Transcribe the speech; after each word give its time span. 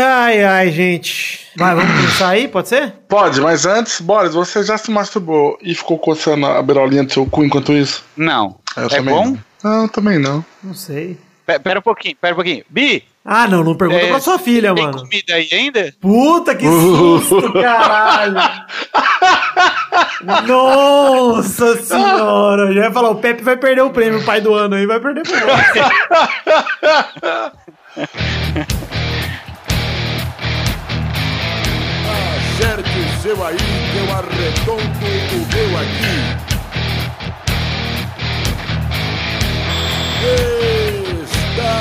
Ai, 0.00 0.44
ai, 0.44 0.70
gente. 0.70 1.48
Vai, 1.56 1.74
vamos 1.74 1.90
começar 1.92 2.28
aí, 2.28 2.46
pode 2.46 2.68
ser? 2.68 2.92
Pode, 3.08 3.40
mas 3.40 3.66
antes, 3.66 4.00
Boris, 4.00 4.32
você 4.34 4.62
já 4.62 4.78
se 4.78 4.90
masturbou 4.90 5.58
e 5.60 5.74
ficou 5.74 5.98
coçando 5.98 6.46
a 6.46 6.62
beirolinha 6.62 7.02
do 7.04 7.12
seu 7.12 7.26
cu 7.26 7.44
enquanto 7.44 7.72
isso? 7.72 8.04
Não. 8.16 8.56
Eu 8.76 8.84
é 8.86 8.88
também 8.88 9.14
bom? 9.14 9.36
Não. 9.64 9.78
não, 9.80 9.88
também 9.88 10.18
não. 10.18 10.44
Não 10.62 10.74
sei. 10.74 11.18
Pe- 11.44 11.58
Pera 11.58 11.80
um 11.80 11.82
pouquinho, 11.82 12.14
pera 12.20 12.34
um 12.34 12.36
pouquinho. 12.36 12.62
Bi, 12.68 13.02
Ah, 13.24 13.48
não, 13.48 13.64
não 13.64 13.74
pergunta 13.74 14.00
É, 14.02 14.08
pra 14.10 14.20
sua 14.20 14.38
filha, 14.38 14.72
tem 14.74 14.84
mano. 14.84 14.98
comida 15.00 15.34
aí 15.34 15.48
ainda? 15.50 15.92
Puta 16.00 16.54
que 16.54 16.64
susto, 16.64 17.52
caralho! 17.54 18.36
Nossa 20.46 21.76
senhora! 21.82 22.68
Eu 22.68 22.74
já 22.74 22.82
ia 22.84 22.92
falar, 22.92 23.10
o 23.10 23.16
Pepe 23.16 23.42
vai 23.42 23.56
perder 23.56 23.80
o 23.82 23.90
prêmio, 23.90 24.22
pai 24.24 24.40
do 24.40 24.54
ano 24.54 24.76
aí, 24.76 24.86
vai 24.86 25.00
perder 25.00 25.22
pro 25.22 25.34
Acerte 32.58 32.98
o 32.98 33.22
seu 33.22 33.38
aí, 33.46 33.56
que 33.56 33.98
eu 33.98 34.12
arredondo 34.12 34.82
o 34.82 35.46
meu 35.54 35.70
aqui. 35.78 36.18
Está 41.22 41.76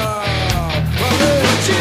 valente! 0.99 1.73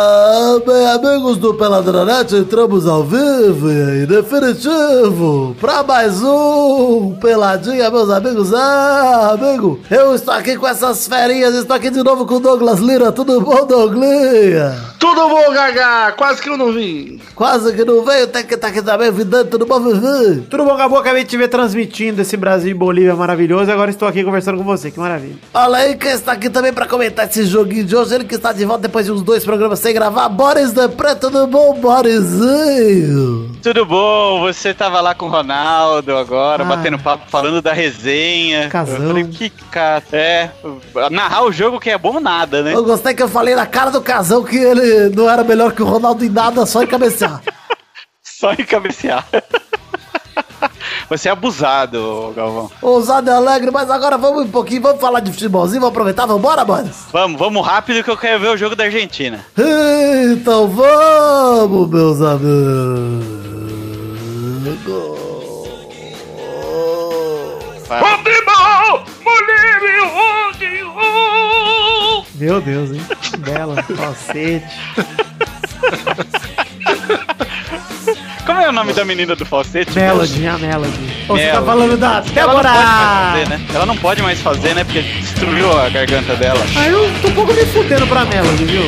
Ah, 0.00 0.58
Bem, 0.66 0.84
amigos 1.28 1.36
do 1.36 1.52
Peladronete, 1.52 2.36
entramos 2.36 2.86
ao 2.86 3.04
vivo 3.04 3.70
e 3.70 4.02
em 4.02 4.06
definitivo 4.06 5.54
para 5.60 5.82
mais 5.82 6.22
um 6.22 7.14
Peladinha, 7.20 7.90
meus 7.90 8.08
amigos. 8.08 8.54
Ah, 8.54 9.32
amigo, 9.32 9.78
eu 9.90 10.14
estou 10.14 10.32
aqui 10.32 10.56
com 10.56 10.66
essas 10.66 11.06
ferinhas, 11.06 11.54
estou 11.54 11.76
aqui 11.76 11.90
de 11.90 12.02
novo 12.02 12.24
com 12.24 12.36
o 12.36 12.40
Douglas 12.40 12.78
Lira. 12.78 13.12
Tudo 13.12 13.40
bom, 13.40 13.66
Douglinha? 13.66 14.74
Tudo 14.98 15.28
bom, 15.28 15.52
Gaga? 15.52 16.12
Quase 16.12 16.40
que 16.40 16.48
eu 16.48 16.56
não 16.56 16.72
vim. 16.72 17.20
Quase 17.34 17.74
que 17.74 17.84
não 17.84 18.04
veio, 18.04 18.26
tem 18.26 18.44
que 18.44 18.54
estar 18.54 18.68
aqui 18.68 18.82
também, 18.82 19.10
vidante, 19.10 19.50
tudo 19.50 19.66
bom, 19.66 19.80
Vivi? 19.80 20.42
Tudo 20.50 20.64
bom, 20.64 20.76
Gabo? 20.76 20.96
Acabei 20.96 21.24
de 21.24 21.30
te 21.30 21.36
ver 21.36 21.48
transmitindo 21.48 22.22
esse 22.22 22.36
Brasil 22.36 22.70
e 22.70 22.74
Bolívia 22.74 23.14
maravilhoso 23.14 23.70
e 23.70 23.72
agora 23.72 23.90
estou 23.90 24.08
aqui 24.08 24.24
conversando 24.24 24.58
com 24.58 24.64
você, 24.64 24.90
que 24.90 24.98
maravilha. 24.98 25.36
Olha 25.52 25.78
aí 25.78 25.96
quem 25.96 26.12
está 26.12 26.32
aqui 26.32 26.48
também 26.48 26.72
para 26.72 26.86
comentar 26.86 27.28
esse 27.28 27.44
joguinho 27.44 27.84
de 27.84 27.94
hoje, 27.94 28.14
ele 28.14 28.24
que 28.24 28.34
está 28.34 28.52
de 28.52 28.64
volta 28.64 28.82
depois 28.82 29.06
de 29.06 29.12
uns 29.12 29.22
dois 29.22 29.44
programas 29.44 29.78
sem 29.78 29.92
gravar, 29.92 30.28
Boris 30.28 30.72
da 30.72 30.88
Preta, 30.88 31.17
tudo 31.18 31.46
bom, 31.46 31.74
Borisinho? 31.80 33.50
Tudo 33.62 33.84
bom? 33.84 34.40
Você 34.40 34.72
tava 34.72 35.00
lá 35.00 35.14
com 35.14 35.26
o 35.26 35.28
Ronaldo 35.28 36.16
agora, 36.16 36.62
Ah. 36.62 36.66
batendo 36.66 36.98
papo, 36.98 37.28
falando 37.28 37.60
da 37.60 37.72
resenha. 37.72 38.68
Casão. 38.68 38.96
Eu 38.96 39.08
falei, 39.08 39.24
que 39.26 39.50
cara. 39.50 40.02
É, 40.12 40.50
narrar 41.10 41.44
o 41.44 41.52
jogo 41.52 41.78
que 41.80 41.90
é 41.90 41.98
bom 41.98 42.20
nada, 42.20 42.62
né? 42.62 42.74
Eu 42.74 42.84
gostei 42.84 43.14
que 43.14 43.22
eu 43.22 43.28
falei 43.28 43.54
na 43.54 43.66
cara 43.66 43.90
do 43.90 44.00
casão 44.00 44.42
que 44.44 44.56
ele 44.56 45.10
não 45.14 45.28
era 45.28 45.42
melhor 45.44 45.72
que 45.72 45.82
o 45.82 45.86
Ronaldo 45.86 46.24
em 46.24 46.28
nada, 46.30 46.64
só 46.66 46.82
em 46.82 46.86
cabecear. 46.86 47.42
Só 48.22 48.52
em 48.52 48.64
cabecear. 48.64 49.26
Você 51.08 51.28
é 51.28 51.32
abusado, 51.32 52.32
Galvão. 52.36 52.70
Ousado 52.82 53.30
e 53.30 53.32
alegre, 53.32 53.70
mas 53.70 53.90
agora 53.90 54.18
vamos 54.18 54.42
um 54.42 54.50
pouquinho, 54.50 54.82
vamos 54.82 55.00
falar 55.00 55.20
de 55.20 55.32
futebolzinho, 55.32 55.80
vamos 55.80 55.94
aproveitar, 55.94 56.26
vamos 56.26 56.40
embora, 56.40 56.64
Boris? 56.64 57.06
Vamos, 57.10 57.38
vamos 57.38 57.66
rápido 57.66 58.04
que 58.04 58.10
eu 58.10 58.16
quero 58.16 58.40
ver 58.40 58.48
o 58.48 58.56
jogo 58.56 58.76
da 58.76 58.84
Argentina. 58.84 59.44
Então 60.32 60.68
vamos, 60.68 61.88
meus 61.88 62.20
amigos. 62.20 63.38
Vai. 67.88 68.02
Meu 72.34 72.60
Deus, 72.60 72.90
hein? 72.90 73.00
Bela, 73.38 73.82
falsete. 73.96 74.66
Como 78.48 78.62
é 78.62 78.68
o 78.70 78.72
nome 78.72 78.94
da 78.94 79.04
menina 79.04 79.36
do 79.36 79.44
falsete? 79.44 79.94
Melody, 79.94 80.46
a 80.46 80.56
Melody. 80.56 80.90
Ô, 81.28 81.36
Você 81.36 81.48
tá 81.48 81.60
Melody. 81.60 81.66
falando 81.66 81.96
da 81.98 82.24
Ela 82.34 82.54
não 82.54 82.62
Débora! 82.62 82.70
pode 82.72 82.72
mais 82.72 83.28
fazer, 83.44 83.48
né? 83.50 83.60
Ela 83.74 83.86
não 83.86 83.96
pode 83.98 84.22
mais 84.22 84.40
fazer, 84.40 84.74
né? 84.74 84.84
Porque 84.84 85.02
destruiu 85.02 85.78
a 85.78 85.88
garganta 85.90 86.34
dela. 86.34 86.60
Aí 86.74 86.88
eu 86.90 87.12
tô 87.20 87.28
um 87.28 87.34
pouco 87.34 87.52
me 87.52 87.66
fudendo 87.66 88.06
pra 88.06 88.24
Melody, 88.24 88.64
viu? 88.64 88.82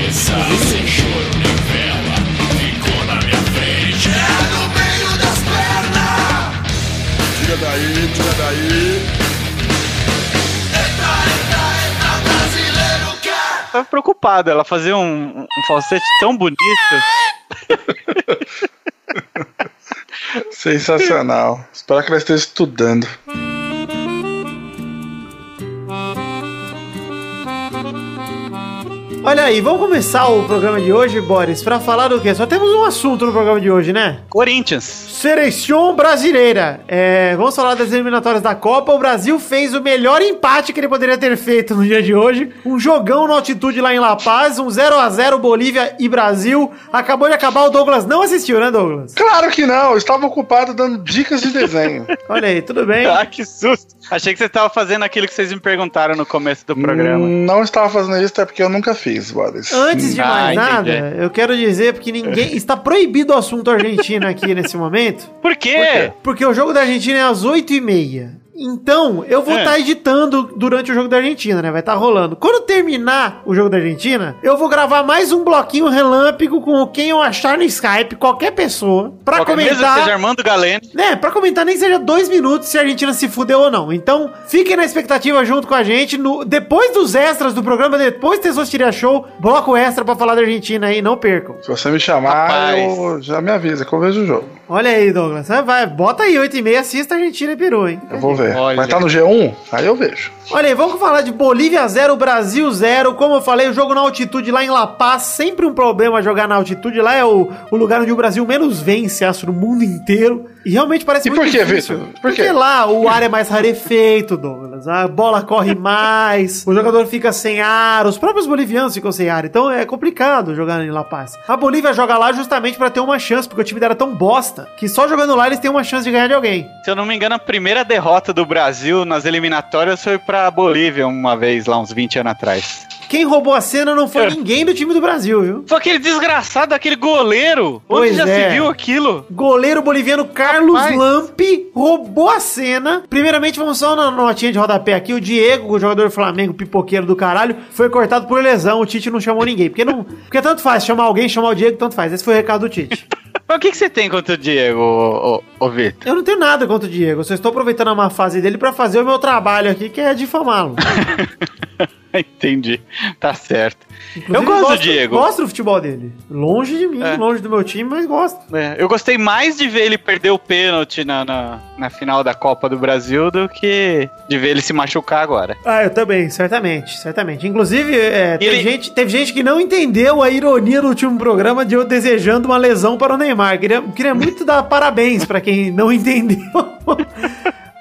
Tira 7.38 7.56
daí, 7.56 8.08
tira 8.14 8.32
daí. 8.38 9.06
Tava 13.72 13.84
preocupada. 13.84 14.50
Ela 14.50 14.64
fazia 14.64 14.96
um, 14.96 15.40
um 15.42 15.62
falsete 15.66 16.04
tão 16.20 16.36
bonito. 16.36 16.58
Sensacional. 20.60 21.66
Espero 21.72 22.02
que 22.02 22.08
ela 22.08 22.18
esteja 22.18 22.38
estudando. 22.38 23.06
Olha 29.22 29.44
aí, 29.44 29.60
vamos 29.60 29.80
começar 29.80 30.28
o 30.28 30.44
programa 30.44 30.80
de 30.80 30.90
hoje, 30.90 31.20
Boris, 31.20 31.62
pra 31.62 31.78
falar 31.78 32.08
do 32.08 32.18
quê? 32.20 32.34
Só 32.34 32.46
temos 32.46 32.70
um 32.72 32.84
assunto 32.84 33.26
no 33.26 33.32
programa 33.32 33.60
de 33.60 33.70
hoje, 33.70 33.92
né? 33.92 34.20
Corinthians. 34.30 34.82
Seleção 34.82 35.94
brasileira. 35.94 36.80
É, 36.88 37.36
vamos 37.36 37.54
falar 37.54 37.74
das 37.74 37.92
eliminatórias 37.92 38.42
da 38.42 38.54
Copa. 38.54 38.92
O 38.94 38.98
Brasil 38.98 39.38
fez 39.38 39.74
o 39.74 39.82
melhor 39.82 40.22
empate 40.22 40.72
que 40.72 40.80
ele 40.80 40.88
poderia 40.88 41.18
ter 41.18 41.36
feito 41.36 41.74
no 41.74 41.84
dia 41.84 42.02
de 42.02 42.14
hoje. 42.14 42.50
Um 42.64 42.78
jogão 42.78 43.28
na 43.28 43.34
altitude 43.34 43.78
lá 43.82 43.94
em 43.94 43.98
La 43.98 44.16
Paz, 44.16 44.58
um 44.58 44.70
0 44.70 44.96
a 44.96 45.10
0 45.10 45.38
Bolívia 45.38 45.94
e 45.98 46.08
Brasil. 46.08 46.72
Acabou 46.90 47.28
de 47.28 47.34
acabar, 47.34 47.64
o 47.64 47.70
Douglas 47.70 48.06
não 48.06 48.22
assistiu, 48.22 48.58
né, 48.58 48.70
Douglas? 48.70 49.12
Claro 49.14 49.50
que 49.50 49.66
não, 49.66 49.90
eu 49.90 49.98
estava 49.98 50.24
ocupado 50.26 50.72
dando 50.72 50.96
dicas 50.96 51.42
de 51.42 51.50
desenho. 51.50 52.06
Olha 52.26 52.48
aí, 52.48 52.62
tudo 52.62 52.86
bem? 52.86 53.04
Ah, 53.04 53.26
que 53.26 53.44
susto. 53.44 53.94
Achei 54.10 54.32
que 54.32 54.38
você 54.38 54.46
estava 54.46 54.70
fazendo 54.70 55.04
aquilo 55.04 55.28
que 55.28 55.34
vocês 55.34 55.52
me 55.52 55.60
perguntaram 55.60 56.16
no 56.16 56.24
começo 56.24 56.66
do 56.66 56.74
programa. 56.74 57.26
Não 57.28 57.62
estava 57.62 57.90
fazendo 57.90 58.16
isso, 58.16 58.32
até 58.32 58.46
porque 58.46 58.62
eu 58.62 58.68
nunca 58.68 58.94
fiz, 58.94 59.09
Boris. 59.32 59.72
Antes 59.72 60.14
de 60.14 60.20
Ah, 60.20 60.26
mais 60.26 60.56
entendi. 60.58 60.70
nada, 60.72 61.14
eu 61.18 61.30
quero 61.30 61.56
dizer 61.56 61.92
porque 61.94 62.12
ninguém 62.12 62.54
está 62.56 62.76
proibido 62.76 63.32
o 63.32 63.36
assunto 63.36 63.70
Argentina 63.70 64.28
aqui 64.28 64.54
nesse 64.54 64.76
momento. 64.76 65.30
Por 65.42 65.56
quê? 65.56 66.12
Porque 66.22 66.44
o 66.44 66.52
jogo 66.54 66.72
da 66.72 66.80
Argentina 66.80 67.18
é 67.18 67.22
às 67.22 67.44
8h30. 67.44 68.30
Então, 68.56 69.24
eu 69.28 69.42
vou 69.42 69.54
É. 69.54 69.60
estar 69.60 69.78
editando 69.78 70.50
durante 70.56 70.90
o 70.90 70.94
jogo 70.94 71.08
da 71.08 71.16
Argentina, 71.18 71.62
né? 71.62 71.70
Vai 71.70 71.80
estar 71.80 71.94
rolando. 71.94 72.36
Quando 72.36 72.62
terminar 72.64 73.42
o 73.46 73.54
jogo 73.54 73.70
da 73.70 73.76
Argentina, 73.78 74.36
eu 74.42 74.56
vou 74.56 74.68
gravar 74.68 75.02
mais 75.02 75.32
um 75.32 75.42
bloquinho 75.44 75.88
relâmpago 75.88 76.60
com 76.60 76.86
quem 76.88 77.08
eu 77.10 77.22
achar 77.22 77.56
no 77.56 77.62
Skype, 77.64 78.16
qualquer 78.16 78.50
pessoa, 78.52 79.14
pra 79.24 79.38
Qualquer 79.38 79.56
mesmo 79.56 79.70
que 79.70 79.76
comentar. 79.76 79.98
seja 80.00 80.12
Armando 80.12 80.42
Galeno. 80.42 80.80
Né, 80.94 81.16
pra 81.16 81.30
comentar 81.30 81.64
nem 81.64 81.76
seja 81.76 81.98
dois 81.98 82.28
minutos 82.28 82.68
se 82.68 82.76
a 82.76 82.82
Argentina 82.82 83.12
se 83.14 83.28
fudeu 83.28 83.60
ou 83.60 83.70
não. 83.70 83.92
Então, 83.92 84.30
fiquem 84.46 84.76
na 84.76 84.84
expectativa 84.84 85.44
junto 85.44 85.66
com 85.66 85.74
a 85.74 85.82
gente. 85.82 86.18
No, 86.18 86.44
depois 86.44 86.92
dos 86.92 87.14
extras 87.14 87.54
do 87.54 87.62
programa, 87.62 87.96
depois 87.96 88.40
do 88.40 88.42
Tesostiria 88.42 88.92
Show, 88.92 89.26
bloco 89.38 89.76
extra 89.76 90.04
pra 90.04 90.16
falar 90.16 90.34
da 90.34 90.42
Argentina 90.42 90.88
aí, 90.88 91.00
não 91.00 91.16
percam. 91.16 91.56
Se 91.62 91.68
você 91.68 91.90
me 91.90 91.98
chamar, 92.00 92.30
Rapaz. 92.48 92.98
eu 92.98 93.22
já 93.22 93.40
me 93.40 93.50
avisa 93.50 93.84
que 93.84 93.92
eu 93.92 94.00
vejo 94.00 94.22
o 94.22 94.26
jogo. 94.26 94.44
Olha 94.68 94.90
aí, 94.90 95.12
Douglas. 95.12 95.48
Vai, 95.48 95.86
bota 95.86 96.24
aí, 96.24 96.34
8h30, 96.36 96.78
assista 96.78 97.14
a 97.14 97.18
Argentina 97.18 97.52
e 97.52 97.56
Peru, 97.56 97.88
hein? 97.88 98.00
Eu 98.10 98.18
vou 98.20 98.34
ver. 98.36 98.49
Olha. 98.56 98.76
Vai 98.76 98.84
estar 98.86 99.00
no 99.00 99.06
G1? 99.06 99.54
Aí 99.72 99.86
eu 99.86 99.94
vejo. 99.94 100.32
Olha 100.50 100.68
aí, 100.68 100.74
vamos 100.74 100.98
falar 100.98 101.20
de 101.20 101.30
Bolívia 101.30 101.86
0, 101.86 102.16
Brasil 102.16 102.70
0. 102.70 103.14
Como 103.14 103.34
eu 103.34 103.40
falei, 103.40 103.68
o 103.68 103.72
jogo 103.72 103.94
na 103.94 104.00
altitude 104.00 104.50
lá 104.50 104.64
em 104.64 104.70
La 104.70 104.86
Paz, 104.86 105.22
sempre 105.22 105.64
um 105.64 105.72
problema 105.72 106.22
jogar 106.22 106.48
na 106.48 106.56
altitude. 106.56 107.00
Lá 107.00 107.14
é 107.14 107.24
o, 107.24 107.50
o 107.70 107.76
lugar 107.76 108.00
onde 108.00 108.12
o 108.12 108.16
Brasil 108.16 108.44
menos 108.46 108.80
vence, 108.80 109.24
acho, 109.24 109.46
no 109.46 109.52
mundo 109.52 109.84
inteiro. 109.84 110.46
E 110.64 110.70
realmente 110.70 111.04
parece 111.04 111.28
E 111.28 111.30
muito 111.30 111.42
por 111.42 111.50
quê, 111.50 111.64
difícil. 111.64 111.96
Vitor? 111.98 112.12
Por 112.14 112.20
Porque 112.20 112.42
quê? 112.42 112.52
lá 112.52 112.86
o 112.90 113.08
ar 113.08 113.22
é 113.22 113.28
mais 113.28 113.48
rarefeito, 113.48 114.36
Douglas. 114.36 114.86
A 114.86 115.08
bola 115.08 115.42
corre 115.42 115.74
mais, 115.78 116.64
o 116.66 116.74
jogador 116.74 117.06
fica 117.06 117.32
sem 117.32 117.60
ar, 117.60 118.06
os 118.06 118.18
próprios 118.18 118.46
bolivianos 118.46 118.94
ficam 118.94 119.10
sem 119.12 119.28
ar. 119.30 119.44
Então 119.44 119.70
é 119.70 119.86
complicado 119.86 120.54
jogar 120.54 120.82
em 120.84 120.90
La 120.90 121.04
Paz. 121.04 121.38
A 121.48 121.56
Bolívia 121.56 121.92
joga 121.94 122.18
lá 122.18 122.32
justamente 122.32 122.76
pra 122.76 122.90
ter 122.90 123.00
uma 123.00 123.18
chance, 123.18 123.48
porque 123.48 123.62
o 123.62 123.64
time 123.64 123.80
dela 123.80 123.92
é 123.92 123.96
tão 123.96 124.14
bosta 124.14 124.68
que 124.76 124.88
só 124.88 125.08
jogando 125.08 125.34
lá 125.34 125.46
eles 125.46 125.58
têm 125.58 125.70
uma 125.70 125.84
chance 125.84 126.04
de 126.04 126.10
ganhar 126.10 126.26
de 126.28 126.34
alguém. 126.34 126.68
Se 126.84 126.90
eu 126.90 126.96
não 126.96 127.06
me 127.06 127.14
engano, 127.14 127.34
a 127.34 127.38
primeira 127.38 127.84
derrota 127.84 128.32
do 128.32 128.44
Brasil 128.44 129.04
nas 129.04 129.24
eliminatórias 129.24 130.02
foi 130.02 130.18
pra 130.18 130.50
Bolívia 130.50 131.06
uma 131.06 131.36
vez, 131.36 131.66
lá 131.66 131.78
uns 131.78 131.92
20 131.92 132.18
anos 132.18 132.32
atrás. 132.32 132.86
Quem 133.10 133.24
roubou 133.24 133.52
a 133.52 133.60
cena 133.60 133.92
não 133.92 134.06
foi 134.06 134.26
É. 134.26 134.30
ninguém 134.30 134.64
do 134.64 134.72
time 134.72 134.94
do 134.94 135.00
Brasil, 135.00 135.42
viu? 135.42 135.64
Foi 135.66 135.78
aquele 135.78 135.98
desgraçado, 135.98 136.72
aquele 136.72 136.94
goleiro. 136.94 137.82
Pois 137.88 138.10
Onde 138.12 138.18
já 138.18 138.28
é. 138.28 138.44
se 138.50 138.54
viu 138.54 138.68
aquilo? 138.68 139.26
Goleiro 139.28 139.82
boliviano 139.82 140.24
Carlos 140.26 140.76
Rapaz. 140.78 140.96
Lampe 140.96 141.66
roubou 141.74 142.30
a 142.30 142.38
cena. 142.38 143.02
Primeiramente, 143.10 143.58
vamos 143.58 143.78
só 143.78 143.96
na 143.96 144.12
notinha 144.12 144.52
de 144.52 144.58
rodapé 144.60 144.94
aqui. 144.94 145.12
O 145.12 145.20
Diego, 145.20 145.74
o 145.74 145.80
jogador 145.80 146.04
do 146.04 146.10
Flamengo, 146.14 146.54
pipoqueiro 146.54 147.04
do 147.04 147.16
caralho, 147.16 147.56
foi 147.72 147.90
cortado 147.90 148.28
por 148.28 148.40
lesão. 148.40 148.80
O 148.80 148.86
Tite 148.86 149.10
não 149.10 149.20
chamou 149.20 149.44
ninguém. 149.44 149.68
Porque 149.68 149.84
não. 149.84 150.04
Porque 150.04 150.40
tanto 150.40 150.62
faz 150.62 150.84
chamar 150.86 151.02
alguém, 151.02 151.28
chamar 151.28 151.48
o 151.48 151.54
Diego, 151.56 151.76
tanto 151.76 151.96
faz. 151.96 152.12
Esse 152.12 152.22
foi 152.22 152.34
o 152.34 152.36
recado 152.36 152.60
do 152.60 152.68
Tite. 152.68 153.08
Mas 153.50 153.56
o 153.56 153.60
que, 153.60 153.72
que 153.72 153.76
você 153.76 153.90
tem 153.90 154.08
contra 154.08 154.34
o 154.34 154.38
Diego, 154.38 154.78
ô, 154.78 155.42
ô, 155.58 155.66
ô 155.66 155.70
Vitor? 155.70 156.06
Eu 156.06 156.14
não 156.14 156.22
tenho 156.22 156.38
nada 156.38 156.68
contra 156.68 156.86
o 156.86 156.90
Diego, 156.90 157.18
eu 157.18 157.24
só 157.24 157.34
estou 157.34 157.50
aproveitando 157.50 157.88
a 157.88 157.94
má 157.96 158.08
fase 158.08 158.40
dele 158.40 158.56
pra 158.56 158.72
fazer 158.72 159.00
o 159.00 159.04
meu 159.04 159.18
trabalho 159.18 159.68
aqui, 159.68 159.88
que 159.88 160.00
é 160.00 160.14
difamá-lo. 160.14 160.76
Entendi. 162.14 162.80
Tá 163.18 163.34
certo. 163.34 163.88
Inclusive, 164.16 164.34
eu 164.36 164.42
gosto 164.44 164.70
do 164.70 164.78
Diego. 164.82 165.16
Gosto 165.16 165.42
do 165.42 165.48
futebol 165.48 165.80
dele. 165.80 166.12
Longe 166.30 166.76
de 166.76 166.86
mim, 166.86 167.02
É. 167.02 167.16
longe 167.16 167.40
do 167.40 167.48
meu 167.50 167.62
time, 167.64 167.88
mas 167.88 168.06
gosto. 168.06 168.38
É, 168.56 168.76
eu 168.78 168.88
gostei 168.88 169.16
mais 169.18 169.56
de 169.56 169.68
ver 169.68 169.82
ele 169.82 169.96
perder 169.98 170.30
o 170.30 170.38
pênalti 170.38 171.04
na, 171.04 171.24
na, 171.24 171.58
na 171.78 171.90
final 171.90 172.22
da 172.24 172.34
Copa 172.34 172.68
do 172.68 172.78
Brasil 172.78 173.30
do 173.30 173.48
que 173.48 174.08
de 174.28 174.38
ver 174.38 174.48
ele 174.50 174.60
se 174.60 174.72
machucar 174.72 175.22
agora. 175.22 175.56
Ah, 175.64 175.84
eu 175.84 175.90
também, 175.90 176.28
certamente, 176.30 176.98
certamente. 176.98 177.46
Inclusive, 177.46 177.96
é, 177.98 178.38
teve, 178.38 178.54
Ele- 178.56 178.62
gente, 178.62 178.90
teve 178.92 179.10
gente 179.10 179.32
que 179.32 179.42
não 179.42 179.60
entendeu 179.60 180.22
a 180.22 180.30
ironia 180.30 180.82
no 180.82 180.88
último 180.88 181.16
programa 181.18 181.64
de 181.64 181.74
eu 181.74 181.84
desejando 181.84 182.48
uma 182.48 182.56
lesão 182.56 182.96
para 182.98 183.14
o 183.14 183.16
Neymar. 183.16 183.58
Queria, 183.58 183.80
queria 183.82 184.14
muito 184.14 184.44
dar 184.44 184.62
parabéns 184.70 185.24
pra 185.24 185.40
quem 185.40 185.70
não 185.70 185.92
entendeu. 185.92 186.38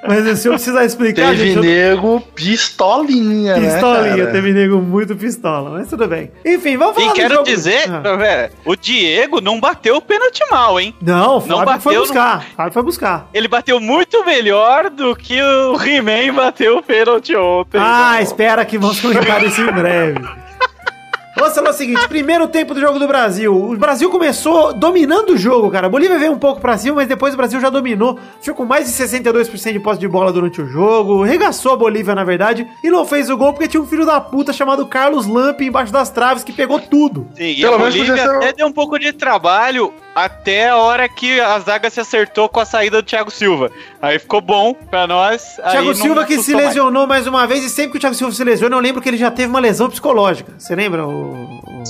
Mas 0.07 0.40
se 0.40 0.48
eu 0.48 0.54
precisar 0.54 0.86
explicar, 0.86 1.31
Teve 1.31 1.48
gente, 1.54 1.57
eu- 1.57 1.63
nego 1.63 2.22
pistolinha, 2.34 3.57
né? 3.57 3.72
Pistolinha, 3.72 4.18
cara? 4.18 4.31
teve 4.31 4.54
nego 4.54 4.78
muito 4.81 5.16
pistola, 5.16 5.72
mas 5.72 5.90
tudo 5.90 6.07
bem. 6.07 6.31
Enfim, 6.46 6.78
vamos 6.78 6.96
falar 6.96 7.07
E 7.12 7.13
quero 7.13 7.34
jogo- 7.36 7.46
dizer, 7.46 7.84
Ah. 7.92 8.16
velho, 8.16 8.51
o 8.66 8.75
Diego 8.75 9.42
não 9.42 9.60
bateu 9.60 9.98
o 9.98 10.01
pênalti 10.01 10.42
mal, 10.50 10.80
hein? 10.80 10.96
Não, 11.01 11.38
o 11.38 11.46
Não 11.46 11.57
Fábio 11.66 11.81
foi 11.81 11.94
bateu, 11.94 12.01
buscar. 12.01 12.46
Fábio 12.56 12.74
foi 12.74 12.84
buscar. 12.84 13.30
Ele 13.34 13.48
bateu 13.48 13.80
muito 13.81 14.24
melhor 14.25 14.90
do 14.90 15.16
que 15.16 15.42
o 15.42 15.75
He-Man 15.81 16.34
bateu 16.34 16.78
o 16.78 16.84
pênalti 16.84 17.36
ontem. 17.36 17.78
Ah, 17.81 18.12
Então, 18.13 18.24
espera 18.24 18.63
que 18.66 18.78
vamos 18.78 19.01
comentar 19.01 19.44
isso 19.44 19.62
em 19.62 19.66
breve. 19.72 20.19
Vamos 21.39 21.56
falar 21.56 21.69
o 21.69 21.74
seguinte: 21.74 22.07
primeiro 22.07 22.47
tempo 22.47 22.74
do 22.74 22.81
jogo 22.81 23.00
do 23.00 23.07
Brasil. 23.07 23.56
O 23.56 23.77
Brasil 23.77 24.09
começou 24.09 24.74
dominando 24.74 25.31
o 25.31 25.38
jogo, 25.38 25.71
cara. 25.71 25.88
A 25.88 25.89
Bolívia 25.89 26.19
veio 26.19 26.33
um 26.33 26.38
pouco 26.39 26.59
pra 26.59 26.77
cima, 26.77 26.97
mas 26.97 27.07
depois 27.07 27.33
o 27.33 27.38
Brasil 27.38 27.59
já 27.59 27.69
dominou. 27.69 28.19
Ficou 28.41 28.56
com 28.56 28.65
mais 28.65 28.86
de 28.86 28.91
62% 28.91 29.71
de 29.71 29.80
posse 29.80 30.00
de 30.00 30.07
bola 30.07 30.33
durante 30.33 30.62
o 30.62 30.68
jogo. 30.68 31.24
Regaçou 31.24 31.74
a 31.74 31.77
Bolívia, 31.77 32.13
na 32.13 32.24
verdade. 32.24 32.68
E 32.83 32.89
não 32.89 33.06
fez 33.06 33.30
o 33.30 33.38
gol 33.38 33.53
porque 33.53 33.68
tinha 33.68 33.81
um 33.81 33.88
filho 33.88 34.06
da 34.06 34.19
puta 34.19 34.51
chamado 34.51 34.86
Carlos 34.86 35.25
Lamp 35.25 35.62
embaixo 35.62 35.94
das 35.94 36.09
traves 36.09 36.44
que 36.44 36.51
pegou 36.51 36.80
tudo. 36.80 37.27
Sim, 37.36 37.44
e 37.44 37.62
Pelo 37.62 37.75
a 37.75 37.80
menos 37.80 37.95
Bolívia 37.95 38.31
até 38.31 38.53
deu 38.53 38.68
um 38.68 38.74
pouco 38.74 39.00
de 39.00 39.13
trabalho 39.13 39.94
até 40.15 40.69
a 40.69 40.77
hora 40.77 41.07
que 41.07 41.39
a 41.39 41.59
zaga 41.59 41.89
se 41.89 42.00
acertou 42.00 42.50
com 42.50 42.59
a 42.59 42.65
saída 42.65 43.01
do 43.01 43.06
Thiago 43.06 43.31
Silva. 43.31 43.71
Aí 44.01 44.19
ficou 44.19 44.41
bom 44.41 44.73
pra 44.73 45.07
nós. 45.07 45.57
Thiago 45.71 45.94
Silva 45.94 46.25
que 46.25 46.33
se 46.33 46.39
assustou 46.39 46.56
mais. 46.56 46.67
lesionou 46.67 47.07
mais. 47.07 47.27
uma 47.27 47.47
vez, 47.47 47.63
e 47.63 47.69
sempre 47.69 47.91
que 47.91 47.97
o 47.97 48.00
Thiago 48.00 48.15
Silva 48.15 48.33
se 48.33 48.44
lesiona, 48.44 48.75
eu 48.75 48.79
lembro 48.79 49.01
que 49.01 49.09
ele 49.09 49.17
já 49.17 49.31
teve 49.31 49.50
uma 49.50 49.59
lesão 49.59 49.89
psicológica. 49.89 50.53
Você 50.57 50.75
lembra? 50.75 51.06
O, 51.07 51.61
o, 51.65 51.83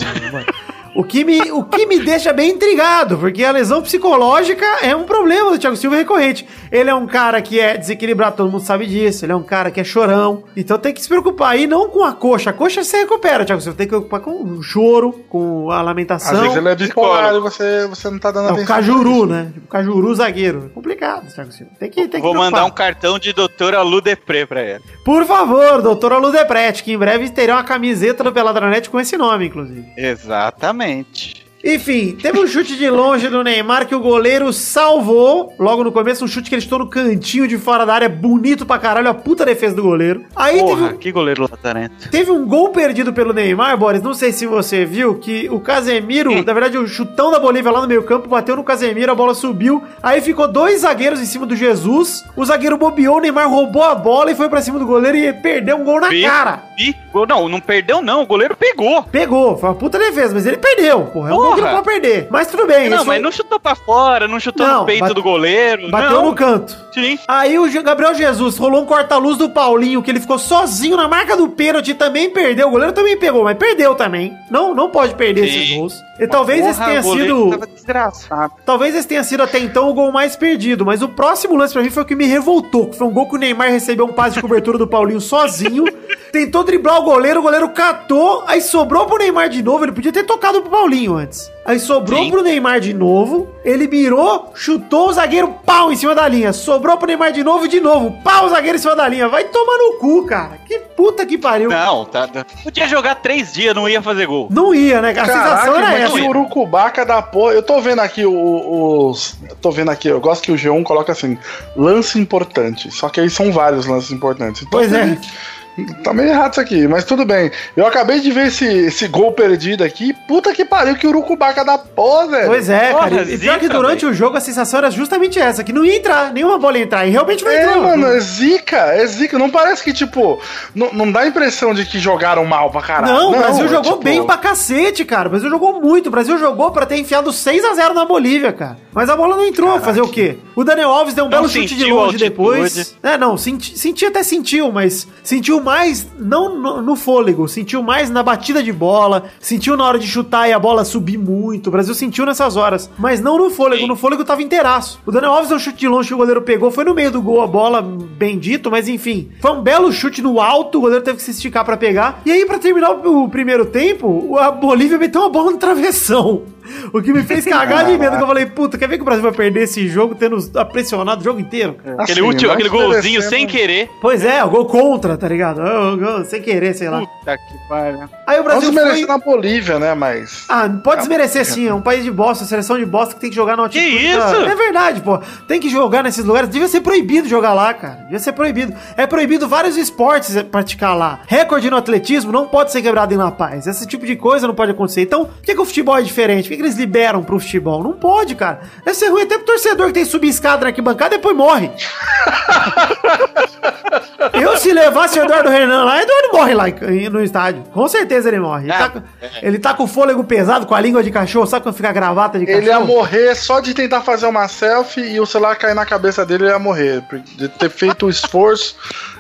o, 0.95 1.03
que 1.03 1.23
me, 1.23 1.51
o 1.51 1.63
que 1.63 1.85
me 1.85 1.99
deixa 1.99 2.33
bem 2.33 2.51
intrigado, 2.51 3.17
porque 3.17 3.43
a 3.43 3.51
lesão 3.51 3.81
psicológica 3.81 4.65
é 4.81 4.95
um 4.95 5.03
problema 5.03 5.51
do 5.51 5.57
Thiago 5.59 5.75
Silva 5.75 5.95
recorrente. 5.95 6.47
Ele 6.71 6.89
é 6.89 6.95
um 6.95 7.07
cara 7.07 7.41
que 7.41 7.59
é 7.59 7.77
desequilibrado, 7.77 8.37
todo 8.37 8.51
mundo 8.51 8.63
sabe 8.63 8.85
disso. 8.85 9.25
Ele 9.25 9.31
é 9.31 9.35
um 9.35 9.43
cara 9.43 9.71
que 9.71 9.79
é 9.79 9.83
chorão. 9.83 10.43
Então 10.55 10.77
tem 10.77 10.93
que 10.93 11.01
se 11.01 11.07
preocupar 11.07 11.51
aí, 11.51 11.65
não 11.67 11.89
com 11.89 12.03
a 12.03 12.13
coxa. 12.13 12.49
A 12.49 12.53
coxa 12.53 12.83
você 12.83 12.97
recupera, 12.97 13.45
Thiago 13.45 13.61
Silva. 13.61 13.77
Tem 13.77 13.87
que 13.87 13.93
se 13.93 13.99
preocupar 13.99 14.19
com 14.21 14.43
o 14.43 14.61
choro, 14.61 15.11
com 15.29 15.69
a 15.71 15.79
Às 15.79 15.85
lamentação. 15.85 16.41
vezes 16.41 16.57
ele 16.57 16.69
é 16.69 16.75
bipolar 16.75 17.33
e 17.35 17.39
você, 17.39 17.87
você 17.87 18.09
não 18.09 18.19
tá 18.19 18.31
dando 18.31 18.47
É 18.47 18.51
o 18.51 18.53
atenção. 18.53 18.75
Cajuru, 18.75 19.25
né? 19.25 19.51
Tipo, 19.53 19.67
Cajuru 19.67 20.15
zagueiro. 20.15 20.65
É 20.65 20.69
complicado, 20.69 21.33
Thiago 21.33 21.51
Silva. 21.51 21.71
Tem 21.79 21.89
que, 21.89 22.07
tem 22.07 22.19
que 22.19 22.21
Vou 22.21 22.33
mandar 22.35 22.65
um 22.65 22.71
cartão 22.71 23.17
de 23.17 23.33
doutora 23.33 23.81
Lu 23.81 24.01
Depré 24.01 24.45
pra 24.45 24.61
ele. 24.61 24.81
Por 25.03 25.25
favor, 25.25 25.81
doutora 25.81 26.17
Ludeprete, 26.17 26.83
que 26.83 26.93
em 26.93 26.97
breve 26.97 27.29
terá 27.29 27.55
uma 27.55 27.63
camiseta 27.63 28.23
do 28.23 28.31
Peladranet 28.31 28.89
com 28.89 28.99
esse 28.99 29.17
nome, 29.17 29.47
inclusive. 29.47 29.85
Exatamente. 29.97 30.78
Exatamente. 30.79 31.48
Enfim, 31.63 32.15
teve 32.21 32.39
um 32.39 32.47
chute 32.47 32.77
de 32.77 32.89
longe 32.89 33.27
do 33.27 33.43
Neymar 33.43 33.85
que 33.87 33.93
o 33.95 33.99
goleiro 33.99 34.51
salvou. 34.53 35.53
Logo 35.59 35.83
no 35.83 35.91
começo, 35.91 36.23
um 36.23 36.27
chute 36.27 36.49
que 36.49 36.55
ele 36.55 36.61
estou 36.63 36.79
no 36.79 36.87
cantinho 36.87 37.47
de 37.47 37.57
fora 37.57 37.85
da 37.85 37.93
área, 37.93 38.07
bonito 38.09 38.65
pra 38.65 38.77
caralho, 38.79 39.09
a 39.09 39.13
puta 39.13 39.45
defesa 39.45 39.75
do 39.75 39.83
goleiro. 39.83 40.23
Aí 40.35 40.53
teve 40.55 40.63
Porra, 40.67 40.87
um, 40.93 40.97
que 40.97 41.11
goleiro 41.11 41.41
latarento. 41.43 42.09
teve 42.09 42.31
um 42.31 42.45
gol 42.45 42.69
perdido 42.69 43.11
pelo 43.11 43.33
Neymar, 43.33 43.77
Boris. 43.77 44.01
Não 44.01 44.13
sei 44.13 44.31
se 44.31 44.45
você 44.47 44.85
viu 44.85 45.15
que 45.15 45.49
o 45.51 45.59
Casemiro, 45.59 46.43
na 46.43 46.53
verdade, 46.53 46.77
o 46.77 46.87
chutão 46.87 47.29
da 47.31 47.39
Bolívia 47.39 47.71
lá 47.71 47.81
no 47.81 47.87
meio 47.87 48.03
campo 48.03 48.27
bateu 48.29 48.55
no 48.55 48.63
Casemiro, 48.63 49.11
a 49.11 49.15
bola 49.15 49.33
subiu. 49.33 49.83
Aí 50.01 50.21
ficou 50.21 50.47
dois 50.47 50.81
zagueiros 50.81 51.19
em 51.19 51.25
cima 51.25 51.45
do 51.45 51.55
Jesus. 51.55 52.23
O 52.35 52.45
zagueiro 52.45 52.77
bobeou, 52.77 53.17
o 53.17 53.19
Neymar 53.21 53.49
roubou 53.49 53.83
a 53.83 53.95
bola 53.95 54.31
e 54.31 54.35
foi 54.35 54.47
pra 54.49 54.61
cima 54.61 54.79
do 54.79 54.85
goleiro 54.85 55.17
e 55.17 55.33
perdeu 55.33 55.77
um 55.77 55.83
gol 55.83 55.99
na 55.99 56.09
cara. 56.23 56.63
vi- 56.77 56.95
Não, 57.27 57.49
não 57.49 57.59
perdeu 57.59 58.01
não, 58.01 58.21
o 58.21 58.25
goleiro 58.25 58.55
pegou. 58.55 59.03
Pegou, 59.03 59.57
foi 59.57 59.69
uma 59.69 59.75
puta 59.75 59.99
defesa, 59.99 60.33
mas 60.33 60.45
ele 60.45 60.57
perdeu, 60.57 61.01
porra. 61.07 61.29
É 61.31 61.33
um 61.33 61.48
que 61.55 61.61
não 61.61 61.69
Porra. 61.69 61.81
pode 61.83 61.99
perder. 61.99 62.27
Mas 62.29 62.47
tudo 62.47 62.65
bem. 62.65 62.89
Não, 62.89 62.97
isso 62.97 63.05
mas 63.05 63.21
não 63.21 63.31
chutou 63.31 63.59
pra 63.59 63.75
fora, 63.75 64.27
não 64.27 64.39
chutou 64.39 64.65
Não, 64.65 64.79
no 64.81 64.85
peito 64.85 65.01
bate- 65.01 65.13
do 65.13 65.23
goleiro. 65.23 65.89
bateu 65.89 66.17
não. 66.17 66.25
no 66.25 66.33
canto. 66.35 66.77
Sim. 66.93 67.17
Aí 67.27 67.57
o 67.57 67.83
Gabriel 67.83 68.13
Jesus 68.15 68.57
rolou 68.57 68.81
um 68.81 68.85
corta-luz 68.85 69.37
do 69.37 69.49
Paulinho, 69.49 70.01
que 70.01 70.09
ele 70.11 70.19
ficou 70.19 70.37
sozinho 70.39 70.97
na 70.97 71.07
marca 71.07 71.35
do 71.37 71.47
pênalti, 71.49 71.93
também 71.93 72.29
perdeu. 72.29 72.67
O 72.67 72.71
goleiro 72.71 72.93
também 72.93 73.17
pegou, 73.17 73.43
mas 73.43 73.57
perdeu 73.57 73.95
também. 73.95 74.33
Não, 74.49 74.73
não 74.73 74.89
pode 74.89 75.15
perder 75.15 75.47
Sim. 75.47 75.55
esses 75.63 75.75
gols. 75.77 75.93
E 76.19 76.27
talvez 76.27 76.65
esse 76.65 76.73
Porra, 76.77 76.85
tenha 76.89 76.99
o 76.99 77.03
goleiro 77.03 77.37
sido. 77.37 77.49
Tava 77.51 77.67
desgraçado. 77.67 78.53
Talvez 78.65 78.95
esse 78.95 79.07
tenha 79.07 79.23
sido 79.23 79.41
até 79.43 79.59
então 79.59 79.89
o 79.89 79.93
gol 79.93 80.11
mais 80.11 80.35
perdido, 80.35 80.85
mas 80.85 81.01
o 81.01 81.07
próximo 81.07 81.55
lance 81.55 81.73
pra 81.73 81.81
mim 81.81 81.89
foi 81.89 82.03
o 82.03 82.05
que 82.05 82.15
me 82.15 82.25
revoltou, 82.25 82.87
que 82.87 82.97
foi 82.97 83.07
um 83.07 83.11
gol 83.11 83.29
que 83.29 83.35
o 83.35 83.39
Neymar 83.39 83.69
recebeu 83.69 84.05
um 84.05 84.11
passe 84.13 84.35
de 84.35 84.41
cobertura 84.41 84.77
do 84.77 84.85
Paulinho 84.87 85.21
sozinho, 85.21 85.85
tentou 86.31 86.63
driblar 86.63 86.99
o 86.99 87.03
goleiro, 87.03 87.39
o 87.39 87.43
goleiro 87.43 87.69
catou, 87.69 88.43
aí 88.47 88.61
sobrou 88.61 89.05
pro 89.05 89.17
Neymar 89.17 89.47
de 89.49 89.63
novo, 89.63 89.85
ele 89.85 89.91
podia 89.93 90.11
ter 90.11 90.23
tocado 90.23 90.61
pro 90.61 90.69
Paulinho 90.71 91.15
antes. 91.15 91.38
Aí 91.65 91.79
sobrou 91.79 92.23
Sim. 92.23 92.31
pro 92.31 92.41
Neymar 92.41 92.79
de 92.79 92.93
novo, 92.93 93.47
ele 93.63 93.87
mirou, 93.87 94.51
chutou 94.55 95.09
o 95.09 95.13
zagueiro, 95.13 95.53
pau, 95.65 95.91
em 95.91 95.95
cima 95.95 96.15
da 96.15 96.27
linha, 96.27 96.51
sobrou 96.51 96.97
pro 96.97 97.05
Neymar 97.07 97.31
de 97.31 97.43
novo 97.43 97.65
e 97.65 97.67
de 97.67 97.79
novo, 97.79 98.17
pau, 98.23 98.45
o 98.47 98.49
zagueiro 98.49 98.77
em 98.77 98.81
cima 98.81 98.95
da 98.95 99.07
linha, 99.07 99.27
vai 99.29 99.43
tomar 99.45 99.77
no 99.77 99.99
cu, 99.99 100.25
cara, 100.25 100.57
que 100.65 100.79
puta 100.79 101.25
que 101.25 101.37
pariu. 101.37 101.69
Não, 101.69 102.05
tá, 102.05 102.27
tá. 102.27 102.43
Podia 102.63 102.87
jogar 102.87 103.15
três 103.15 103.53
dias, 103.53 103.75
não 103.75 103.87
ia 103.87 104.01
fazer 104.01 104.25
gol. 104.25 104.47
Não 104.49 104.73
ia, 104.73 104.99
né? 105.01 105.11
A 105.11 105.25
sensação 105.25 105.73
Caraca, 105.73 105.77
era 105.77 105.89
mas 105.91 106.01
essa. 106.05 106.13
que 106.13 106.21
urucubaca 106.27 107.05
da 107.05 107.21
porra. 107.21 107.53
Eu 107.53 107.61
tô 107.63 107.79
vendo 107.79 107.99
aqui 107.99 108.25
o- 108.25 109.09
os. 109.09 109.37
Tô 109.61 109.69
vendo 109.71 109.91
aqui, 109.91 110.07
eu 110.07 110.19
gosto 110.19 110.41
que 110.43 110.51
o 110.51 110.55
G1 110.55 110.83
coloca 110.83 111.11
assim: 111.11 111.37
lance 111.77 112.19
importante. 112.19 112.89
Só 112.91 113.09
que 113.09 113.19
aí 113.19 113.29
são 113.29 113.51
vários 113.51 113.85
lances 113.85 114.11
importantes. 114.11 114.61
Então, 114.63 114.71
Pois 114.79 114.91
é. 114.91 115.17
Tá 116.03 116.13
meio 116.13 116.29
errado 116.29 116.51
isso 116.53 116.61
aqui, 116.61 116.87
mas 116.87 117.03
tudo 117.03 117.25
bem. 117.25 117.51
Eu 117.75 117.85
acabei 117.85 118.19
de 118.19 118.31
ver 118.31 118.47
esse, 118.47 118.65
esse 118.65 119.07
gol 119.07 119.31
perdido 119.31 119.83
aqui. 119.83 120.13
Puta 120.27 120.53
que 120.53 120.65
pariu, 120.65 120.95
que 120.95 121.07
urucubaca 121.07 121.63
da 121.63 121.77
porra, 121.77 122.27
velho. 122.27 122.47
Pois 122.47 122.69
é, 122.69 122.91
Porra, 122.91 123.09
cara. 123.09 123.21
E 123.31 123.37
pior 123.37 123.59
que 123.59 123.67
durante 123.69 124.01
velho. 124.01 124.11
o 124.11 124.15
jogo 124.15 124.37
a 124.37 124.41
sensação 124.41 124.79
era 124.79 124.91
justamente 124.91 125.39
essa, 125.39 125.63
que 125.63 125.73
não 125.73 125.83
ia 125.85 125.95
entrar, 125.97 126.31
nenhuma 126.33 126.57
bola 126.57 126.77
ia 126.77 126.83
entrar. 126.83 127.05
E 127.07 127.11
realmente 127.11 127.43
não 127.43 127.51
É, 127.51 127.63
entrou. 127.65 127.83
mano, 127.83 128.07
é 128.07 128.19
zica, 128.19 128.77
é 128.77 129.05
zica. 129.05 129.37
Não 129.37 129.49
parece 129.49 129.83
que, 129.83 129.93
tipo, 129.93 130.39
não, 130.73 130.91
não 130.93 131.11
dá 131.11 131.21
a 131.21 131.27
impressão 131.27 131.73
de 131.73 131.85
que 131.85 131.99
jogaram 131.99 132.45
mal 132.45 132.69
pra 132.71 132.81
caralho. 132.81 133.13
Não, 133.13 133.31
o 133.33 133.37
Brasil 133.37 133.65
é, 133.65 133.69
jogou 133.69 133.91
tipo, 133.93 134.03
bem 134.03 134.23
pra 134.25 134.37
cacete, 134.37 135.03
cara. 135.05 135.27
O 135.27 135.31
Brasil 135.31 135.49
jogou 135.49 135.79
muito. 135.81 136.07
O 136.07 136.11
Brasil 136.11 136.37
jogou 136.37 136.71
pra 136.71 136.85
ter 136.85 136.97
enfiado 136.97 137.31
6 137.31 137.63
a 137.65 137.73
0 137.73 137.93
na 137.93 138.05
Bolívia, 138.05 138.51
cara. 138.53 138.77
Mas 138.93 139.09
a 139.09 139.15
bola 139.15 139.35
não 139.35 139.45
entrou. 139.45 139.79
Fazer 139.79 140.01
o 140.01 140.07
quê? 140.07 140.37
O 140.55 140.63
Daniel 140.63 140.89
Alves 140.89 141.13
deu 141.13 141.25
um 141.25 141.29
Não 141.29 141.37
belo 141.37 141.49
chute 141.49 141.75
de 141.75 141.85
longe 141.85 142.17
depois. 142.17 142.95
É, 143.01 143.17
não, 143.17 143.37
senti, 143.37 143.77
senti 143.77 144.05
até 144.05 144.23
sentiu, 144.23 144.71
mas 144.71 145.07
sentiu 145.23 145.61
mais 145.69 146.07
não 146.17 146.57
no, 146.57 146.81
no 146.81 146.95
fôlego, 146.95 147.47
sentiu 147.47 147.83
mais 147.83 148.09
na 148.09 148.23
batida 148.23 148.63
de 148.63 148.73
bola, 148.73 149.25
sentiu 149.39 149.77
na 149.77 149.85
hora 149.85 149.99
de 149.99 150.07
chutar 150.07 150.49
e 150.49 150.51
a 150.51 150.57
bola 150.57 150.83
subir 150.83 151.15
muito. 151.15 151.67
O 151.67 151.71
Brasil 151.71 151.93
sentiu 151.93 152.25
nessas 152.25 152.57
horas, 152.57 152.89
mas 152.97 153.21
não 153.21 153.37
no 153.37 153.51
fôlego. 153.51 153.83
Sim. 153.83 153.87
No 153.87 153.95
fôlego 153.95 154.25
tava 154.25 154.41
inteiraço. 154.41 154.99
O 155.05 155.11
Daniel 155.11 155.33
Alves 155.33 155.49
deu 155.49 155.57
um 155.57 155.59
chute 155.59 155.77
de 155.77 155.87
longe 155.87 156.07
que 156.07 156.15
o 156.15 156.17
goleiro 156.17 156.41
pegou, 156.41 156.71
foi 156.71 156.83
no 156.83 156.95
meio 156.95 157.11
do 157.11 157.21
gol 157.21 157.43
a 157.43 157.45
bola, 157.45 157.83
bendito, 157.83 158.71
mas 158.71 158.87
enfim. 158.87 159.29
Foi 159.39 159.51
um 159.51 159.61
belo 159.61 159.91
chute 159.91 160.23
no 160.23 160.41
alto, 160.41 160.79
o 160.79 160.81
goleiro 160.81 161.03
teve 161.03 161.17
que 161.17 161.23
se 161.23 161.29
esticar 161.29 161.63
pra 161.63 161.77
pegar. 161.77 162.19
E 162.25 162.31
aí, 162.31 162.47
pra 162.47 162.57
terminar 162.57 162.89
o, 162.89 163.25
o 163.25 163.29
primeiro 163.29 163.67
tempo, 163.67 164.39
a 164.39 164.49
Bolívia 164.49 164.97
meteu 164.97 165.21
uma 165.21 165.29
bola 165.29 165.51
no 165.51 165.57
travessão. 165.57 166.41
O 166.93 167.01
que 167.01 167.13
me 167.13 167.23
fez 167.23 167.45
cagar 167.45 167.85
de 167.85 167.97
medo, 167.97 168.17
que 168.17 168.23
eu 168.23 168.27
falei, 168.27 168.45
puta, 168.45 168.77
quer 168.77 168.87
ver 168.87 168.95
que 168.97 169.01
o 169.01 169.05
Brasil 169.05 169.23
vai 169.23 169.31
perder 169.31 169.63
esse 169.63 169.87
jogo 169.87 170.15
tendo 170.15 170.37
pressionado 170.71 171.21
o 171.21 171.23
jogo 171.23 171.39
inteiro? 171.39 171.77
Aquele, 171.97 172.01
Assim, 172.01 172.21
último, 172.21 172.47
não 172.47 172.53
aquele 172.53 172.69
golzinho 172.69 173.21
sem 173.21 173.45
querer. 173.45 173.89
Pois 174.01 174.23
é, 174.23 174.43
o 174.43 174.49
gol 174.49 174.65
contra, 174.65 175.17
tá 175.17 175.27
ligado? 175.27 175.61
Ah, 175.61 175.93
o 175.93 175.97
gol 175.97 176.25
sem 176.25 176.41
querer, 176.41 176.73
sei 176.73 176.89
lá. 176.89 176.99
Puta 176.99 177.37
que 177.37 177.67
pariu. 177.67 178.09
Aí 178.25 178.39
o 178.39 178.43
Brasil 178.43 178.71
desmerecer 178.71 179.05
foi... 179.05 179.17
na 179.17 179.17
Bolívia, 179.17 179.79
né? 179.79 179.93
Mas. 179.93 180.45
Ah, 180.49 180.69
pode 180.83 181.01
desmerecer 181.01 181.45
sim, 181.45 181.67
é 181.67 181.73
um 181.73 181.81
país 181.81 182.03
de 182.03 182.11
bosta, 182.11 182.45
seleção 182.45 182.77
de 182.77 182.85
bosta 182.85 183.15
que 183.15 183.21
tem 183.21 183.29
que 183.29 183.35
jogar 183.35 183.55
na 183.55 183.63
altitude. 183.63 183.89
Que 183.89 184.05
isso? 184.05 184.35
É 184.35 184.55
verdade, 184.55 185.01
pô. 185.01 185.19
Tem 185.47 185.59
que 185.59 185.69
jogar 185.69 186.03
nesses 186.03 186.23
lugares. 186.23 186.49
Devia 186.49 186.67
ser 186.67 186.81
proibido 186.81 187.27
jogar 187.27 187.53
lá, 187.53 187.73
cara. 187.73 187.95
Devia 188.03 188.19
ser 188.19 188.33
proibido. 188.33 188.73
É 188.97 189.05
proibido 189.05 189.47
vários 189.47 189.77
esportes 189.77 190.41
praticar 190.43 190.97
lá. 190.97 191.21
Recorde 191.27 191.69
no 191.69 191.77
atletismo 191.77 192.31
não 192.31 192.47
pode 192.47 192.71
ser 192.71 192.81
quebrado 192.81 193.13
em 193.13 193.17
La 193.17 193.31
Paz. 193.31 193.67
Esse 193.67 193.87
tipo 193.87 194.05
de 194.05 194.15
coisa 194.15 194.47
não 194.47 194.55
pode 194.55 194.71
acontecer. 194.71 195.01
Então, 195.01 195.25
por 195.25 195.41
que, 195.41 195.53
que 195.53 195.61
o 195.61 195.65
futebol 195.65 195.97
é 195.97 196.01
diferente? 196.01 196.49
Por 196.49 196.55
que, 196.55 196.58
que 196.59 196.65
eles 196.67 196.75
liberam 196.77 197.23
pro 197.23 197.39
futebol? 197.39 197.81
Não 197.83 197.93
pode, 197.93 198.35
cara. 198.35 198.61
Deve 198.83 198.97
ser 198.97 199.07
ruim 199.09 199.23
até 199.23 199.37
pro 199.37 199.45
torcedor 199.45 199.87
que 199.87 199.93
tem 199.93 200.03
que 200.03 200.09
subir 200.09 200.27
escada 200.29 200.61
na 200.63 200.67
arquibancada 200.67 201.15
e 201.15 201.17
depois 201.17 201.35
morre. 201.35 201.71
Eu, 204.33 204.57
se 204.57 204.71
levasse 204.71 205.19
o 205.19 205.23
Eduardo 205.23 205.49
Renan 205.49 205.83
lá, 205.83 206.01
Eduardo 206.01 206.29
morre 206.33 206.53
lá 206.53 206.65
no 207.11 207.23
estádio. 207.23 207.63
Com 207.73 207.87
certeza 207.87 208.29
ele 208.29 208.39
morre. 208.39 208.65
Ele, 208.65 208.71
Ah, 208.73 208.77
tá, 208.77 208.89
com- 208.89 209.01
ele 209.41 209.59
tá 209.59 209.73
com 209.73 209.83
o 209.83 209.87
fôlego 209.87 210.23
pesado, 210.23 210.65
com 210.65 210.75
a 210.75 210.79
língua 210.79 211.01
de 211.03 211.11
cachorro. 211.11 211.47
Sabe 211.47 211.63
quando 211.63 211.75
fica 211.75 211.89
a 211.89 211.93
gravata 211.93 212.37
de 212.37 212.45
cachorro? 212.45 212.61
Ele 212.63 212.69
ia 212.69 212.79
morrer 212.79 213.35
só 213.35 213.59
de 213.59 213.73
tentar 213.73 214.01
fazer 214.01 214.25
uma 214.27 214.47
selfie 214.47 215.01
e 215.13 215.19
o 215.19 215.25
celular 215.25 215.55
cair 215.55 215.73
na 215.73 215.85
cabeça 215.85 216.25
dele, 216.25 216.43
ele 216.45 216.51
ia 216.51 216.59
morrer. 216.59 217.01
por- 217.09 217.19
De 217.19 217.47
ter 217.47 217.69
feito 217.69 218.05
o 218.05 218.09
esforço 218.09 218.75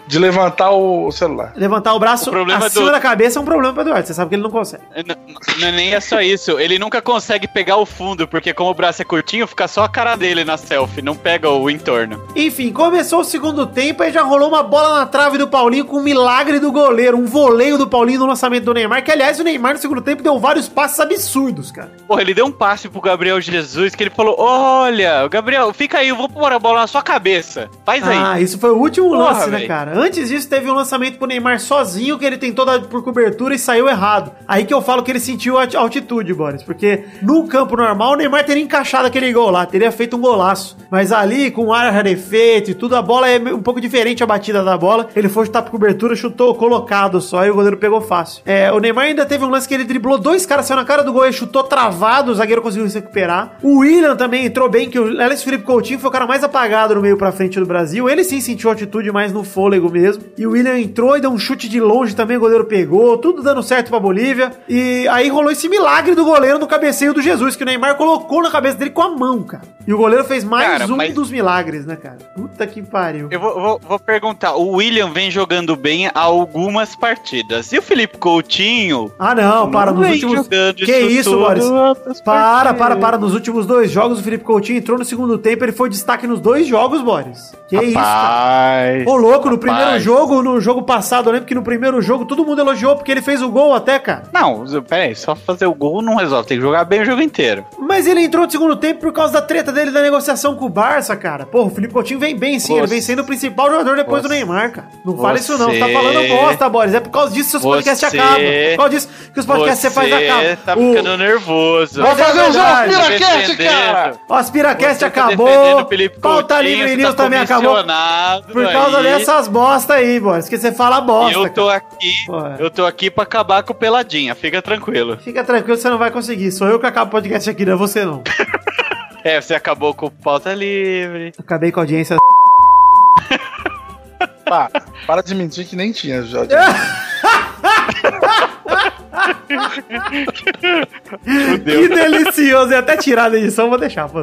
de 0.09 0.17
levantar 0.17 0.71
o 0.71 1.11
celular. 1.11 1.53
Levantar 1.55 1.93
o 1.93 1.99
braço 1.99 2.29
O 2.29 2.33
problema 2.33 2.65
acima 2.65 2.85
do- 2.85 2.91
da 2.91 2.99
cabeça 2.99 3.37
é 3.37 3.41
um 3.41 3.45
problema 3.45 3.71
pro 3.73 3.83
Eduardo. 3.83 4.07
Você 4.07 4.13
sabe 4.15 4.29
que 4.29 4.35
ele 4.35 4.41
não 4.41 4.49
consegue. 4.49 4.81
N- 4.95 5.15
Não 5.59 5.67
é 5.67 5.71
nem 5.71 5.93
é 5.93 5.99
só 5.99 6.19
isso, 6.19 6.59
ele 6.59 6.79
nunca 6.79 6.99
consegue 6.99 7.47
pegar 7.47 7.77
o 7.77 7.85
fundo, 7.85 8.27
porque 8.27 8.51
como 8.51 8.71
o 8.71 8.73
braço 8.73 9.03
é 9.03 9.05
curtinho, 9.05 9.45
fica 9.45 9.67
só 9.67 9.83
a 9.83 9.89
cara 9.89 10.15
dele 10.15 10.43
na 10.43 10.57
selfie, 10.57 11.03
não 11.03 11.15
pega 11.15 11.47
o 11.49 11.69
entorno. 11.69 12.19
Enfim, 12.35 12.71
começou 12.73 13.19
o 13.19 13.23
segundo 13.23 13.67
tempo 13.67 14.03
e 14.03 14.11
já 14.11 14.23
rolou 14.23 14.49
uma 14.49 14.63
bola 14.63 14.99
na 14.99 15.05
trave 15.05 15.37
do 15.37 15.47
Paulinho 15.47 15.85
com 15.85 15.97
um 15.97 16.03
milagre 16.03 16.59
do 16.59 16.71
goleiro, 16.71 17.15
um 17.15 17.25
voleio 17.27 17.77
do 17.77 17.87
Paulinho 17.87 18.19
no 18.21 18.25
lançamento 18.25 18.63
do 18.65 18.73
Neymar, 18.73 19.03
que 19.03 19.11
aliás 19.11 19.39
o 19.39 19.43
Neymar 19.43 19.73
no 19.73 19.79
segundo 19.79 20.01
tempo 20.01 20.23
deu 20.23 20.39
vários 20.39 20.67
passes 20.67 20.99
absurdos, 20.99 21.71
cara. 21.71 21.91
Porra, 22.07 22.21
ele 22.21 22.33
deu 22.33 22.47
um 22.47 22.51
passe 22.51 22.89
pro 22.89 22.99
Gabriel 22.99 23.39
Jesus 23.39 23.93
que 23.93 24.01
ele 24.01 24.09
falou: 24.09 24.35
Olha, 24.39 25.27
Gabriel, 25.27 25.71
fica 25.71 25.99
aí, 25.99 26.09
eu 26.09 26.15
vou 26.15 26.27
pôr 26.27 26.51
a 26.51 26.57
bola 26.57 26.81
na 26.81 26.87
sua 26.87 27.03
cabeça. 27.03 27.69
Faz 27.85 28.07
aí. 28.07 28.17
Ah, 28.17 28.41
isso 28.41 28.57
foi 28.57 28.71
o 28.71 28.77
último 28.77 29.09
Porra, 29.09 29.33
lance, 29.33 29.49
né, 29.51 29.67
cara? 29.67 29.98
Antes 29.99 30.29
disso, 30.29 30.47
teve 30.47 30.71
um 30.71 30.73
lançamento 30.73 31.17
pro 31.17 31.27
Neymar 31.27 31.59
sozinho 31.59 32.17
que 32.17 32.23
ele 32.23 32.37
tentou 32.37 32.63
dar 32.63 32.79
por 32.79 33.03
cobertura 33.03 33.53
e 33.53 33.59
saiu 33.59 33.89
errado. 33.89 34.31
Aí 34.47 34.63
que 34.63 34.73
eu 34.73 34.81
falo 34.81 35.03
que 35.03 35.11
ele 35.11 35.19
sentiu 35.19 35.57
a 35.57 35.67
altitude, 35.75 36.33
Boris, 36.33 36.63
porque 36.63 37.03
no 37.21 37.45
campo 37.49 37.75
normal 37.75 38.13
o 38.13 38.15
Neymar 38.15 38.45
teria 38.45 38.63
encaixado 38.63 39.07
aquele 39.07 39.33
gol 39.33 39.51
lá, 39.51 39.65
teria 39.65 39.91
feito 39.91 40.15
um 40.15 40.21
golaço. 40.21 40.77
Mas 40.89 41.11
ali, 41.11 41.51
com 41.51 41.73
área 41.73 41.91
rarefeito 41.91 42.71
e 42.71 42.73
tudo, 42.73 42.95
a 42.95 43.01
bola 43.01 43.29
é 43.29 43.39
um 43.53 43.61
pouco 43.61 43.81
diferente 43.81 44.23
a 44.23 44.25
batida 44.25 44.63
da 44.63 44.77
bola. 44.77 45.09
Ele 45.13 45.27
foi 45.27 45.45
chutar 45.45 45.63
por 45.63 45.71
cobertura, 45.71 46.15
chutou 46.15 46.55
colocado 46.55 47.19
só 47.19 47.45
e 47.45 47.49
o 47.49 47.55
goleiro 47.55 47.75
pegou 47.75 47.99
fácil. 47.99 48.41
É, 48.45 48.71
o 48.71 48.79
Neymar 48.79 49.03
ainda 49.03 49.25
teve 49.25 49.43
um 49.43 49.49
lance 49.49 49.67
que 49.67 49.73
ele 49.73 49.83
driblou 49.83 50.17
dois 50.17 50.45
caras, 50.45 50.65
saiu 50.65 50.77
na 50.77 50.85
cara 50.85 51.03
do 51.03 51.11
gol 51.11 51.27
e 51.27 51.33
chutou 51.33 51.63
travado, 51.63 52.31
o 52.31 52.35
zagueiro 52.35 52.61
conseguiu 52.61 52.87
se 52.89 52.95
recuperar. 52.95 53.57
O 53.61 53.79
William 53.79 54.15
também 54.15 54.45
entrou 54.45 54.69
bem, 54.69 54.89
que 54.89 54.97
o 54.97 55.21
Alex 55.21 55.43
Felipe 55.43 55.65
Coutinho 55.65 55.99
foi 55.99 56.09
o 56.09 56.13
cara 56.13 56.25
mais 56.25 56.41
apagado 56.41 56.95
no 56.95 57.01
meio 57.01 57.17
pra 57.17 57.33
frente 57.33 57.59
do 57.59 57.65
Brasil. 57.65 58.09
Ele 58.09 58.23
sim 58.23 58.39
sentiu 58.39 58.69
altitude 58.69 59.11
mais 59.11 59.33
no 59.33 59.43
fôlego 59.43 59.88
mesmo. 59.91 60.23
E 60.37 60.45
o 60.45 60.51
William 60.51 60.77
entrou 60.79 61.17
e 61.17 61.21
deu 61.21 61.29
um 61.31 61.37
chute 61.37 61.67
de 61.69 61.79
longe 61.79 62.15
também, 62.15 62.37
o 62.37 62.39
goleiro 62.39 62.65
pegou, 62.65 63.17
tudo 63.17 63.41
dando 63.43 63.61
certo 63.63 63.89
pra 63.89 63.99
Bolívia. 63.99 64.51
E 64.67 65.07
aí 65.09 65.29
rolou 65.29 65.51
esse 65.51 65.67
milagre 65.69 66.15
do 66.15 66.23
goleiro 66.25 66.59
no 66.59 66.67
cabeceio 66.67 67.13
do 67.13 67.21
Jesus, 67.21 67.55
que 67.55 67.63
o 67.63 67.65
Neymar 67.65 67.95
colocou 67.95 68.41
na 68.41 68.51
cabeça 68.51 68.77
dele 68.77 68.91
com 68.91 69.01
a 69.01 69.09
mão, 69.09 69.43
cara. 69.43 69.63
E 69.87 69.93
o 69.93 69.97
goleiro 69.97 70.23
fez 70.23 70.43
mais 70.43 70.69
Cara, 70.69 70.85
um 70.93 70.97
mas- 70.97 71.13
dos 71.13 71.31
milagres, 71.31 71.85
né, 71.85 71.95
cara? 71.95 72.17
Puta 72.35 72.67
que 72.67 72.81
pariu. 72.81 73.27
Eu 73.31 73.39
vou, 73.39 73.53
vou- 73.59 73.79
vou 73.87 73.99
perguntar: 73.99 74.53
o 74.55 74.73
William 74.75 75.11
vem 75.11 75.31
jogando 75.31 75.75
bem 75.75 76.07
há 76.07 76.11
algumas 76.19 76.95
partidas. 76.95 77.71
E 77.73 77.79
o 77.79 77.81
Felipe 77.81 78.17
Coutinho? 78.17 79.11
Ah, 79.17 79.33
não, 79.33 79.71
para, 79.71 79.91
nos 79.91 80.01
vem 80.01 80.13
últimos. 80.13 80.47
Que 80.75 80.97
isso, 80.99 81.31
tudo 81.31 81.41
Boris? 81.43 82.21
Para, 82.23 82.73
para, 82.73 82.95
para. 82.97 83.17
Nos 83.17 83.33
últimos 83.33 83.65
dois 83.65 83.89
jogos, 83.89 84.19
o 84.19 84.23
Felipe 84.23 84.43
Coutinho 84.43 84.77
entrou 84.77 84.97
no 84.97 85.05
segundo 85.05 85.37
tempo, 85.37 85.63
ele 85.65 85.71
foi 85.71 85.89
destaque 85.89 86.27
nos 86.27 86.39
dois 86.39 86.67
jogos, 86.67 87.01
Boris. 87.01 87.51
Que 87.67 87.75
isso, 87.77 87.93
cara. 87.93 88.05
Rapaz. 88.05 89.07
Ô, 89.07 89.15
louco, 89.15 89.49
no 89.49 89.57
primeiro 89.57 89.78
Rapaz. 89.85 90.03
jogo, 90.03 90.41
no 90.41 90.59
jogo 90.61 90.81
passado, 90.83 91.27
eu 91.29 91.33
lembro 91.33 91.47
que 91.47 91.55
no 91.55 91.61
primeiro 91.63 92.01
jogo 92.01 92.25
todo 92.25 92.45
mundo 92.45 92.59
elogiou 92.61 92.95
porque 92.95 93.11
ele 93.11 93.21
fez 93.21 93.41
o 93.41 93.49
gol 93.49 93.73
até, 93.73 93.99
cara. 93.99 94.23
Não, 94.33 94.63
pera 94.87 95.03
aí, 95.03 95.15
só 95.15 95.35
fazer 95.35 95.65
o 95.65 95.73
gol 95.73 96.01
não 96.01 96.15
resolve, 96.15 96.47
tem 96.47 96.57
que 96.57 96.63
jogar 96.63 96.83
bem 96.85 97.01
o 97.01 97.05
jogo 97.05 97.21
inteiro. 97.21 97.65
Mas 97.79 98.07
ele 98.07 98.21
entrou 98.21 98.45
no 98.45 98.51
segundo 98.51 98.75
tempo 98.75 98.99
por 99.01 99.11
causa 99.13 99.33
da 99.33 99.41
treta 99.41 99.71
dele 99.71 99.91
da 99.91 100.01
negociação 100.01 100.55
com 100.55 100.65
o 100.65 100.69
Barça, 100.69 101.15
cara. 101.15 101.45
Pô, 101.45 101.63
o 101.65 101.69
Felipe 101.69 101.93
Coutinho 101.93 102.19
vem 102.19 102.35
bem 102.35 102.59
sim, 102.59 102.73
ele 102.73 102.81
Você- 102.87 102.93
vem 102.93 103.01
sendo 103.01 103.21
o 103.21 103.25
principal 103.25 103.69
jogador 103.69 103.95
depois 103.95 104.21
do 104.21 104.27
Você- 104.27 104.35
Neymar, 104.35 104.71
cara. 104.71 104.87
Não 105.05 105.17
fala 105.17 105.37
isso 105.37 105.57
não, 105.57 105.69
você 105.69 105.79
tá 105.79 105.87
falando 105.89 106.27
bosta, 106.27 106.69
Boris. 106.69 106.93
É 106.93 106.99
por 106.99 107.09
causa 107.11 107.33
disso 107.33 107.45
que 107.45 107.51
seus 107.51 107.63
podcasts 107.63 108.03
acabam. 108.13 108.37
É 108.41 108.71
por 108.71 108.77
causa 108.77 108.89
disso 108.91 109.09
que 109.33 109.39
os 109.39 109.45
podcasts 109.45 109.79
você 109.81 109.89
faz 109.89 110.13
acabam. 110.13 110.57
tá 110.65 110.73
O- 110.75 110.89
ficando 110.89 111.17
nervoso. 111.17 112.01
Vai 112.01 112.15
fazer 112.15 112.41
um 112.41 112.49
o 112.49 112.53
jogo 112.53 112.65
Piracast, 112.89 113.47
Defendendo. 113.47 113.69
cara! 113.69 114.13
O 114.27 114.33
Aspiracast 114.33 114.99
tá 114.99 115.07
acabou. 115.07 115.87
Felipe 115.87 116.19
Pauta 116.19 116.61
Livre 116.61 116.95
News 116.95 117.15
tá 117.15 117.23
também 117.23 117.39
acabou. 117.39 117.75
Por 118.51 118.71
causa 118.71 118.97
aí. 118.97 119.03
dessas 119.03 119.47
bosta 119.59 119.95
aí, 119.95 120.19
Boris. 120.19 120.47
Que 120.47 120.57
você 120.57 120.71
fala 120.71 121.01
bosta. 121.01 121.37
eu 121.37 121.49
tô 121.49 121.67
cara. 121.67 121.77
aqui, 121.77 122.25
Pô. 122.25 122.47
eu 122.59 122.71
tô 122.71 122.85
aqui 122.85 123.11
pra 123.11 123.23
acabar 123.23 123.61
com 123.63 123.73
o 123.73 123.75
Peladinha, 123.75 124.33
fica 124.33 124.61
tranquilo. 124.61 125.17
Fica 125.17 125.43
tranquilo, 125.43 125.77
você 125.77 125.89
não 125.89 125.97
vai 125.97 126.09
conseguir. 126.11 126.51
Sou 126.51 126.67
eu 126.67 126.79
que 126.79 126.85
acabo 126.85 127.09
o 127.09 127.11
podcast 127.11 127.49
aqui, 127.49 127.65
não 127.65 127.73
é 127.73 127.75
você 127.75 128.05
não. 128.05 128.23
É, 129.21 129.41
você 129.41 129.53
acabou 129.53 129.93
com 129.93 130.05
o 130.05 130.11
pauta 130.11 130.53
livre. 130.53 131.33
Acabei 131.37 131.73
com 131.73 131.81
a 131.81 131.83
audiência. 131.83 132.15
Pá, 134.45 134.69
para 135.05 135.21
de 135.21 135.35
mentir 135.35 135.67
que 135.67 135.75
nem 135.75 135.91
tinha 135.91 136.23
já. 136.23 136.39
Que 141.21 141.89
delicioso. 141.89 142.71
E 142.71 142.75
até 142.75 142.95
tirar 142.95 143.29
da 143.29 143.37
edição, 143.37 143.69
vou 143.69 143.77
deixar, 143.77 144.07
pô. 144.07 144.21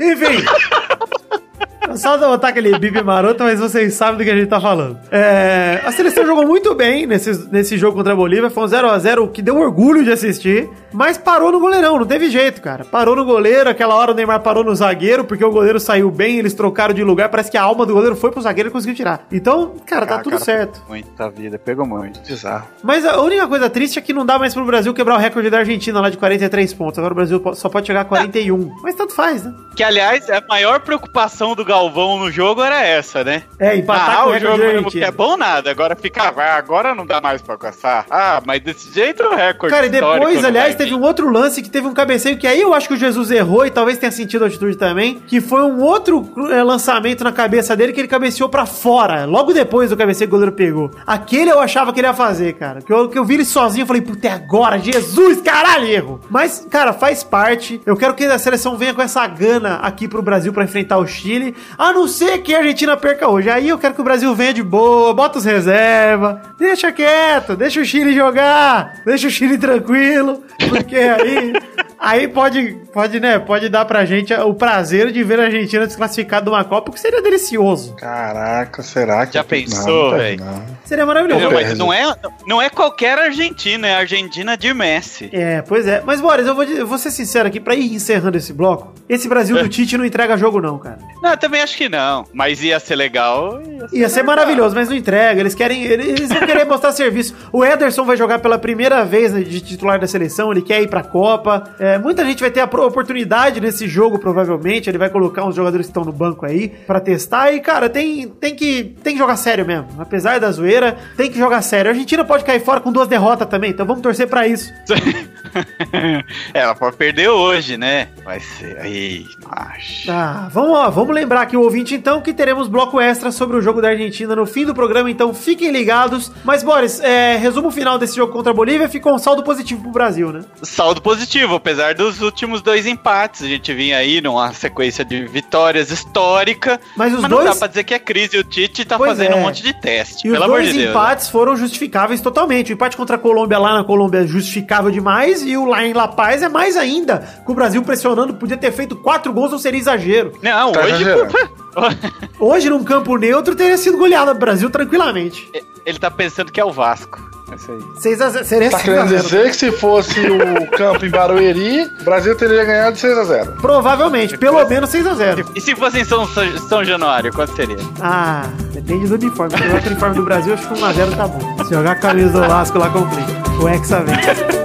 Enfim. 0.00 0.42
Só 1.96 2.16
botar 2.18 2.48
aquele 2.48 2.78
bip 2.78 3.02
maroto, 3.02 3.42
mas 3.42 3.58
vocês 3.58 3.94
sabem 3.94 4.18
do 4.18 4.24
que 4.24 4.30
a 4.30 4.36
gente 4.36 4.48
tá 4.48 4.60
falando. 4.60 4.98
É, 5.10 5.80
a 5.84 5.90
seleção 5.92 6.24
jogou 6.24 6.46
muito 6.46 6.74
bem 6.74 7.06
nesse, 7.06 7.48
nesse 7.50 7.76
jogo 7.76 7.96
contra 7.96 8.12
a 8.12 8.16
Bolívia. 8.16 8.50
Foi 8.50 8.64
um 8.64 8.66
0x0 8.66 9.30
que 9.32 9.42
deu 9.42 9.56
orgulho 9.58 10.04
de 10.04 10.12
assistir. 10.12 10.68
Mas 10.92 11.16
parou 11.16 11.52
no 11.52 11.60
goleirão, 11.60 11.98
não 11.98 12.06
teve 12.06 12.30
jeito, 12.30 12.60
cara. 12.60 12.84
Parou 12.84 13.14
no 13.16 13.24
goleiro, 13.24 13.70
aquela 13.70 13.94
hora 13.94 14.12
o 14.12 14.14
Neymar 14.14 14.40
parou 14.40 14.64
no 14.64 14.74
zagueiro, 14.74 15.24
porque 15.24 15.44
o 15.44 15.50
goleiro 15.50 15.78
saiu 15.78 16.10
bem, 16.10 16.38
eles 16.38 16.52
trocaram 16.54 16.92
de 16.92 17.02
lugar. 17.04 17.28
Parece 17.28 17.50
que 17.50 17.56
a 17.56 17.62
alma 17.62 17.86
do 17.86 17.94
goleiro 17.94 18.16
foi 18.16 18.30
pro 18.30 18.40
zagueiro 18.42 18.68
e 18.68 18.72
conseguiu 18.72 18.94
tirar. 18.96 19.26
Então, 19.30 19.74
cara, 19.86 20.06
tá 20.06 20.16
Ah, 20.16 20.18
tudo 20.18 20.32
cara, 20.32 20.44
certo. 20.44 20.82
Muita 20.88 21.30
vida, 21.30 21.58
pegou 21.58 21.86
muito. 21.86 22.20
Bizarro. 22.26 22.66
Mas 22.82 23.04
a 23.06 23.20
única 23.20 23.46
coisa 23.46 23.70
triste 23.70 23.98
é 23.98 24.02
que 24.02 24.12
não 24.12 24.26
dá 24.26 24.38
mais 24.38 24.52
pro 24.54 24.64
Brasil 24.64 24.92
quebrar 24.92 25.14
o 25.16 25.18
recorde 25.18 25.48
da 25.50 25.58
Argentina 25.58 26.00
lá 26.00 26.10
de 26.10 26.16
43 26.16 26.74
pontos. 26.74 26.98
Agora 26.98 27.12
o 27.12 27.16
Brasil 27.16 27.42
só 27.54 27.68
pode 27.68 27.86
chegar 27.86 28.00
a 28.02 28.04
41. 28.04 28.72
Mas 28.82 28.94
tanto 28.94 29.14
faz, 29.14 29.44
né? 29.44 29.54
Que, 29.76 29.84
aliás, 29.84 30.28
a 30.28 30.42
maior 30.48 30.80
preocupação 30.80 31.54
do 31.54 31.64
Galvão 31.70 32.18
no 32.18 32.32
jogo 32.32 32.62
era 32.62 32.84
essa, 32.84 33.22
né? 33.22 33.44
É, 33.56 33.76
empatar 33.76 34.22
ah, 34.22 34.26
o 34.26 34.38
jogo 34.40 34.58
que 34.58 34.64
Argentina. 34.64 35.06
é 35.06 35.10
bom 35.12 35.36
nada, 35.36 35.70
agora 35.70 35.94
fica, 35.94 36.20
ah, 36.24 36.56
agora 36.56 36.96
não 36.96 37.06
dá 37.06 37.20
mais 37.20 37.40
pra 37.40 37.54
alcançar. 37.54 38.06
Ah, 38.10 38.42
mas 38.44 38.60
desse 38.60 38.92
jeito 38.92 39.22
o 39.22 39.36
recorde 39.36 39.72
Cara, 39.72 39.86
e 39.86 39.88
depois, 39.88 40.44
aliás, 40.44 40.74
teve 40.74 40.92
um 40.94 41.02
outro 41.02 41.30
lance 41.30 41.62
que 41.62 41.70
teve 41.70 41.86
um 41.86 41.94
cabeceio 41.94 42.36
que 42.36 42.46
aí 42.46 42.60
eu 42.60 42.74
acho 42.74 42.88
que 42.88 42.94
o 42.94 42.96
Jesus 42.96 43.30
errou 43.30 43.64
e 43.64 43.70
talvez 43.70 43.98
tenha 43.98 44.10
sentido 44.10 44.42
a 44.42 44.48
atitude 44.48 44.76
também, 44.76 45.20
que 45.28 45.40
foi 45.40 45.62
um 45.62 45.80
outro 45.80 46.28
eh, 46.50 46.60
lançamento 46.60 47.22
na 47.22 47.30
cabeça 47.30 47.76
dele 47.76 47.92
que 47.92 48.00
ele 48.00 48.08
cabeceou 48.08 48.48
pra 48.48 48.66
fora, 48.66 49.24
logo 49.24 49.52
depois 49.52 49.90
do 49.90 49.96
cabeceio 49.96 50.28
que 50.28 50.34
o 50.34 50.38
goleiro 50.38 50.56
pegou. 50.56 50.90
Aquele 51.06 51.50
eu 51.52 51.60
achava 51.60 51.92
que 51.92 52.00
ele 52.00 52.08
ia 52.08 52.14
fazer, 52.14 52.54
cara. 52.54 52.82
Que 52.82 52.92
eu, 52.92 53.08
que 53.08 53.16
eu 53.16 53.24
vi 53.24 53.34
ele 53.34 53.44
sozinho, 53.44 53.84
eu 53.84 53.86
falei, 53.86 54.02
puta, 54.02 54.26
é 54.26 54.32
agora, 54.32 54.76
Jesus, 54.76 55.40
caralho, 55.40 55.86
erro. 55.86 56.20
Mas, 56.28 56.66
cara, 56.68 56.92
faz 56.92 57.22
parte. 57.22 57.80
Eu 57.86 57.96
quero 57.96 58.14
que 58.14 58.24
a 58.24 58.38
seleção 58.40 58.76
venha 58.76 58.92
com 58.92 59.02
essa 59.02 59.24
gana 59.26 59.76
aqui 59.76 60.08
pro 60.08 60.20
Brasil 60.20 60.52
pra 60.52 60.64
enfrentar 60.64 60.98
o 60.98 61.06
Chile, 61.06 61.54
a 61.78 61.92
não 61.92 62.06
ser 62.08 62.38
que 62.38 62.54
a 62.54 62.58
Argentina 62.58 62.96
perca 62.96 63.28
hoje. 63.28 63.50
Aí 63.50 63.68
eu 63.68 63.78
quero 63.78 63.94
que 63.94 64.00
o 64.00 64.04
Brasil 64.04 64.34
venha 64.34 64.52
de 64.54 64.62
boa, 64.62 65.12
bota 65.14 65.38
os 65.38 65.44
reserva, 65.44 66.42
deixa 66.58 66.92
quieto, 66.92 67.56
deixa 67.56 67.80
o 67.80 67.84
Chile 67.84 68.14
jogar, 68.14 69.00
deixa 69.04 69.26
o 69.28 69.30
Chile 69.30 69.56
tranquilo, 69.58 70.42
porque 70.68 70.96
aí 70.96 71.52
aí 71.98 72.28
pode 72.28 72.78
pode, 72.92 73.20
né, 73.20 73.38
pode 73.38 73.68
dar 73.68 73.84
pra 73.84 74.04
gente 74.04 74.32
o 74.34 74.54
prazer 74.54 75.12
de 75.12 75.22
ver 75.22 75.38
a 75.40 75.44
Argentina 75.44 75.86
desclassificada 75.86 76.44
de 76.44 76.50
uma 76.50 76.64
Copa, 76.64 76.90
o 76.90 76.94
que 76.94 77.00
seria 77.00 77.22
delicioso. 77.22 77.94
Caraca, 77.96 78.82
será 78.82 79.26
que. 79.26 79.34
Já 79.34 79.44
pensou, 79.44 80.12
não. 80.12 80.80
Seria 80.84 81.06
maravilhoso. 81.06 81.44
Não, 81.44 81.52
mas 81.52 81.78
não 81.78 81.92
é, 81.92 82.14
não 82.46 82.60
é 82.62 82.68
qualquer 82.68 83.18
Argentina, 83.18 83.86
é 83.86 83.94
a 83.94 83.98
Argentina 83.98 84.56
de 84.56 84.72
Messi. 84.74 85.30
É, 85.32 85.62
pois 85.62 85.86
é. 85.86 86.02
Mas, 86.04 86.20
Boris, 86.20 86.46
eu 86.46 86.54
vou, 86.54 86.64
dizer- 86.64 86.80
eu 86.80 86.86
vou 86.86 86.98
ser 86.98 87.10
sincero 87.10 87.46
aqui, 87.48 87.60
pra 87.60 87.74
ir 87.74 87.94
encerrando 87.94 88.36
esse 88.36 88.52
bloco, 88.52 88.92
esse 89.08 89.28
Brasil 89.28 89.56
do 89.56 89.68
Tite 89.68 89.96
não 89.96 90.04
entrega 90.04 90.36
jogo 90.36 90.60
não, 90.60 90.78
cara. 90.78 90.98
Não, 91.22 91.30
eu 91.30 91.36
também 91.50 91.62
acho 91.62 91.76
que 91.76 91.88
não. 91.88 92.24
Mas 92.32 92.62
ia 92.62 92.78
ser 92.78 92.94
legal. 92.94 93.60
Ia 93.60 93.88
ser, 93.88 93.96
Ia 93.96 94.08
ser 94.08 94.22
maravilhoso, 94.22 94.74
mas 94.74 94.88
não 94.88 94.96
entrega. 94.96 95.40
Eles 95.40 95.54
querem. 95.54 95.82
Eles 95.82 96.28
vão 96.28 96.46
querer 96.46 96.64
mostrar 96.64 96.92
serviço. 96.92 97.34
O 97.52 97.64
Ederson 97.64 98.04
vai 98.04 98.16
jogar 98.16 98.38
pela 98.38 98.56
primeira 98.56 99.04
vez 99.04 99.32
de 99.32 99.60
titular 99.60 99.98
da 99.98 100.06
seleção, 100.06 100.52
ele 100.52 100.62
quer 100.62 100.80
ir 100.80 100.88
pra 100.88 101.02
Copa. 101.02 101.74
É, 101.80 101.98
muita 101.98 102.24
gente 102.24 102.40
vai 102.40 102.50
ter 102.50 102.60
a 102.60 102.64
oportunidade 102.64 103.60
nesse 103.60 103.88
jogo, 103.88 104.18
provavelmente. 104.18 104.88
Ele 104.88 104.98
vai 104.98 105.10
colocar 105.10 105.44
uns 105.44 105.56
jogadores 105.56 105.86
que 105.86 105.90
estão 105.90 106.04
no 106.04 106.12
banco 106.12 106.46
aí 106.46 106.68
pra 106.86 107.00
testar. 107.00 107.52
E, 107.52 107.60
cara, 107.60 107.88
tem, 107.88 108.28
tem, 108.28 108.54
que, 108.54 108.94
tem 109.02 109.14
que 109.14 109.18
jogar 109.18 109.36
sério 109.36 109.66
mesmo. 109.66 109.88
Apesar 109.98 110.38
da 110.38 110.52
zoeira, 110.52 110.96
tem 111.16 111.30
que 111.30 111.38
jogar 111.38 111.62
sério. 111.62 111.90
A 111.90 111.92
Argentina 111.92 112.24
pode 112.24 112.44
cair 112.44 112.60
fora 112.60 112.80
com 112.80 112.92
duas 112.92 113.08
derrotas 113.08 113.48
também, 113.48 113.70
então 113.70 113.84
vamos 113.84 114.02
torcer 114.02 114.28
pra 114.28 114.46
isso. 114.46 114.72
Ela 116.54 116.74
pode 116.74 116.96
perder 116.96 117.28
hoje, 117.28 117.76
né? 117.76 118.08
Vai 118.24 118.40
ser. 118.40 118.78
Aí, 118.80 119.26
macho. 119.46 120.10
Ah, 120.10 120.48
vamos 120.52 120.72
lá, 120.72 120.88
vamos 120.88 121.14
lembrar 121.14 121.42
aqui 121.42 121.56
o 121.56 121.62
ouvinte 121.62 121.94
então 121.94 122.20
que 122.20 122.32
teremos 122.32 122.68
bloco 122.68 123.00
extra 123.00 123.30
sobre 123.30 123.56
o 123.56 123.62
jogo 123.62 123.80
da 123.80 123.88
Argentina 123.88 124.34
no 124.36 124.46
fim 124.46 124.64
do 124.64 124.74
programa, 124.74 125.10
então 125.10 125.32
fiquem 125.34 125.70
ligados. 125.70 126.30
Mas, 126.44 126.62
Boris, 126.62 127.00
é, 127.00 127.36
resumo 127.36 127.70
final 127.70 127.98
desse 127.98 128.16
jogo 128.16 128.32
contra 128.32 128.50
a 128.52 128.54
Bolívia, 128.54 128.88
ficou 128.88 129.14
um 129.14 129.18
saldo 129.18 129.42
positivo 129.42 129.82
pro 129.82 129.90
Brasil, 129.90 130.32
né? 130.32 130.40
Saldo 130.62 131.00
positivo, 131.02 131.54
apesar 131.56 131.94
dos 131.94 132.20
últimos 132.20 132.62
dois 132.62 132.86
empates. 132.86 133.42
A 133.42 133.46
gente 133.48 133.72
vinha 133.72 133.96
aí 133.96 134.20
numa 134.20 134.52
sequência 134.52 135.04
de 135.04 135.26
vitórias 135.26 135.90
histórica. 135.90 136.80
Mas 136.96 137.14
os 137.14 137.22
não 137.22 137.28
dois- 137.28 137.44
dá 137.44 137.54
pra 137.54 137.66
dizer 137.68 137.84
que 137.84 137.94
é 137.94 137.98
crise. 137.98 138.38
O 138.38 138.44
Tite 138.44 138.84
tá 138.84 138.96
Pois 138.96 139.10
fazendo 139.10 139.32
é. 139.32 139.36
um 139.36 139.42
monte 139.42 139.62
de 139.62 139.72
teste. 139.80 140.26
E 140.26 140.30
os 140.30 140.34
pelo 140.34 140.44
amor 140.44 140.60
dois 140.62 140.72
de 140.72 140.84
empates 140.86 141.28
foram 141.28 141.56
justificáveis 141.56 142.20
totalmente. 142.20 142.72
O 142.72 142.74
empate 142.74 142.96
contra 142.96 143.16
a 143.16 143.18
Colômbia 143.18 143.58
lá 143.58 143.74
na 143.74 143.84
Colômbia 143.84 144.20
é 144.20 144.26
justificável 144.26 144.90
demais, 144.90 145.39
e 145.42 145.56
o 145.56 145.64
lá 145.64 145.84
em 145.84 145.92
La 145.92 146.08
Paz 146.08 146.42
é 146.42 146.48
mais 146.48 146.76
ainda. 146.76 147.18
Com 147.44 147.52
o 147.52 147.54
Brasil 147.54 147.82
pressionando, 147.82 148.34
podia 148.34 148.56
ter 148.56 148.72
feito 148.72 148.96
quatro 148.96 149.32
gols, 149.32 149.50
não 149.52 149.58
seria 149.58 149.80
exagero. 149.80 150.32
Não, 150.42 150.72
Tá 150.72 150.80
hoje. 150.80 151.04
Hoje, 152.40 152.68
num 152.68 152.82
campo 152.82 153.16
neutro, 153.16 153.54
teria 153.54 153.78
sido 153.78 153.96
goleado 153.96 154.32
o 154.32 154.34
Brasil 154.34 154.68
tranquilamente. 154.70 155.48
Ele 155.86 155.98
tá 156.00 156.10
pensando 156.10 156.50
que 156.50 156.60
é 156.60 156.64
o 156.64 156.72
Vasco. 156.72 157.20
É 157.50 157.54
isso 157.54 157.70
aí. 157.70 157.78
6 158.00 158.20
a 158.20 158.28
0 158.30 158.44
seria 158.44 158.70
Tá 158.70 158.78
6 158.78 158.88
a 158.88 158.92
querendo 158.92 159.08
0. 159.10 159.22
dizer 159.22 159.50
que 159.50 159.56
se 159.56 159.72
fosse 159.72 160.20
o 160.20 160.66
campo 160.76 161.04
em 161.06 161.10
Barueri, 161.10 161.84
o 162.00 162.04
Brasil 162.04 162.34
teria 162.36 162.64
ganhado 162.64 162.94
de 162.94 163.00
6 163.00 163.18
a 163.18 163.24
0 163.24 163.52
Provavelmente, 163.60 164.36
pelo 164.36 164.64
menos 164.66 164.90
6 164.90 165.06
a 165.06 165.14
0 165.14 165.44
E 165.54 165.60
se 165.60 165.74
fosse 165.76 166.00
em 166.00 166.04
São, 166.04 166.26
São 166.68 166.84
Januário, 166.84 167.32
quanto 167.32 167.54
seria? 167.54 167.78
Ah, 168.00 168.46
depende 168.72 169.06
do 169.06 169.14
uniforme. 169.14 169.56
Se 169.56 169.62
o 169.64 169.86
uniforme 169.90 170.14
do 170.16 170.24
Brasil, 170.24 170.54
acho 170.54 170.68
que 170.68 170.74
1x0 170.74 171.16
tá 171.16 171.28
bom. 171.28 171.64
Se 171.64 171.74
jogar 171.74 171.92
a 171.92 171.96
camisa 171.96 172.40
do 172.40 172.48
Vasco 172.48 172.78
lá, 172.78 172.90
complica. 172.90 173.30
O 173.62 173.68
Hexa 173.68 174.00
vem. 174.00 174.59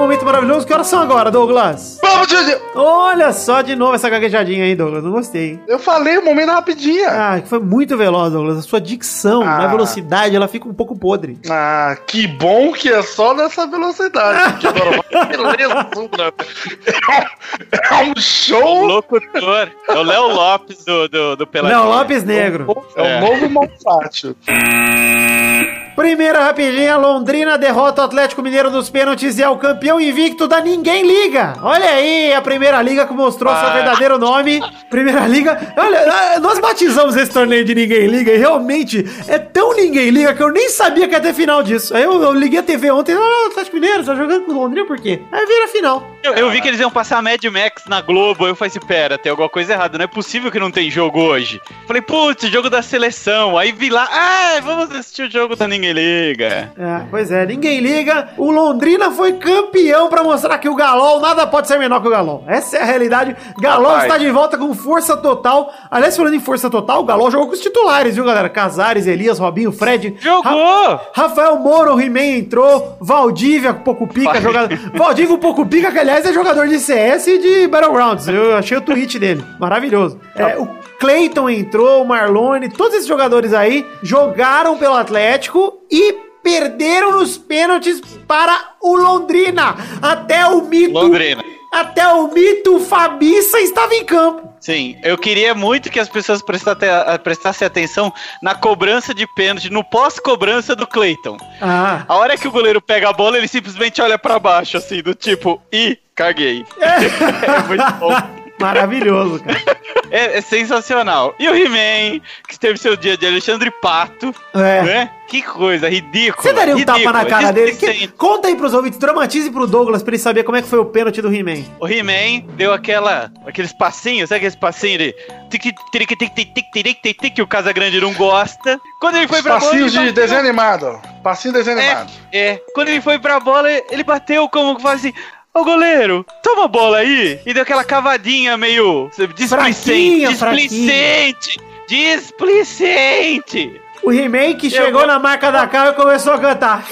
Momento 0.00 0.24
maravilhoso. 0.24 0.66
Que 0.66 0.72
horas 0.72 0.86
são 0.86 1.00
agora, 1.00 1.30
Douglas? 1.30 1.98
Vamos, 2.02 2.26
Didi! 2.28 2.56
Olha 2.74 3.32
só 3.32 3.60
de 3.62 3.74
novo 3.76 3.94
essa 3.94 4.08
gaguejadinha 4.08 4.64
aí, 4.64 4.74
Douglas. 4.74 5.02
Não 5.04 5.10
gostei, 5.12 5.50
hein? 5.50 5.60
Eu 5.68 5.78
falei 5.78 6.18
o 6.18 6.24
momento 6.24 6.50
rapidinha. 6.50 7.08
Ah, 7.10 7.40
que 7.40 7.48
foi 7.48 7.58
muito 7.60 7.96
veloz, 7.96 8.32
Douglas. 8.32 8.58
A 8.58 8.62
sua 8.62 8.80
dicção, 8.80 9.42
Ah. 9.42 9.58
na 9.58 9.66
velocidade, 9.68 10.34
ela 10.34 10.48
fica 10.48 10.68
um 10.68 10.74
pouco 10.74 10.96
podre. 10.98 11.38
Ah, 11.50 11.96
que 12.06 12.26
bom 12.26 12.72
que 12.72 12.88
é 12.88 13.02
só 13.02 13.34
nessa 13.34 13.66
velocidade. 13.66 14.58
Que 14.58 14.68
beleza. 14.72 15.86
É 17.90 17.94
um 18.04 18.12
O 18.16 18.20
show. 18.20 18.86
locutor. 18.86 19.68
É 19.88 19.92
o 19.92 20.02
Léo 20.02 20.28
Lopes 20.34 20.84
do, 20.84 21.08
do, 21.08 21.36
do 21.36 21.46
Peladinha. 21.46 21.80
Léo 21.82 21.90
Lopes 21.90 22.24
Negro. 22.24 22.84
É 22.96 23.02
o 23.02 23.04
É. 23.06 23.20
novo 23.20 23.48
Malfátio. 23.50 24.36
Primeira 26.00 26.42
rapidinha, 26.44 26.96
Londrina 26.96 27.58
derrota 27.58 28.00
o 28.00 28.04
Atlético 28.06 28.40
Mineiro 28.40 28.70
nos 28.70 28.88
pênaltis 28.88 29.36
e 29.38 29.42
é 29.42 29.48
o 29.50 29.58
campeão 29.58 30.00
invicto 30.00 30.48
da 30.48 30.58
Ninguém 30.58 31.06
Liga. 31.06 31.52
Olha 31.62 31.90
aí, 31.90 32.32
a 32.32 32.40
Primeira 32.40 32.80
Liga 32.80 33.06
que 33.06 33.12
mostrou 33.12 33.54
seu 33.54 33.66
Ah. 33.68 33.74
verdadeiro 33.74 34.16
nome. 34.16 34.62
Primeira 34.88 35.26
Liga. 35.26 35.74
Olha, 35.76 36.10
ah, 36.10 36.40
nós 36.40 36.58
batizamos 36.58 37.14
esse 37.16 37.30
torneio 37.30 37.66
de 37.66 37.74
Ninguém 37.74 38.06
Liga 38.06 38.32
e 38.32 38.38
realmente 38.38 39.04
é 39.28 39.38
tão 39.38 39.74
Ninguém 39.76 40.08
Liga 40.08 40.32
que 40.32 40.42
eu 40.42 40.50
nem 40.50 40.70
sabia 40.70 41.06
que 41.06 41.12
ia 41.14 41.20
ter 41.20 41.34
final 41.34 41.62
disso. 41.62 41.94
Aí 41.94 42.02
eu, 42.02 42.22
eu 42.22 42.32
liguei 42.32 42.60
a 42.60 42.62
TV 42.62 42.90
ontem, 42.90 43.14
ah, 43.14 43.48
Atlético 43.50 43.76
Mineiro, 43.76 44.02
tá 44.02 44.14
jogando 44.14 44.46
com 44.46 44.52
o 44.52 44.54
Londrina 44.54 44.86
por 44.86 44.98
quê? 44.98 45.20
Aí 45.30 45.44
vira 45.44 45.68
final. 45.68 46.02
Eu, 46.22 46.32
eu 46.34 46.50
vi 46.50 46.62
que 46.62 46.68
eles 46.68 46.80
iam 46.80 46.90
passar 46.90 47.22
Mad 47.22 47.42
Max 47.44 47.84
na 47.86 48.00
Globo. 48.00 48.46
Eu 48.46 48.54
falei 48.56 48.70
assim: 48.70 48.80
pera, 48.86 49.18
tem 49.18 49.30
alguma 49.30 49.48
coisa 49.50 49.72
errada. 49.74 49.98
Não 49.98 50.04
é 50.04 50.08
possível 50.08 50.50
que 50.50 50.58
não 50.58 50.70
tem 50.70 50.90
jogo 50.90 51.20
hoje. 51.20 51.60
Falei, 51.86 52.00
putz, 52.02 52.48
jogo 52.48 52.68
da 52.70 52.80
seleção. 52.82 53.56
Aí 53.58 53.70
vi 53.72 53.90
lá, 53.90 54.08
ah, 54.10 54.60
vamos 54.62 54.90
assistir 54.94 55.22
o 55.28 55.30
jogo 55.30 55.56
da 55.56 55.66
Ninguém 55.68 55.89
Liga. 55.92 56.70
É, 56.78 57.00
pois 57.10 57.30
é, 57.30 57.46
ninguém 57.46 57.80
liga. 57.80 58.28
O 58.36 58.50
Londrina 58.50 59.10
foi 59.10 59.34
campeão 59.34 60.08
pra 60.08 60.22
mostrar 60.22 60.58
que 60.58 60.68
o 60.68 60.74
Galol 60.74 61.20
nada 61.20 61.46
pode 61.46 61.68
ser 61.68 61.78
menor 61.78 62.00
que 62.00 62.08
o 62.08 62.10
Galol. 62.10 62.44
Essa 62.46 62.78
é 62.78 62.82
a 62.82 62.84
realidade. 62.84 63.36
Galol 63.60 63.86
Rapaz. 63.92 64.04
está 64.04 64.18
de 64.18 64.30
volta 64.30 64.56
com 64.58 64.72
força 64.74 65.16
total. 65.16 65.72
Aliás, 65.90 66.16
falando 66.16 66.34
em 66.34 66.40
força 66.40 66.68
total, 66.70 67.00
o 67.00 67.04
Galol 67.04 67.30
jogou 67.30 67.48
com 67.48 67.52
os 67.54 67.60
titulares, 67.60 68.14
viu, 68.14 68.24
galera? 68.24 68.48
Casares, 68.48 69.06
Elias, 69.06 69.38
Robinho, 69.38 69.72
Fred. 69.72 70.16
Jogou! 70.20 70.42
Ra- 70.52 71.00
Rafael 71.14 71.56
Moro, 71.56 72.00
He-Man 72.00 72.38
entrou. 72.38 72.96
Valdívia, 73.00 73.74
pouco 73.74 74.06
pica, 74.06 74.40
jogador. 74.40 74.76
Valdívia, 74.94 75.38
pouco 75.38 75.66
pica, 75.66 75.90
que 75.90 75.98
aliás 75.98 76.24
é 76.24 76.32
jogador 76.32 76.66
de 76.68 76.78
CS 76.78 77.26
e 77.26 77.38
de 77.38 77.68
Battlegrounds. 77.68 78.28
Eu 78.28 78.56
achei 78.56 78.76
o 78.76 78.80
tweet 78.80 79.18
dele. 79.18 79.44
Maravilhoso. 79.58 80.20
É, 80.36 80.56
o 80.58 80.68
Clayton 81.00 81.48
entrou, 81.48 82.04
Marlone, 82.04 82.68
todos 82.68 82.94
esses 82.94 83.08
jogadores 83.08 83.54
aí 83.54 83.86
jogaram 84.02 84.76
pelo 84.76 84.94
Atlético 84.94 85.80
e 85.90 86.12
perderam 86.42 87.12
nos 87.12 87.38
pênaltis 87.38 88.02
para 88.28 88.74
o 88.82 88.94
Londrina. 88.96 89.74
Até 90.02 90.46
o 90.46 90.60
mito. 90.60 90.92
Londrina. 90.92 91.42
Até 91.72 92.06
o 92.06 92.28
mito 92.28 92.80
Fabiça 92.80 93.60
estava 93.60 93.94
em 93.94 94.04
campo. 94.04 94.52
Sim, 94.60 94.98
eu 95.02 95.16
queria 95.16 95.54
muito 95.54 95.88
que 95.88 95.98
as 96.00 96.08
pessoas 96.08 96.42
prestassem, 96.42 96.88
prestassem 97.24 97.66
atenção 97.66 98.12
na 98.42 98.54
cobrança 98.54 99.14
de 99.14 99.26
pênalti, 99.34 99.70
no 99.70 99.82
pós-cobrança 99.82 100.76
do 100.76 100.86
Cleiton. 100.86 101.38
Ah. 101.62 102.04
A 102.06 102.16
hora 102.16 102.36
que 102.36 102.46
o 102.46 102.50
goleiro 102.50 102.82
pega 102.82 103.08
a 103.08 103.12
bola, 103.12 103.38
ele 103.38 103.48
simplesmente 103.48 104.02
olha 104.02 104.18
pra 104.18 104.38
baixo, 104.38 104.76
assim, 104.76 105.00
do 105.00 105.14
tipo, 105.14 105.62
ih, 105.72 105.96
caguei. 106.14 106.66
É 106.78 107.62
muito 107.66 107.92
bom. 107.94 108.39
Maravilhoso, 108.60 109.42
cara. 109.42 109.80
É, 110.10 110.38
é, 110.38 110.40
sensacional. 110.40 111.36
E 111.38 111.48
o 111.48 111.54
He-Man, 111.54 112.20
que 112.48 112.58
teve 112.58 112.76
seu 112.78 112.96
dia 112.96 113.16
de 113.16 113.26
Alexandre 113.26 113.70
Pato. 113.70 114.34
É. 114.52 114.82
Né? 114.82 115.10
Que 115.28 115.40
coisa, 115.40 115.88
ridículo. 115.88 116.42
Você 116.42 116.52
daria 116.52 116.74
um 116.74 116.78
ridícula, 116.78 117.04
tapa 117.04 117.12
na 117.12 117.24
cara 117.24 117.52
dele? 117.52 117.76
Que, 117.76 118.08
conta 118.08 118.48
aí 118.48 118.56
pros 118.56 118.74
ouvintes, 118.74 118.98
dramatize 118.98 119.48
pro 119.50 119.68
Douglas 119.68 120.02
pra 120.02 120.10
ele 120.10 120.20
saber 120.20 120.42
como 120.42 120.56
é 120.56 120.62
que 120.62 120.68
foi 120.68 120.80
o 120.80 120.86
pênalti 120.86 121.22
do 121.22 121.32
He-Man. 121.32 121.64
O 121.78 121.86
He-Man 121.86 122.44
deu 122.56 122.72
aquela, 122.72 123.30
aqueles 123.46 123.72
passinhos, 123.72 124.28
sabe 124.28 124.38
aqueles 124.38 124.56
passinhos 124.56 124.98
de 124.98 125.14
que 127.30 127.42
o 127.42 127.46
Casa 127.46 127.72
Grande 127.72 128.00
não 128.00 128.12
gosta. 128.14 128.80
Quando 129.00 129.16
ele 129.16 129.28
foi 129.28 129.42
pra 129.42 129.58
bola. 129.58 129.70
Passinho 129.70 129.88
de 129.88 130.12
desanimado, 130.12 130.14
desenho 130.14 130.40
animado. 130.40 131.02
Passinho 131.22 131.54
desenho 131.54 131.78
animado. 131.78 132.10
É, 132.32 132.48
é, 132.48 132.62
Quando 132.74 132.88
ele 132.88 133.00
foi 133.00 133.18
pra 133.18 133.38
bola, 133.38 133.70
ele 133.70 134.02
bateu 134.02 134.48
como 134.48 134.74
que 134.74 134.82
faz 134.82 135.00
assim. 135.00 135.12
Ô 135.52 135.64
goleiro, 135.64 136.24
toma 136.42 136.64
a 136.64 136.68
bola 136.68 136.98
aí. 136.98 137.40
E 137.44 137.52
deu 137.52 137.62
aquela 137.64 137.82
cavadinha 137.84 138.56
meio 138.56 139.10
displicente. 139.34 139.48
Fraquinha, 139.48 140.28
Displicente. 140.28 141.60
Displicente. 141.88 143.80
O 144.02 144.12
He-Man 144.12 144.54
que 144.54 144.66
Eu 144.68 144.70
chegou 144.70 145.00
vou- 145.00 145.06
na 145.06 145.18
marca 145.18 145.50
da 145.50 145.66
cara 145.66 145.90
e 145.90 145.94
começou 145.94 146.32
a 146.34 146.38
cantar. 146.38 146.86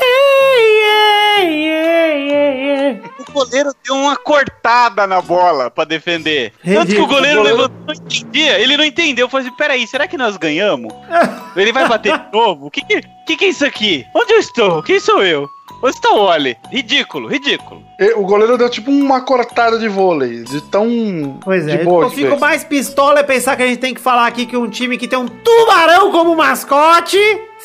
Hey. 1.38 3.00
O 3.28 3.32
goleiro 3.32 3.70
deu 3.84 3.94
uma 3.94 4.16
cortada 4.16 5.06
na 5.06 5.22
bola 5.22 5.70
pra 5.70 5.84
defender. 5.84 6.52
Tanto 6.64 6.92
que 6.94 7.00
o 7.00 7.06
goleiro 7.06 7.40
O 7.40 7.42
goleiro- 7.44 7.62
levantou 7.62 7.84
não 7.86 7.94
entendia. 7.94 8.58
Ele 8.58 8.76
não 8.76 8.84
entendeu. 8.84 9.26
Eu 9.26 9.30
falei 9.30 9.46
assim: 9.46 9.56
peraí, 9.56 9.86
será 9.86 10.08
que 10.08 10.18
nós 10.18 10.36
ganhamos? 10.36 10.92
Ele 11.56 11.72
vai 11.72 11.86
bater 11.88 12.18
de 12.18 12.32
novo? 12.32 12.66
O 12.66 12.70
que, 12.70 12.82
que, 12.82 13.00
que 13.26 13.36
que 13.36 13.44
é 13.44 13.48
isso 13.48 13.64
aqui? 13.64 14.04
Onde 14.14 14.32
eu 14.34 14.38
estou? 14.40 14.82
Quem 14.82 14.98
sou 14.98 15.22
eu? 15.22 15.48
Onde 15.82 15.94
está 15.94 16.10
o 16.10 16.18
Oli? 16.18 16.56
Ridículo, 16.70 17.28
ridículo. 17.28 17.82
E 17.98 18.12
O 18.14 18.22
goleiro 18.22 18.58
deu 18.58 18.68
tipo 18.68 18.90
uma 18.90 19.20
cortada 19.20 19.78
de 19.78 19.88
vôlei. 19.88 20.42
De 20.42 20.60
tão. 20.62 21.38
Pois 21.40 21.66
é, 21.68 21.76
de 21.76 21.78
eu 21.78 21.84
boa 21.84 22.08
que 22.10 22.16
fico 22.16 22.38
mais 22.38 22.64
pistola 22.64 23.20
é 23.20 23.22
pensar 23.22 23.56
que 23.56 23.62
a 23.62 23.66
gente 23.66 23.78
tem 23.78 23.94
que 23.94 24.00
falar 24.00 24.26
aqui 24.26 24.44
que 24.44 24.56
um 24.56 24.68
time 24.68 24.98
que 24.98 25.06
tem 25.06 25.18
um 25.18 25.28
tubarão 25.28 26.10
como 26.10 26.34
mascote 26.34 27.18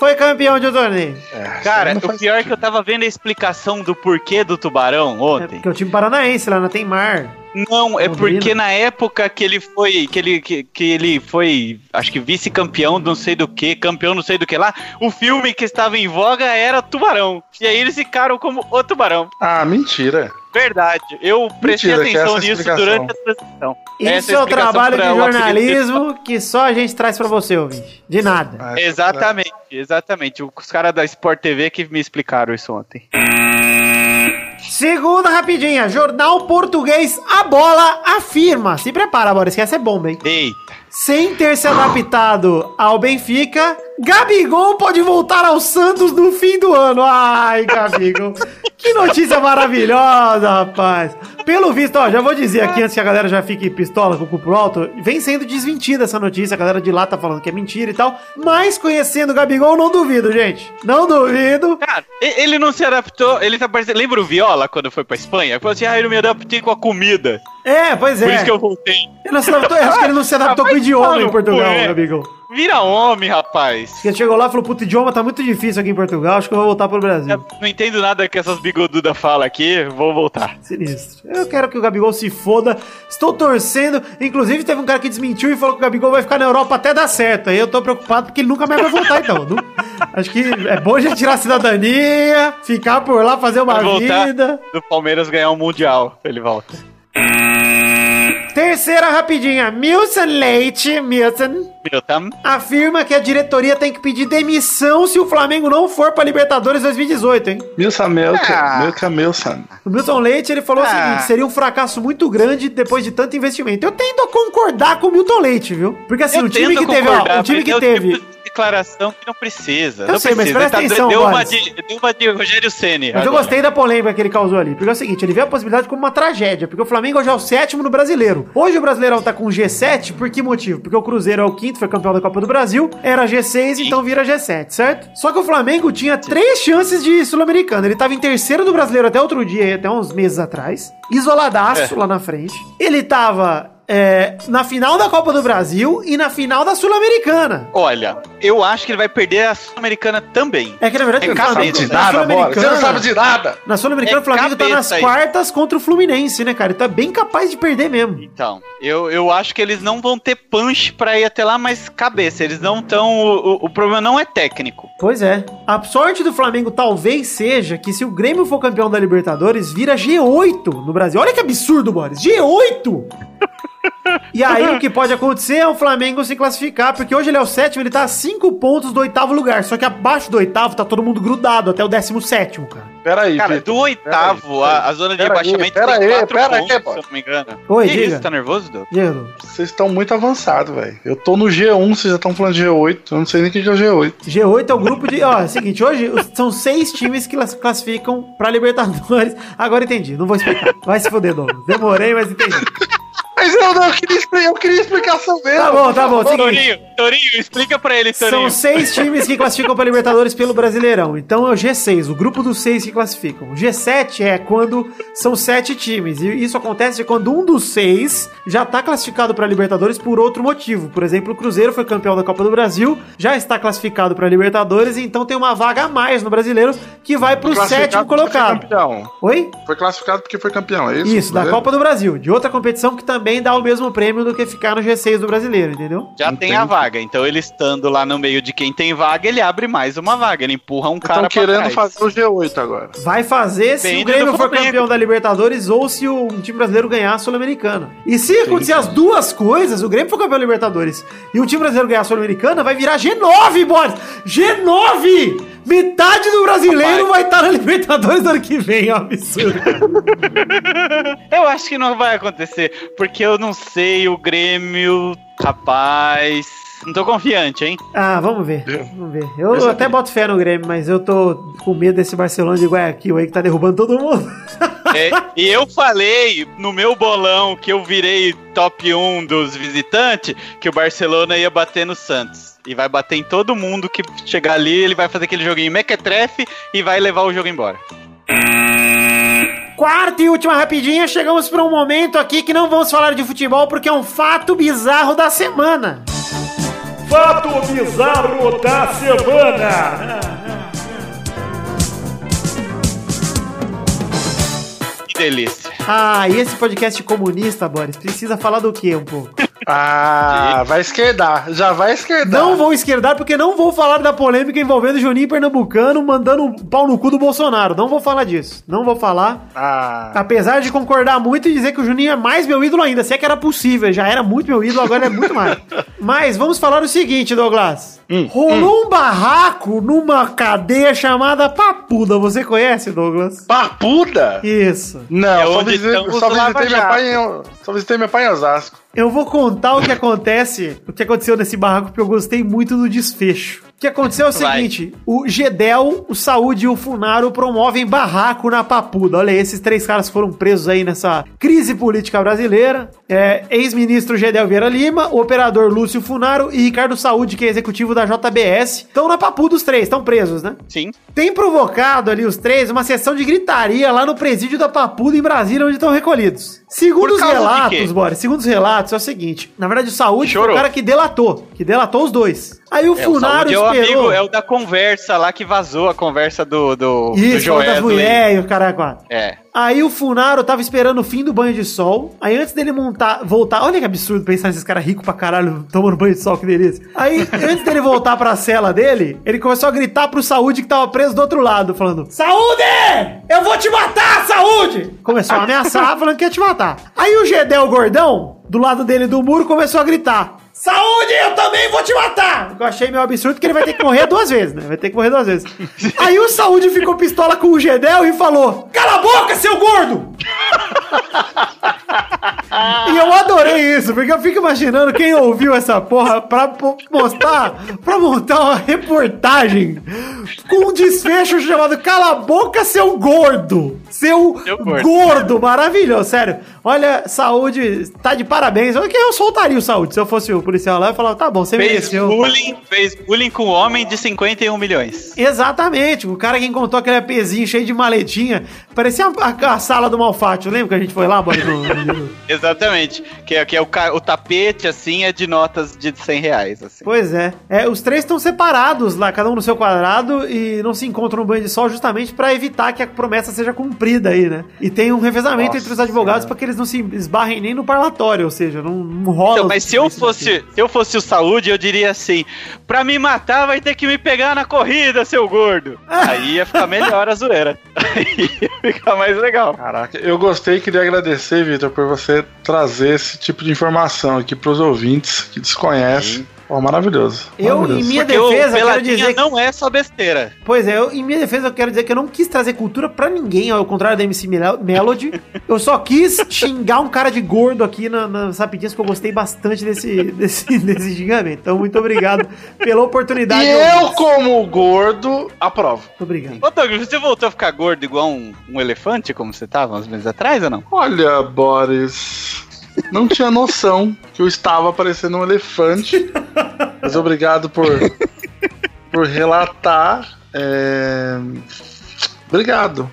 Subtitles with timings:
[0.04, 1.18] foi campeão de um torneio.
[1.32, 5.12] É, Cara, o pior é que eu tava vendo a explicação do porquê do tubarão
[5.18, 5.48] É ontem.
[5.56, 7.34] porque é o time paranaense lá não tem mar.
[7.56, 12.12] Não, é porque na época que ele foi, que ele, que, que ele foi, acho
[12.12, 15.64] que vice-campeão, não sei do que, campeão não sei do que lá, o filme que
[15.64, 17.42] estava em voga era Tubarão.
[17.62, 19.30] E aí eles ficaram como o Tubarão.
[19.40, 20.32] Ah, mentira.
[20.54, 21.04] Verdade.
[21.22, 22.86] Eu prestei Mentira, atenção é a nisso explicação.
[22.86, 23.78] durante a transmissão.
[24.00, 28.04] Isso é é o trabalho de jornalismo que só a gente traz pra você, ouvinte.
[28.08, 28.58] De nada.
[28.60, 30.44] Ah, Exatamente, exatamente.
[30.44, 33.08] Os caras da Sport TV que me explicaram isso ontem.
[34.60, 38.78] Segunda rapidinha, jornal português A Bola afirma.
[38.78, 40.18] Se prepara, Boris, que essa é bomba, hein?
[40.24, 40.74] Eita.
[40.90, 47.02] sem ter se adaptado ao Benfica, Gabigol pode voltar ao Santos no fim do ano.
[47.04, 48.34] Ai, Gabigol.
[48.78, 51.16] que notícia maravilhosa, rapaz.
[51.46, 54.24] Pelo visto, ó, já vou dizer aqui antes que a galera já fique pistola com
[54.24, 57.42] o cu pro alto, vem sendo desmentida essa notícia, a galera de lá tá falando
[57.42, 60.72] que é mentira e tal, mas conhecendo o Gabigol, não duvido, gente.
[60.86, 61.76] Não duvido.
[61.78, 63.98] Cara, ele não se adaptou, ele tá parecendo.
[64.00, 65.60] Lembra o Viola quando foi pra Espanha?
[65.60, 67.42] Falou assim: ah, eu não me adaptei com a comida.
[67.66, 68.26] É, pois é.
[68.26, 68.96] Por isso que eu voltei.
[69.26, 71.30] Ele não se adaptou, acho que ele não se adaptou Ah, com o idioma em
[71.30, 71.88] Portugal, é.
[71.88, 72.24] Gabigol.
[72.54, 74.06] Vira homem, rapaz.
[74.06, 76.54] Ele chegou lá e falou, puto, idioma tá muito difícil aqui em Portugal, acho que
[76.54, 77.34] eu vou voltar pro Brasil.
[77.34, 80.58] Eu não entendo nada que essas bigodudas falam aqui, vou voltar.
[80.62, 81.30] Sinistro.
[81.32, 82.78] Eu quero que o Gabigol se foda.
[83.10, 84.02] Estou torcendo.
[84.22, 86.76] Inclusive, teve um cara que desmentiu e falou que o Gabigol vai ficar na Europa
[86.76, 87.50] até dar certo.
[87.50, 89.48] Aí eu tô preocupado porque ele nunca mais vai voltar, então.
[90.14, 94.60] Acho que é bom já tirar a cidadania, ficar por lá, fazer uma vida.
[94.74, 96.20] do Palmeiras ganhar um Mundial.
[96.24, 96.78] Ele volta.
[98.54, 99.72] Terceira rapidinha.
[99.72, 101.02] Milton Leite,
[101.92, 102.38] Milton, Milton.
[102.44, 106.82] afirma que a diretoria tem que pedir demissão se o Flamengo não for pra Libertadores
[106.84, 107.58] 2018, hein?
[107.78, 108.80] Milsa Melka, Ah.
[108.80, 109.64] Melka Milson.
[109.86, 110.90] O Milton Leite, ele falou o Ah.
[110.90, 113.86] seguinte, seria um fracasso muito grande depois de tanto investimento.
[113.86, 115.94] Eu tendo a concordar com o Milton Leite, viu?
[116.08, 117.80] Porque assim, Eu o time tento que teve, ó, o time mas que é o
[117.80, 118.14] teve...
[118.14, 120.04] tipo de declaração que não precisa.
[120.04, 120.60] Eu não sei, mas precisa.
[120.60, 123.12] presta Ele atenção, deu, uma de, deu uma de Rogério Ceni.
[123.12, 124.76] Mas eu gostei da polêmica que ele causou ali.
[124.76, 126.68] Porque é o seguinte, ele vê a possibilidade como uma tragédia.
[126.68, 128.48] Porque o Flamengo hoje é o sétimo no brasileiro.
[128.54, 130.80] Hoje o Brasileirão tá com G7, por que motivo?
[130.82, 134.02] Porque o Cruzeiro é o quinto, foi campeão da Copa do Brasil, era G6, então
[134.04, 135.10] vira G7, certo?
[135.16, 137.88] Só que o Flamengo tinha três chances de Sul-Americana.
[137.88, 140.94] Ele tava em terceiro do brasileiro até outro dia, até uns meses atrás.
[141.12, 141.98] Isoladaço É.
[141.98, 142.54] lá na frente.
[142.80, 143.73] Ele tava.
[143.88, 147.68] É, na final da Copa do Brasil e na final da Sul-Americana.
[147.74, 150.74] Olha, eu acho que ele vai perder a Sul-Americana também.
[150.80, 152.54] É que na verdade É o Flamengo de na nada, Bola.
[152.54, 153.58] Você não sabe de nada.
[153.68, 155.02] Na Sul-Americana, É o Flamengo tá nas cabeça aí.
[155.02, 156.72] quartas contra o Fluminense, né, cara?
[156.72, 158.22] Então é bem capaz de perder mesmo.
[158.24, 161.90] Então, eu, eu acho que eles não vão ter punch pra ir até lá, mas
[161.90, 162.44] cabeça.
[162.44, 163.10] Eles não estão.
[163.20, 164.88] O, o- o problema não é técnico.
[165.00, 165.46] Pois é.
[165.68, 169.96] A sorte do Flamengo talvez seja que se o Grêmio for campeão da Libertadores, vira
[169.96, 171.20] G8 no Brasil.
[171.20, 172.20] Olha que absurdo, Boris.
[172.20, 173.04] G8!
[174.34, 177.42] E aí o que pode acontecer é o Flamengo se classificar, porque hoje ele é
[177.42, 179.64] o sétimo, ele tá a cinco pontos do oitavo lugar.
[179.64, 182.94] Só que abaixo do oitavo tá todo mundo grudado até o décimo sétimo, cara.
[183.04, 183.74] Pera aí, Cara, Vitor.
[183.74, 186.84] do oitavo, a, a zona de aí, rebaixamento pera tem aí, quatro pera aí, pontos,
[186.84, 186.92] pô.
[186.94, 187.46] se eu não me engano.
[187.68, 188.06] Oi, que diga.
[188.06, 188.88] isso, tá nervoso, Dudu?
[188.92, 189.28] Diego.
[189.44, 190.98] Vocês estão muito avançados, velho.
[191.04, 193.00] Eu tô no G1, vocês já estão falando de G8.
[193.12, 194.14] Eu não sei nem o que é o G8.
[194.26, 195.22] G8 é o grupo de.
[195.22, 199.36] Ó, é o seguinte, hoje são seis times que las- classificam pra Libertadores.
[199.58, 200.74] Agora entendi, não vou explicar.
[200.86, 201.58] Vai se fuder, Douglas.
[201.68, 202.56] Demorei, mas entendi.
[203.44, 205.60] Mas eu não eu queria, eu queria explicação mesmo.
[205.60, 206.24] Tá bom, tá bom.
[206.24, 208.50] Torinho, Torinho, explica pra ele, São Torinho.
[208.50, 211.18] seis times que classificam para Libertadores pelo Brasileirão.
[211.18, 213.52] Então é o G6, o grupo dos seis que classificam.
[213.52, 216.22] O G7 é quando são sete times.
[216.22, 220.90] E isso acontece quando um dos seis já está classificado para Libertadores por outro motivo.
[220.90, 224.98] Por exemplo, o Cruzeiro foi campeão da Copa do Brasil, já está classificado para Libertadores,
[224.98, 228.22] então tem uma vaga a mais no Brasileiro que vai para o Classificado sétimo porque
[228.22, 228.62] Foi colocado.
[228.62, 229.12] campeão.
[229.22, 229.52] Oi?
[229.66, 231.16] Foi classificado porque foi campeão, é isso?
[231.16, 231.46] Isso, da?
[231.46, 234.76] Copa do Brasil, de outra competição que também dá o mesmo prêmio do que ficar
[234.76, 236.10] no G6 do Brasileiro, entendeu?
[236.18, 236.54] Já tem Entendi.
[236.54, 239.98] a vaga, então ele estando lá no meio de quem tem vaga, ele abre mais
[239.98, 241.74] uma vaga, ele empurra um cara Estão querendo trás.
[241.74, 242.92] fazer o G8 agora.
[243.04, 246.58] Vai fazer se Depende o Grêmio for campeão da Libertadores ou se o um time
[246.58, 247.90] brasileiro ganhar a Sul-Americana.
[248.06, 251.60] E se acontecer as duas coisas, o Grêmio for campeão da Libertadores e o time
[251.60, 253.94] brasileiro ganhar a Sul-Americana, vai virar G9, Boris!
[254.26, 255.54] G9!
[255.66, 257.10] Metade do brasileiro Rapaz.
[257.10, 259.58] vai estar na Libertadores no ano que vem, é um absurdo.
[261.32, 266.48] Eu acho que não vai acontecer, porque eu não sei, o Grêmio, rapaz.
[266.86, 267.78] Não tô confiante, hein?
[267.94, 268.66] Ah, vamos ver.
[268.96, 269.28] Vamos ver.
[269.38, 272.66] Eu Pensa até boto fé no Grêmio, mas eu tô com medo desse Barcelona de
[272.66, 274.30] Guayaquil aí que tá derrubando todo mundo.
[274.94, 280.68] É, e eu falei no meu bolão que eu virei top 1 dos visitantes que
[280.68, 282.54] o Barcelona ia bater no Santos.
[282.68, 286.46] E vai bater em todo mundo que chegar ali, ele vai fazer aquele joguinho mequetrefe
[286.74, 287.78] e vai levar o jogo embora.
[289.84, 293.68] Quarta e última rapidinha, chegamos para um momento aqui que não vamos falar de futebol
[293.68, 296.02] porque é um fato bizarro da semana.
[297.10, 300.20] Fato bizarro da semana.
[305.06, 305.70] Que delícia.
[305.86, 309.36] Ah, e esse podcast comunista, Boris, precisa falar do que um pouco?
[309.68, 311.46] Ah, vai esquerdar.
[311.50, 312.42] Já vai esquerdar.
[312.42, 316.54] Não vou esquerdar porque não vou falar da polêmica envolvendo o Juninho Pernambucano mandando um
[316.54, 317.76] pau no cu do Bolsonaro.
[317.76, 318.64] Não vou falar disso.
[318.68, 319.48] Não vou falar.
[319.56, 323.04] Ah, Apesar de concordar muito e dizer que o Juninho é mais meu ídolo ainda.
[323.04, 325.58] Se é que era possível, já era muito meu ídolo, agora é muito mais.
[326.00, 328.02] Mas vamos falar o seguinte, Douglas.
[328.30, 332.18] Rolou um barraco numa cadeia chamada Papuda.
[332.18, 333.46] Você conhece, Douglas?
[333.48, 334.40] Papuda?
[334.44, 335.02] Isso.
[335.10, 338.78] Não, É só visitei, só, visitei meu pai em, só visitei meu pai em Osasco.
[338.96, 342.78] Eu vou contar o que acontece, o que aconteceu nesse barraco, porque eu gostei muito
[342.78, 343.64] do desfecho.
[343.84, 344.56] O que aconteceu é o Vai.
[344.56, 349.18] seguinte: o Gedel, o Saúde e o Funaro promovem barraco na Papuda.
[349.18, 352.90] Olha, aí, esses três caras foram presos aí nessa crise política brasileira.
[353.10, 357.94] É, Ex-ministro Gedel Vieira Lima, o operador Lúcio Funaro e Ricardo Saúde, que é executivo
[357.94, 358.86] da JBS.
[358.88, 360.56] Estão na Papuda os três, estão presos, né?
[360.70, 360.92] Sim.
[361.14, 365.22] Tem provocado ali os três uma sessão de gritaria lá no presídio da Papuda em
[365.22, 366.63] Brasília, onde estão recolhidos.
[366.76, 367.92] Segundo os relatos?
[367.92, 370.82] Boris, segundo os relatos, é o seguinte: na verdade, o Saúde foi o cara que
[370.82, 372.60] delatou, que delatou os dois.
[372.72, 373.94] Aí o É, o Funaro é o esperou.
[374.00, 377.60] amigo, é o da conversa lá que vazou a conversa do, do, do Isso, falou
[377.64, 377.82] das Joesley.
[377.96, 379.06] mulheres e o cara quatro.
[379.10, 379.38] É.
[379.54, 382.16] Aí o Funaro tava esperando o fim do banho de sol.
[382.20, 383.62] Aí antes dele montar, voltar.
[383.64, 386.84] Olha que absurdo pensar nesses caras ricos pra caralho tomando banho de sol, que delícia.
[386.96, 390.88] Aí, antes dele voltar pra cela dele, ele começou a gritar pro Saúde que tava
[390.88, 392.64] preso do outro lado, falando: Saúde!
[393.30, 394.90] Eu vou te matar, Saúde!
[395.04, 396.78] Começou a ameaçar, falando que ia te matar.
[396.98, 401.70] Aí o Gedel Gordão, do lado dele do muro, começou a gritar: Saúde, eu também
[401.72, 402.56] vou te matar!
[402.58, 404.64] Eu achei meio absurdo que ele vai ter que morrer duas vezes, né?
[404.66, 405.54] Vai ter que morrer duas vezes.
[406.00, 410.16] Aí o Saúde ficou pistola com o Gedel e falou: Cala a boca, seu gordo!
[412.92, 416.54] E eu adorei isso, porque eu fico imaginando quem ouviu essa porra pra
[416.92, 419.82] mostrar, pra montar uma reportagem
[420.50, 423.80] com um desfecho chamado Cala a boca, seu gordo!
[423.90, 424.82] Seu, gordo.
[424.84, 425.40] gordo.
[425.40, 426.38] maravilhoso, sério.
[426.64, 428.76] Olha, saúde, tá de parabéns.
[428.76, 430.88] Olha que eu soltaria o saúde se eu fosse o policial lá.
[430.90, 432.08] Eu falava, tá bom, você Fez mereceu.
[432.08, 435.16] bullying, fez bullying com um homem de 51 milhões.
[435.16, 439.90] Exatamente, o cara que encontrou aquele APzinho cheio de maletinha, parecia a, a- a sala
[439.90, 441.44] do Malfátio, lembra que a gente foi lá, Boris?
[442.44, 443.04] Exatamente.
[443.26, 446.84] Que é, que é o, o tapete, assim, é de notas de 100 reais, assim.
[446.84, 447.34] Pois é.
[447.50, 451.22] é os três estão separados lá, cada um no seu quadrado, e não se encontram
[451.22, 454.44] no banho de sol justamente pra evitar que a promessa seja cumprida aí, né?
[454.60, 457.54] E tem um revezamento Nossa entre os advogados pra que eles não se esbarrem nem
[457.54, 459.38] no parlatório, ou seja, não, não rola.
[459.38, 462.26] Então, mas se eu fosse, se eu fosse o saúde, eu diria assim:
[462.68, 465.80] pra me matar, vai ter que me pegar na corrida, seu gordo.
[465.88, 467.58] Aí ia ficar melhor a zoeira.
[467.76, 469.54] Aí ia ficar mais legal.
[469.54, 474.36] Caraca, eu gostei e queria agradecer, Vitor, por você trazer esse tipo de informação aqui
[474.36, 476.28] pros ouvintes que desconhecem.
[476.48, 477.32] Pô, maravilhoso.
[477.40, 477.80] Eu, maravilhoso.
[477.86, 480.34] em minha Porque defesa, quero Peladinha dizer que não é só besteira.
[480.46, 482.90] Pois é, eu, em minha defesa eu quero dizer que eu não quis trazer cultura
[482.90, 485.14] pra ninguém, ao contrário da MC Mel- Melody.
[485.48, 489.12] Eu só quis xingar um cara de gordo aqui na- nas rapidinhas, porque eu gostei
[489.12, 491.40] bastante desse, desse, desse xingamento.
[491.42, 492.28] Então, muito obrigado
[492.58, 493.44] pela oportunidade.
[493.46, 495.84] E eu, como gordo, aprovo.
[495.90, 496.40] Muito obrigado.
[496.42, 499.88] Ô, Douglas, você voltou a ficar gordo igual um, um elefante, como você tava uns
[499.88, 500.64] meses atrás ou não?
[500.72, 502.44] Olha, Boris,
[502.92, 506.12] não tinha noção que eu estava parecendo um elefante.
[506.82, 507.66] Mas obrigado por,
[508.92, 510.18] por relatar.
[510.34, 511.18] É...
[512.28, 512.90] Obrigado.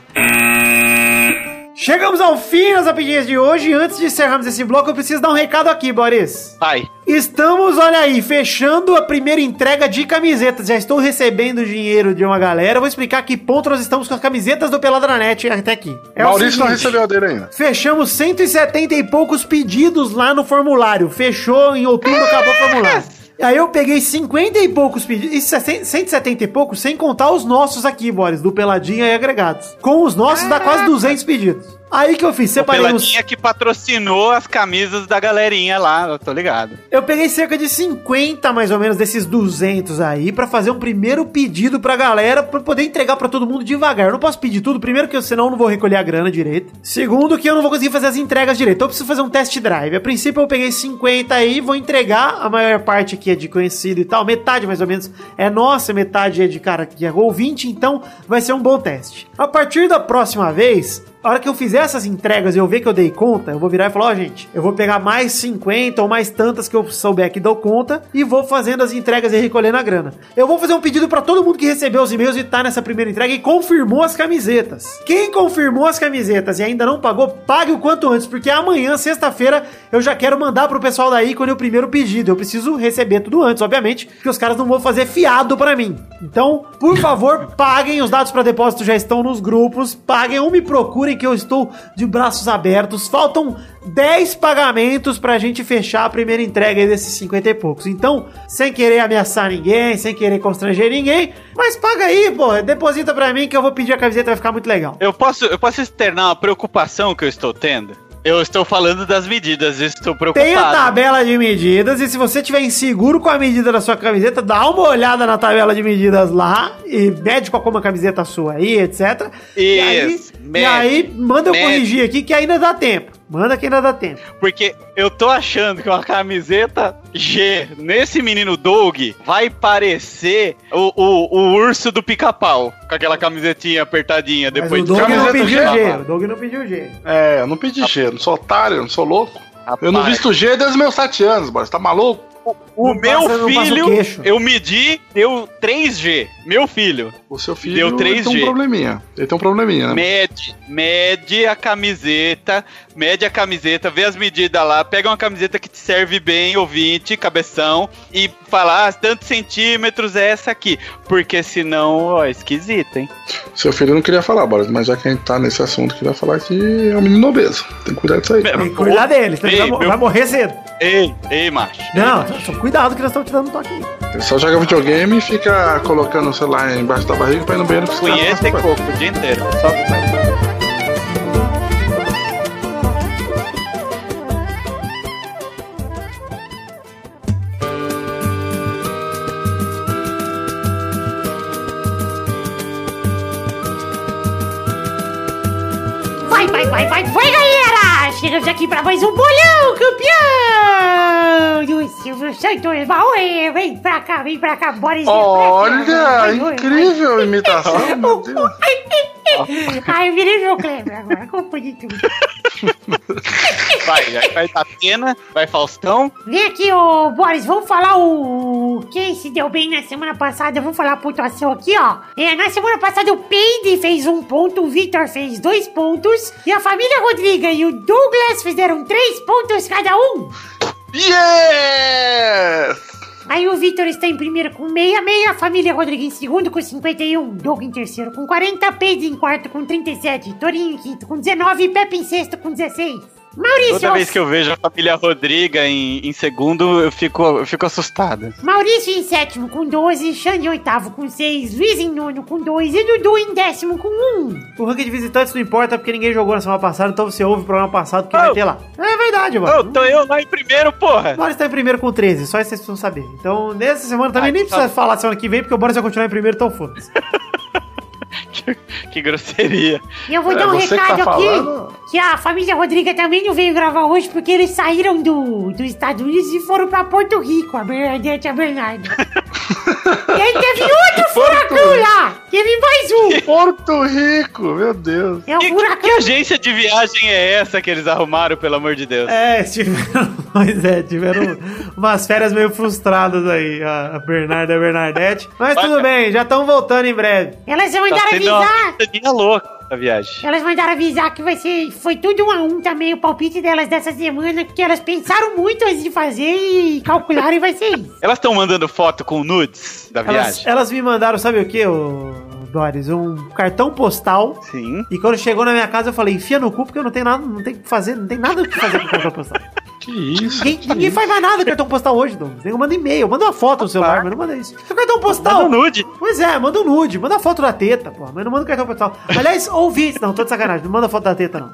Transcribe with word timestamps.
Chegamos 1.82 2.20
ao 2.20 2.36
fim 2.36 2.74
das 2.74 2.84
rapidinhas 2.84 3.26
de 3.26 3.38
hoje. 3.38 3.70
E 3.70 3.72
antes 3.72 3.96
de 3.96 4.04
encerrarmos 4.04 4.46
esse 4.46 4.62
bloco, 4.62 4.90
eu 4.90 4.94
preciso 4.94 5.22
dar 5.22 5.30
um 5.30 5.32
recado 5.32 5.68
aqui, 5.68 5.90
Boris. 5.90 6.54
Vai. 6.60 6.86
Estamos, 7.06 7.78
olha 7.78 8.00
aí, 8.00 8.20
fechando 8.20 8.94
a 8.94 9.00
primeira 9.00 9.40
entrega 9.40 9.88
de 9.88 10.04
camisetas. 10.04 10.66
Já 10.66 10.76
estou 10.76 10.98
recebendo 10.98 11.64
dinheiro 11.64 12.14
de 12.14 12.22
uma 12.22 12.38
galera. 12.38 12.76
Eu 12.76 12.80
vou 12.82 12.86
explicar 12.86 13.22
que 13.22 13.34
ponto 13.34 13.70
nós 13.70 13.80
estamos 13.80 14.08
com 14.08 14.12
as 14.12 14.20
camisetas 14.20 14.68
do 14.68 14.78
Pelada 14.78 15.06
na 15.06 15.16
Net 15.16 15.48
até 15.48 15.72
aqui. 15.72 15.98
É 16.14 16.22
o 16.22 16.28
Maurício 16.28 16.60
não 16.60 16.66
seguinte. 16.66 16.84
recebeu 16.84 17.02
a 17.02 17.06
dele 17.06 17.26
ainda. 17.26 17.50
Fechamos 17.50 18.10
170 18.10 18.94
e 18.96 19.02
poucos 19.02 19.42
pedidos 19.42 20.12
lá 20.12 20.34
no 20.34 20.44
formulário. 20.44 21.08
Fechou 21.08 21.74
em 21.74 21.86
outubro, 21.86 22.22
acabou 22.22 22.52
o 22.52 22.56
formulário. 22.58 23.19
Aí 23.42 23.56
eu 23.56 23.68
peguei 23.68 24.00
50 24.00 24.58
e 24.58 24.68
poucos 24.68 25.04
pedidos. 25.04 25.42
100 25.44 25.84
170 25.84 26.44
e 26.44 26.46
poucos, 26.46 26.80
sem 26.80 26.96
contar 26.96 27.30
os 27.30 27.44
nossos 27.44 27.84
aqui, 27.84 28.12
Boris, 28.12 28.42
do 28.42 28.52
Peladinha 28.52 29.06
e 29.06 29.14
agregados. 29.14 29.76
Com 29.80 30.04
os 30.04 30.14
nossos 30.14 30.48
dá 30.48 30.60
quase 30.60 30.84
200 30.84 31.24
pedidos. 31.24 31.79
Aí 31.90 32.16
que 32.16 32.24
eu 32.24 32.32
fiz, 32.32 32.50
O 32.50 32.54
separei 32.54 32.80
uns. 32.82 32.86
Peladinha 32.86 33.22
que 33.22 33.36
patrocinou 33.36 34.30
as 34.30 34.46
camisas 34.46 35.06
da 35.06 35.18
galerinha 35.18 35.78
lá, 35.78 36.08
eu 36.08 36.18
tô 36.18 36.32
ligado. 36.32 36.78
Eu 36.90 37.02
peguei 37.02 37.28
cerca 37.28 37.58
de 37.58 37.68
50 37.68 38.52
mais 38.52 38.70
ou 38.70 38.78
menos 38.78 38.96
desses 38.96 39.26
200 39.26 40.00
aí 40.00 40.30
pra 40.30 40.46
fazer 40.46 40.70
um 40.70 40.78
primeiro 40.78 41.26
pedido 41.26 41.80
pra 41.80 41.96
galera 41.96 42.42
pra 42.42 42.60
poder 42.60 42.84
entregar 42.84 43.16
pra 43.16 43.28
todo 43.28 43.46
mundo 43.46 43.64
devagar. 43.64 44.06
Eu 44.06 44.12
não 44.12 44.20
posso 44.20 44.38
pedir 44.38 44.60
tudo, 44.60 44.78
primeiro 44.78 45.08
que 45.08 45.16
eu 45.16 45.22
senão 45.22 45.46
eu 45.46 45.50
não 45.50 45.58
vou 45.58 45.66
recolher 45.66 45.96
a 45.96 46.02
grana 46.02 46.30
direito. 46.30 46.72
Segundo 46.82 47.36
que 47.36 47.48
eu 47.48 47.54
não 47.54 47.62
vou 47.62 47.70
conseguir 47.70 47.90
fazer 47.90 48.06
as 48.06 48.16
entregas 48.16 48.56
direito. 48.56 48.76
Então 48.76 48.86
eu 48.86 48.90
preciso 48.90 49.08
fazer 49.08 49.22
um 49.22 49.28
test 49.28 49.58
drive. 49.58 49.96
A 49.96 50.00
princípio 50.00 50.40
eu 50.40 50.46
peguei 50.46 50.70
50 50.70 51.34
aí, 51.34 51.60
vou 51.60 51.74
entregar. 51.74 52.38
A 52.40 52.48
maior 52.48 52.80
parte 52.80 53.14
aqui 53.16 53.30
é 53.30 53.34
de 53.34 53.48
conhecido 53.48 54.00
e 54.00 54.04
tal, 54.04 54.24
metade 54.24 54.66
mais 54.66 54.80
ou 54.80 54.86
menos 54.86 55.10
é 55.36 55.50
nossa, 55.50 55.92
metade 55.92 56.42
é 56.42 56.46
de 56.46 56.60
cara 56.60 56.86
que 56.86 57.04
é 57.04 57.12
ouvinte, 57.12 57.68
então 57.68 58.02
vai 58.28 58.40
ser 58.40 58.52
um 58.52 58.60
bom 58.60 58.78
teste. 58.78 59.26
A 59.36 59.48
partir 59.48 59.88
da 59.88 59.98
próxima 59.98 60.52
vez, 60.52 61.02
a 61.22 61.28
hora 61.28 61.38
que 61.38 61.48
eu 61.48 61.54
fizer 61.54 61.78
essas 61.78 62.06
entregas 62.06 62.56
e 62.56 62.58
eu 62.58 62.66
ver 62.66 62.80
que 62.80 62.88
eu 62.88 62.94
dei 62.94 63.10
conta, 63.10 63.50
eu 63.50 63.58
vou 63.58 63.68
virar 63.68 63.88
e 63.88 63.90
falar, 63.90 64.06
ó, 64.06 64.14
gente, 64.14 64.48
eu 64.54 64.62
vou 64.62 64.72
pegar 64.72 64.98
mais 64.98 65.32
50 65.32 66.00
ou 66.00 66.08
mais 66.08 66.30
tantas 66.30 66.66
que 66.66 66.74
eu 66.74 66.90
souber 66.90 67.30
que 67.30 67.38
dou 67.38 67.56
conta 67.56 68.02
e 68.14 68.24
vou 68.24 68.42
fazendo 68.44 68.82
as 68.82 68.92
entregas 68.92 69.32
e 69.32 69.36
recolhendo 69.36 69.76
a 69.76 69.82
grana. 69.82 70.14
Eu 70.34 70.46
vou 70.46 70.58
fazer 70.58 70.72
um 70.72 70.80
pedido 70.80 71.08
pra 71.08 71.20
todo 71.20 71.44
mundo 71.44 71.58
que 71.58 71.66
recebeu 71.66 72.02
os 72.02 72.10
e-mails 72.10 72.36
e 72.36 72.44
tá 72.44 72.62
nessa 72.62 72.80
primeira 72.80 73.10
entrega 73.10 73.34
e 73.34 73.38
confirmou 73.38 74.02
as 74.02 74.16
camisetas. 74.16 74.98
Quem 75.04 75.30
confirmou 75.30 75.86
as 75.86 75.98
camisetas 75.98 76.58
e 76.58 76.62
ainda 76.62 76.86
não 76.86 77.00
pagou, 77.00 77.28
pague 77.28 77.72
o 77.72 77.78
quanto 77.78 78.08
antes, 78.08 78.26
porque 78.26 78.48
amanhã, 78.48 78.96
sexta-feira, 78.96 79.64
eu 79.92 80.00
já 80.00 80.16
quero 80.16 80.40
mandar 80.40 80.68
pro 80.68 80.80
pessoal 80.80 81.10
daí 81.10 81.34
quando 81.34 81.50
o 81.50 81.56
primeiro 81.56 81.88
pedido. 81.88 82.30
Eu 82.30 82.36
preciso 82.36 82.76
receber 82.76 83.20
tudo 83.20 83.42
antes, 83.42 83.62
obviamente, 83.62 84.06
porque 84.06 84.28
os 84.28 84.38
caras 84.38 84.56
não 84.56 84.64
vão 84.64 84.80
fazer 84.80 85.06
fiado 85.06 85.54
pra 85.56 85.76
mim. 85.76 85.96
Então, 86.22 86.64
por 86.78 86.96
favor, 86.96 87.54
paguem. 87.56 88.00
Os 88.00 88.08
dados 88.08 88.32
pra 88.32 88.42
depósito 88.42 88.84
já 88.84 88.94
estão 88.94 89.22
nos 89.22 89.40
grupos. 89.40 89.94
Paguem 89.94 90.38
ou 90.38 90.50
me 90.50 90.62
procurem 90.62 91.09
que 91.16 91.26
eu 91.26 91.34
estou 91.34 91.72
de 91.96 92.06
braços 92.06 92.48
abertos. 92.48 93.08
Faltam 93.08 93.56
10 93.86 94.34
pagamentos 94.36 95.18
pra 95.18 95.38
gente 95.38 95.64
fechar 95.64 96.04
a 96.04 96.10
primeira 96.10 96.42
entrega 96.42 96.86
desses 96.86 97.14
50 97.14 97.48
e 97.48 97.54
poucos. 97.54 97.86
Então, 97.86 98.26
sem 98.48 98.72
querer 98.72 99.00
ameaçar 99.00 99.50
ninguém, 99.50 99.96
sem 99.96 100.14
querer 100.14 100.38
constranger 100.38 100.90
ninguém, 100.90 101.32
mas 101.56 101.76
paga 101.76 102.04
aí, 102.04 102.30
pô. 102.30 102.60
Deposita 102.62 103.14
pra 103.14 103.32
mim 103.32 103.48
que 103.48 103.56
eu 103.56 103.62
vou 103.62 103.72
pedir 103.72 103.92
a 103.92 103.98
camiseta, 103.98 104.30
vai 104.30 104.36
ficar 104.36 104.52
muito 104.52 104.66
legal. 104.66 104.96
Eu 105.00 105.12
posso, 105.12 105.44
eu 105.46 105.58
posso 105.58 105.80
externar 105.80 106.26
uma 106.26 106.36
preocupação 106.36 107.14
que 107.14 107.24
eu 107.24 107.28
estou 107.28 107.52
tendo? 107.54 108.09
Eu 108.22 108.40
estou 108.42 108.64
falando 108.64 109.06
das 109.06 109.26
medidas, 109.26 109.80
estou 109.80 110.14
preocupado. 110.14 110.46
Tem 110.46 110.54
a 110.54 110.70
tabela 110.70 111.24
de 111.24 111.36
medidas 111.38 112.00
e 112.00 112.08
se 112.08 112.18
você 112.18 112.42
tiver 112.42 112.60
inseguro 112.60 113.18
com 113.20 113.28
a 113.28 113.38
medida 113.38 113.72
da 113.72 113.80
sua 113.80 113.96
camiseta, 113.96 114.42
dá 114.42 114.68
uma 114.68 114.88
olhada 114.88 115.26
na 115.26 115.38
tabela 115.38 115.74
de 115.74 115.82
medidas 115.82 116.30
lá 116.30 116.72
e 116.86 117.10
mede 117.10 117.50
qual 117.50 117.62
como 117.62 117.78
a 117.78 117.82
camiseta 117.82 118.24
sua 118.24 118.54
aí, 118.54 118.78
etc. 118.78 119.30
e 119.56 119.80
aí, 119.80 120.14
Isso, 120.14 120.32
e 120.38 120.46
mede, 120.46 120.66
aí 120.66 121.12
manda 121.16 121.48
eu 121.48 121.52
mede. 121.52 121.64
corrigir 121.64 122.04
aqui 122.04 122.22
que 122.22 122.34
ainda 122.34 122.58
dá 122.58 122.74
tempo. 122.74 123.19
Manda 123.30 123.56
que 123.56 123.66
ainda 123.66 123.80
dá 123.80 123.92
tempo. 123.92 124.20
Porque 124.40 124.74
eu 124.96 125.08
tô 125.08 125.28
achando 125.28 125.80
que 125.80 125.88
uma 125.88 126.02
camiseta 126.02 126.96
G 127.14 127.68
nesse 127.78 128.20
menino 128.20 128.56
Doug 128.56 128.98
vai 129.24 129.48
parecer 129.48 130.56
o, 130.72 130.92
o, 130.96 131.38
o 131.38 131.52
urso 131.54 131.92
do 131.92 132.02
pica-pau. 132.02 132.74
Com 132.88 132.94
aquela 132.96 133.16
camisetinha 133.16 133.84
apertadinha 133.84 134.50
Mas 134.50 134.62
depois 134.62 134.82
o 134.82 134.84
de 134.84 134.90
Doug 134.90 135.00
não 135.00 135.08
camiseta 135.08 135.32
pediu 135.32 135.48
G. 135.48 135.68
G. 135.68 135.92
O 135.92 136.04
Doug 136.04 136.22
não 136.24 136.36
pediu 136.36 136.66
G. 136.66 136.90
É, 137.04 137.40
eu 137.40 137.46
não 137.46 137.56
pedi 137.56 137.86
G, 137.86 138.06
eu 138.06 138.12
não 138.12 138.18
sou 138.18 138.34
otário, 138.34 138.78
eu 138.78 138.82
não 138.82 138.88
sou 138.88 139.04
louco. 139.04 139.40
Eu 139.80 139.92
não 139.92 140.00
Rapaz. 140.00 140.16
visto 140.16 140.32
G 140.32 140.56
desde 140.56 140.76
meus 140.76 140.94
7 140.96 141.22
anos, 141.22 141.50
boy. 141.50 141.64
Você 141.64 141.70
tá 141.70 141.78
maluco? 141.78 142.24
O 142.76 142.94
meu 142.94 143.20
o 143.24 143.48
filho, 143.48 143.86
queixo. 143.86 144.20
eu 144.24 144.38
medi, 144.40 145.00
deu 145.12 145.48
3G. 145.60 146.28
Meu 146.46 146.66
filho. 146.66 147.12
O 147.28 147.38
seu 147.38 147.54
filho 147.54 147.76
Deu 147.76 147.88
ele 147.88 147.96
tem 147.96 148.22
3G. 148.24 148.38
um 148.42 148.44
probleminha. 148.44 149.02
Ele 149.16 149.26
tem 149.26 149.36
um 149.36 149.38
probleminha, 149.38 149.88
né? 149.88 149.94
Mede, 149.94 150.56
mede 150.68 151.46
a 151.46 151.54
camiseta, 151.54 152.64
mede 152.96 153.24
a 153.24 153.30
camiseta, 153.30 153.90
vê 153.90 154.04
as 154.04 154.16
medidas 154.16 154.66
lá, 154.66 154.82
pega 154.84 155.08
uma 155.08 155.16
camiseta 155.16 155.58
que 155.58 155.68
te 155.68 155.78
serve 155.78 156.18
bem, 156.18 156.56
ouvinte, 156.56 157.16
cabeção, 157.16 157.88
e 158.12 158.30
fala, 158.48 158.88
ah, 158.88 158.92
tantos 158.92 159.28
centímetros 159.28 160.16
é 160.16 160.28
essa 160.30 160.50
aqui. 160.50 160.78
Porque 161.06 161.42
senão, 161.42 161.98
ó, 161.98 162.24
é 162.24 162.30
esquisito, 162.30 162.96
hein? 162.98 163.08
Seu 163.54 163.72
filho 163.72 163.94
não 163.94 164.02
queria 164.02 164.22
falar, 164.22 164.46
Boris, 164.46 164.66
mas 164.68 164.86
já 164.86 164.96
que 164.96 165.06
a 165.06 165.10
gente 165.12 165.22
tá 165.22 165.38
nesse 165.38 165.62
assunto, 165.62 165.94
queria 165.94 166.14
falar 166.14 166.40
que 166.40 166.54
é 166.90 166.96
um 166.96 167.02
menino 167.02 167.28
obeso. 167.28 167.64
Tem 167.84 167.94
que 167.94 168.00
cuidar 168.00 168.20
disso 168.20 168.34
aí. 168.34 168.42
Tem 168.42 168.58
que 168.58 168.74
cuidar 168.74 169.06
dele, 169.06 169.38
Ei, 169.42 169.56
vai, 169.58 169.70
meu- 169.70 169.88
vai 169.88 169.96
morrer 169.96 170.26
cedo. 170.26 170.54
Ei, 170.80 171.14
ei, 171.30 171.50
macho. 171.50 171.80
Não, 171.94 172.26
só 172.40 172.52
cuidado 172.60 172.94
que 172.94 173.02
nós 173.02 173.10
estamos 173.10 173.26
te 173.26 173.32
dando 173.32 173.48
um 173.48 173.52
toque. 173.52 173.84
Ele 174.12 174.22
só 174.22 174.38
joga 174.38 174.58
videogame 174.58 175.18
e 175.18 175.20
fica 175.20 175.80
colocando 175.80 176.30
o 176.30 176.32
celular 176.32 176.76
embaixo 176.76 177.06
da 177.06 177.14
barriga 177.14 177.44
pra 177.44 177.54
ir 177.54 177.58
no 177.58 177.64
banheiro 177.64 177.86
Punheta 177.98 178.48
e 178.48 178.52
coco 178.52 178.68
o 178.68 178.92
dia 178.98 179.08
inteiro. 179.08 179.42
Só 179.60 179.68
vai. 179.68 180.00
Vai, 196.28 196.46
vai, 196.46 196.66
vai, 196.66 196.88
vai, 196.88 197.04
vai, 197.04 197.30
galera! 197.30 198.12
Chegamos 198.18 198.48
aqui 198.48 198.66
pra 198.68 198.82
mais 198.82 199.02
um 199.02 199.14
bolão, 199.14 199.74
campeão! 199.78 201.09
Do 201.66 201.88
Silvio 202.02 202.34
Santos, 202.34 202.86
Maui, 202.86 203.50
vem 203.52 203.78
pra 203.78 204.00
cá, 204.00 204.22
vem 204.22 204.38
pra 204.38 204.56
cá, 204.56 204.74
cá. 204.74 204.78
Olha, 205.06 205.84
Vai, 205.84 206.38
vai, 206.38 206.52
incrível 206.54 207.22
imitação, 207.22 207.78
meu 207.96 208.20
Deus. 208.20 208.34
vai. 208.58 209.00
Ai, 209.86 210.08
eu 210.08 210.14
virei 210.14 210.38
meu 210.38 210.56
Kleber 210.56 210.98
agora, 210.98 211.26
confundi 211.28 211.72
tudo. 211.74 211.96
Vai, 213.86 214.16
aí 214.16 214.34
vai 214.34 214.48
Datena, 214.48 215.16
vai 215.32 215.46
Faustão. 215.46 216.12
Vem 216.26 216.46
aqui, 216.46 216.70
ô 216.72 217.10
Boris, 217.10 217.46
vamos 217.46 217.66
falar 217.66 217.96
o... 217.96 218.84
Quem 218.92 219.14
se 219.14 219.30
deu 219.30 219.48
bem 219.48 219.70
na 219.70 219.82
semana 219.82 220.14
passada, 220.14 220.60
vamos 220.60 220.76
falar 220.76 220.92
a 220.92 220.96
pontuação 220.96 221.52
aqui, 221.52 221.74
ó. 221.78 221.98
É, 222.16 222.34
na 222.34 222.50
semana 222.50 222.76
passada 222.78 223.12
o 223.12 223.16
Peide 223.18 223.78
fez 223.80 224.06
um 224.06 224.22
ponto, 224.22 224.62
o 224.62 224.68
Victor 224.68 225.08
fez 225.08 225.38
dois 225.40 225.66
pontos, 225.68 226.32
e 226.44 226.52
a 226.52 226.60
família 226.60 227.00
Rodriga 227.00 227.50
e 227.50 227.64
o 227.64 227.72
Douglas 227.72 228.42
fizeram 228.42 228.84
três 228.84 229.20
pontos 229.20 229.66
cada 229.66 229.96
um. 229.96 230.28
Yes! 230.94 232.90
Aí 233.28 233.46
o 233.46 233.56
Vitor 233.56 233.86
está 233.86 234.08
em 234.08 234.16
primeiro 234.16 234.50
com 234.50 234.68
66, 234.68 235.28
a 235.28 235.34
família 235.34 235.72
Rodrigo 235.72 236.02
em 236.02 236.10
segundo 236.10 236.50
com 236.50 236.60
51, 236.60 237.36
Doug 237.36 237.62
em 237.62 237.70
terceiro 237.70 238.10
com 238.10 238.26
40, 238.26 238.72
Pedro 238.72 239.04
em 239.06 239.16
quarto 239.16 239.48
com 239.48 239.64
37, 239.64 240.34
Torinho 240.34 240.74
em 240.74 240.78
quinto 240.78 241.06
com 241.06 241.16
19 241.16 241.62
e 241.62 241.68
Pepe 241.68 241.96
em 241.96 242.04
sexto 242.04 242.36
com 242.38 242.50
16. 242.50 243.19
Maurício, 243.36 243.80
Toda 243.80 243.92
vez 243.92 244.10
que 244.10 244.18
eu 244.18 244.26
vejo 244.26 244.52
a 244.52 244.56
família 244.56 244.96
Rodriga 244.96 245.64
em, 245.66 245.98
em 246.04 246.12
segundo, 246.12 246.80
eu 246.80 246.90
fico, 246.90 247.22
eu 247.22 247.46
fico 247.46 247.64
assustado. 247.64 248.34
Maurício 248.42 248.92
em 248.92 249.02
sétimo 249.04 249.48
com 249.48 249.64
12, 249.64 250.12
Xande 250.14 250.46
em 250.46 250.48
oitavo 250.48 250.90
com 250.90 251.08
6, 251.08 251.56
Luiz 251.56 251.78
em 251.78 251.88
nono 251.88 252.24
com 252.24 252.40
2 252.40 252.74
e 252.74 252.84
Dudu 252.84 253.16
em 253.18 253.32
décimo 253.32 253.78
com 253.78 253.88
1. 253.88 254.52
O 254.58 254.64
ranking 254.64 254.84
de 254.84 254.90
visitantes 254.90 255.32
não 255.32 255.40
importa 255.40 255.78
porque 255.78 255.92
ninguém 255.92 256.12
jogou 256.12 256.34
na 256.34 256.40
semana 256.40 256.58
passada, 256.60 256.90
então 256.90 257.08
você 257.08 257.22
ouve 257.22 257.42
o 257.42 257.46
programa 257.46 257.70
passado 257.70 258.08
que 258.08 258.16
vai 258.16 258.30
Oh. 258.30 258.34
ter 258.34 258.44
lá. 258.44 258.58
É 258.76 258.96
verdade, 258.96 259.38
mano. 259.38 259.64
tô 259.72 259.84
eu 259.84 260.06
lá 260.06 260.20
em 260.20 260.26
primeiro, 260.26 260.72
porra! 260.72 261.12
O 261.12 261.16
Boris 261.16 261.36
tá 261.36 261.46
em 261.46 261.50
primeiro 261.50 261.78
com 261.78 261.92
13, 261.92 262.26
só 262.26 262.40
isso 262.40 262.48
vocês 262.50 262.60
precisam 262.60 262.76
saber. 262.76 263.04
Então, 263.18 263.54
nessa 263.54 263.86
semana 263.86 264.12
também 264.12 264.30
Ah, 264.30 264.32
nem 264.32 264.42
tá. 264.44 264.56
precisa 264.56 264.74
falar 264.74 264.96
semana 264.96 265.18
que 265.18 265.28
vem, 265.28 265.40
porque 265.42 265.54
o 265.54 265.58
Boris 265.58 265.76
vai 265.76 265.82
continuar 265.84 266.06
em 266.06 266.10
primeiro, 266.10 266.36
então 266.36 266.50
foda-se. 266.50 266.90
que, 268.32 268.54
que 268.92 269.02
grosseria. 269.02 269.80
E 270.08 270.14
eu 270.14 270.22
vou 270.22 270.32
É, 270.32 270.36
dar 270.36 270.48
um 270.48 270.52
você 270.60 270.68
que 270.68 270.76
tá 270.76 270.94
recado 270.94 271.08
aqui, 271.10 271.24
falando. 271.26 271.74
que 271.90 271.98
a 271.98 272.16
família 272.16 272.54
Rodriga 272.54 272.94
também 272.94 273.24
não 273.24 273.34
veio 273.34 273.52
gravar 273.54 273.84
hoje 273.86 274.08
porque 274.08 274.30
eles 274.30 274.50
saíram 274.50 275.02
do, 275.02 275.50
dos 275.52 275.66
Estados 275.66 276.02
Unidos 276.02 276.32
e 276.32 276.40
foram 276.40 276.68
pra 276.68 276.84
Porto 276.84 277.18
Rico, 277.20 277.56
a 277.56 277.64
Bernadette 277.64 278.26
e 278.26 278.30
a 278.30 278.32
Bernardo. 278.32 278.88
e 278.88 280.20
aí 280.22 280.32
teve 280.32 280.64
furacão 281.12 281.80
lá, 281.80 282.14
teve 282.30 282.56
mais 282.58 282.92
um. 282.92 283.20
Porto 283.24 283.82
Rico, 283.84 284.42
meu 284.42 284.74
Deus. 284.74 285.22
É 285.26 285.36
o 285.36 285.38
Que, 285.38 285.48
que, 285.48 285.54
furacão 285.54 285.80
que 285.82 285.90
agência 285.90 286.38
de 286.38 286.52
viagem 286.52 287.08
é 287.10 287.32
essa 287.34 287.60
que 287.60 287.70
eles 287.70 287.86
arrumaram, 287.86 288.36
pelo 288.36 288.56
amor 288.56 288.74
de 288.74 288.86
Deus? 288.86 289.08
É, 289.10 289.42
tiveram, 289.42 290.14
pois 290.32 290.64
é, 290.64 290.82
tiveram 290.82 291.38
umas 291.76 292.06
férias 292.06 292.32
meio 292.32 292.50
frustradas 292.50 293.26
aí, 293.28 293.62
a 293.62 293.98
Bernarda 294.06 294.52
e 294.52 294.56
a 294.56 294.58
Bernadette. 294.58 295.28
Mas 295.38 295.54
Vai, 295.54 295.64
tudo 295.64 295.82
bem, 295.82 296.12
já 296.12 296.22
estão 296.22 296.46
voltando 296.46 296.86
em 296.86 296.94
breve. 296.94 297.36
Elas 297.46 297.70
Tá 297.70 298.08
sendo 298.10 298.26
uma 298.28 298.38
avisar. 298.38 298.76
coisa 298.76 299.10
louca 299.12 299.59
a 299.70 299.76
viagem. 299.76 300.26
Elas 300.26 300.42
mandaram 300.42 300.72
avisar 300.72 301.14
que 301.14 301.22
vai 301.22 301.36
ser. 301.36 301.70
Foi 301.70 301.96
tudo 301.96 302.24
um 302.26 302.30
a 302.30 302.42
um 302.42 302.60
também 302.60 302.92
o 302.92 302.98
palpite 302.98 303.40
delas 303.40 303.68
dessa 303.68 303.92
semana, 303.92 304.44
porque 304.44 304.60
elas 304.60 304.80
pensaram 304.80 305.36
muito 305.36 305.64
antes 305.64 305.82
de 305.82 305.90
fazer 305.90 306.34
e 306.34 306.80
calcularam 306.80 307.32
e 307.32 307.38
vai 307.38 307.54
ser 307.54 307.78
isso. 307.78 307.96
Elas 308.02 308.18
estão 308.18 308.34
mandando 308.34 308.66
foto 308.66 309.04
com 309.04 309.22
nudes 309.22 309.88
da 309.92 310.00
Elas, 310.00 310.12
viagem? 310.12 310.48
elas 310.48 310.72
me 310.72 310.82
mandaram, 310.82 311.18
sabe 311.18 311.38
o 311.40 311.46
que, 311.46 311.64
ô 311.66 312.12
Doris? 312.52 312.88
Um 312.88 313.16
cartão 313.30 313.70
postal. 313.72 314.42
Sim. 314.50 314.84
E 314.90 314.98
quando 314.98 315.16
chegou 315.16 315.44
na 315.44 315.52
minha 315.52 315.68
casa, 315.68 315.90
eu 315.90 315.92
falei, 315.92 316.14
enfia 316.14 316.38
no 316.40 316.50
cu, 316.50 316.64
porque 316.64 316.78
eu 316.78 316.82
não 316.82 316.90
tenho 316.90 317.04
nada, 317.04 317.24
não 317.24 317.42
tem 317.42 317.54
o 317.54 317.58
que 317.60 317.68
fazer, 317.68 317.94
não 317.94 318.08
tem 318.08 318.18
nada 318.18 318.42
o 318.42 318.48
que 318.48 318.58
fazer 318.58 318.80
com 318.80 318.88
cartão 318.88 319.10
postal. 319.12 319.40
Que 319.80 319.90
isso? 319.90 320.44
Ninguém, 320.44 320.68
ninguém 320.68 320.90
faz 320.90 321.08
mais 321.08 321.22
nada 321.22 321.38
com 321.38 321.44
cartão 321.46 321.66
postal 321.66 321.96
hoje, 321.96 322.14
Douglas. 322.14 322.44
Eu 322.44 322.58
mando 322.58 322.74
e-mail, 322.74 323.08
manda 323.08 323.24
uma 323.24 323.32
foto 323.32 323.62
no 323.62 323.68
celular, 323.68 324.02
mas 324.02 324.10
não 324.10 324.18
manda 324.18 324.36
isso. 324.36 324.54
É 324.68 324.74
cartão 324.74 325.00
postal. 325.00 325.44
Manda 325.44 325.56
um 325.56 325.60
nude. 325.62 325.86
Pois 325.98 326.20
é, 326.20 326.38
manda 326.38 326.60
um 326.60 326.64
nude, 326.64 326.98
manda 326.98 327.16
a 327.16 327.18
foto 327.18 327.40
da 327.40 327.50
teta, 327.50 327.90
pô, 327.90 328.06
mas 328.12 328.22
não 328.24 328.30
manda 328.30 328.44
o 328.44 328.46
cartão 328.46 328.66
postal. 328.66 328.94
Aliás, 329.08 329.48
ouvi 329.52 329.94
não, 330.00 330.12
tô 330.12 330.22
de 330.22 330.28
sacanagem, 330.28 330.64
não 330.64 330.70
manda 330.70 330.86
foto 330.88 331.04
da 331.04 331.14
teta, 331.14 331.40
não. 331.40 331.50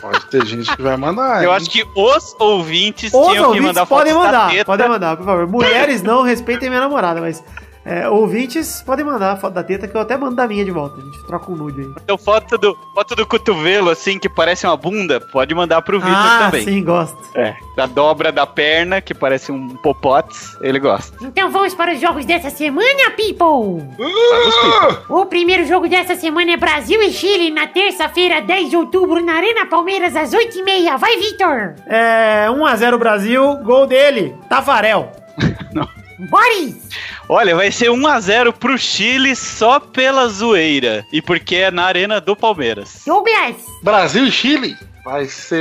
Pode 0.00 0.26
ter 0.30 0.46
gente 0.46 0.74
que 0.74 0.80
vai 0.82 0.96
mandar. 0.96 1.44
Eu 1.44 1.50
hein? 1.50 1.56
acho 1.56 1.68
que 1.68 1.84
os 1.94 2.34
ouvintes 2.38 3.12
Os 3.12 3.20
tinham 3.20 3.34
que 3.34 3.40
ouvintes 3.40 3.66
mandar 3.66 3.84
foto 3.84 3.98
podem 3.98 4.14
da 4.14 4.18
mandar, 4.18 4.50
teta. 4.50 4.64
podem 4.64 4.88
mandar, 4.88 5.16
por 5.18 5.26
favor. 5.26 5.46
Mulheres 5.46 6.02
não 6.02 6.22
respeitem 6.22 6.70
minha 6.70 6.80
namorada, 6.80 7.20
mas 7.20 7.44
é, 7.90 8.08
ouvintes 8.08 8.82
podem 8.82 9.04
mandar 9.04 9.32
a 9.32 9.36
foto 9.36 9.54
da 9.54 9.62
teta, 9.64 9.88
que 9.88 9.96
eu 9.96 10.00
até 10.00 10.16
mando 10.16 10.36
da 10.36 10.46
minha 10.46 10.64
de 10.64 10.70
volta. 10.70 11.00
A 11.00 11.04
gente 11.04 11.22
troca 11.24 11.50
um 11.50 11.56
nude 11.56 11.80
aí. 11.80 11.90
Então, 12.04 12.16
foto 12.16 12.56
do, 12.56 12.76
foto 12.94 13.16
do 13.16 13.26
cotovelo, 13.26 13.90
assim, 13.90 14.18
que 14.18 14.28
parece 14.28 14.66
uma 14.66 14.76
bunda, 14.76 15.20
pode 15.20 15.54
mandar 15.54 15.82
pro 15.82 15.98
Vitor 15.98 16.14
Ah, 16.14 16.38
também. 16.46 16.64
sim, 16.64 16.84
gosto. 16.84 17.18
É, 17.34 17.54
da 17.76 17.86
dobra 17.86 18.30
da 18.30 18.46
perna, 18.46 19.00
que 19.00 19.12
parece 19.12 19.50
um 19.50 19.68
popotes, 19.76 20.56
ele 20.60 20.78
gosta. 20.78 21.16
Então 21.20 21.50
vamos 21.50 21.74
para 21.74 21.92
os 21.92 22.00
jogos 22.00 22.24
dessa 22.24 22.48
semana, 22.50 23.10
people! 23.16 23.84
O 25.08 25.26
primeiro 25.26 25.64
jogo 25.66 25.88
dessa 25.88 26.14
semana 26.14 26.52
é 26.52 26.56
Brasil 26.56 27.02
e 27.02 27.10
Chile, 27.10 27.50
na 27.50 27.66
terça-feira, 27.66 28.40
10 28.40 28.70
de 28.70 28.76
outubro, 28.76 29.24
na 29.24 29.34
Arena 29.34 29.66
Palmeiras, 29.66 30.14
às 30.14 30.30
8h30. 30.32 30.96
Vai, 30.98 31.16
Vitor! 31.18 31.74
É, 31.86 32.46
1x0 32.48 32.98
Brasil, 32.98 33.56
gol 33.64 33.86
dele, 33.86 34.34
Tafarel. 34.48 35.10
Boris! 36.28 36.88
Olha, 37.28 37.54
vai 37.54 37.70
ser 37.70 37.90
1x0 37.90 38.52
pro 38.52 38.76
Chile 38.76 39.34
só 39.36 39.80
pela 39.80 40.28
zoeira. 40.28 41.04
E 41.12 41.22
porque 41.22 41.56
é 41.56 41.70
na 41.70 41.84
arena 41.84 42.20
do 42.20 42.34
Palmeiras. 42.34 43.02
Douglas! 43.06 43.56
Brasil 43.82 44.26
e 44.26 44.30
Chile 44.30 44.76
vai 45.04 45.26
ser. 45.26 45.60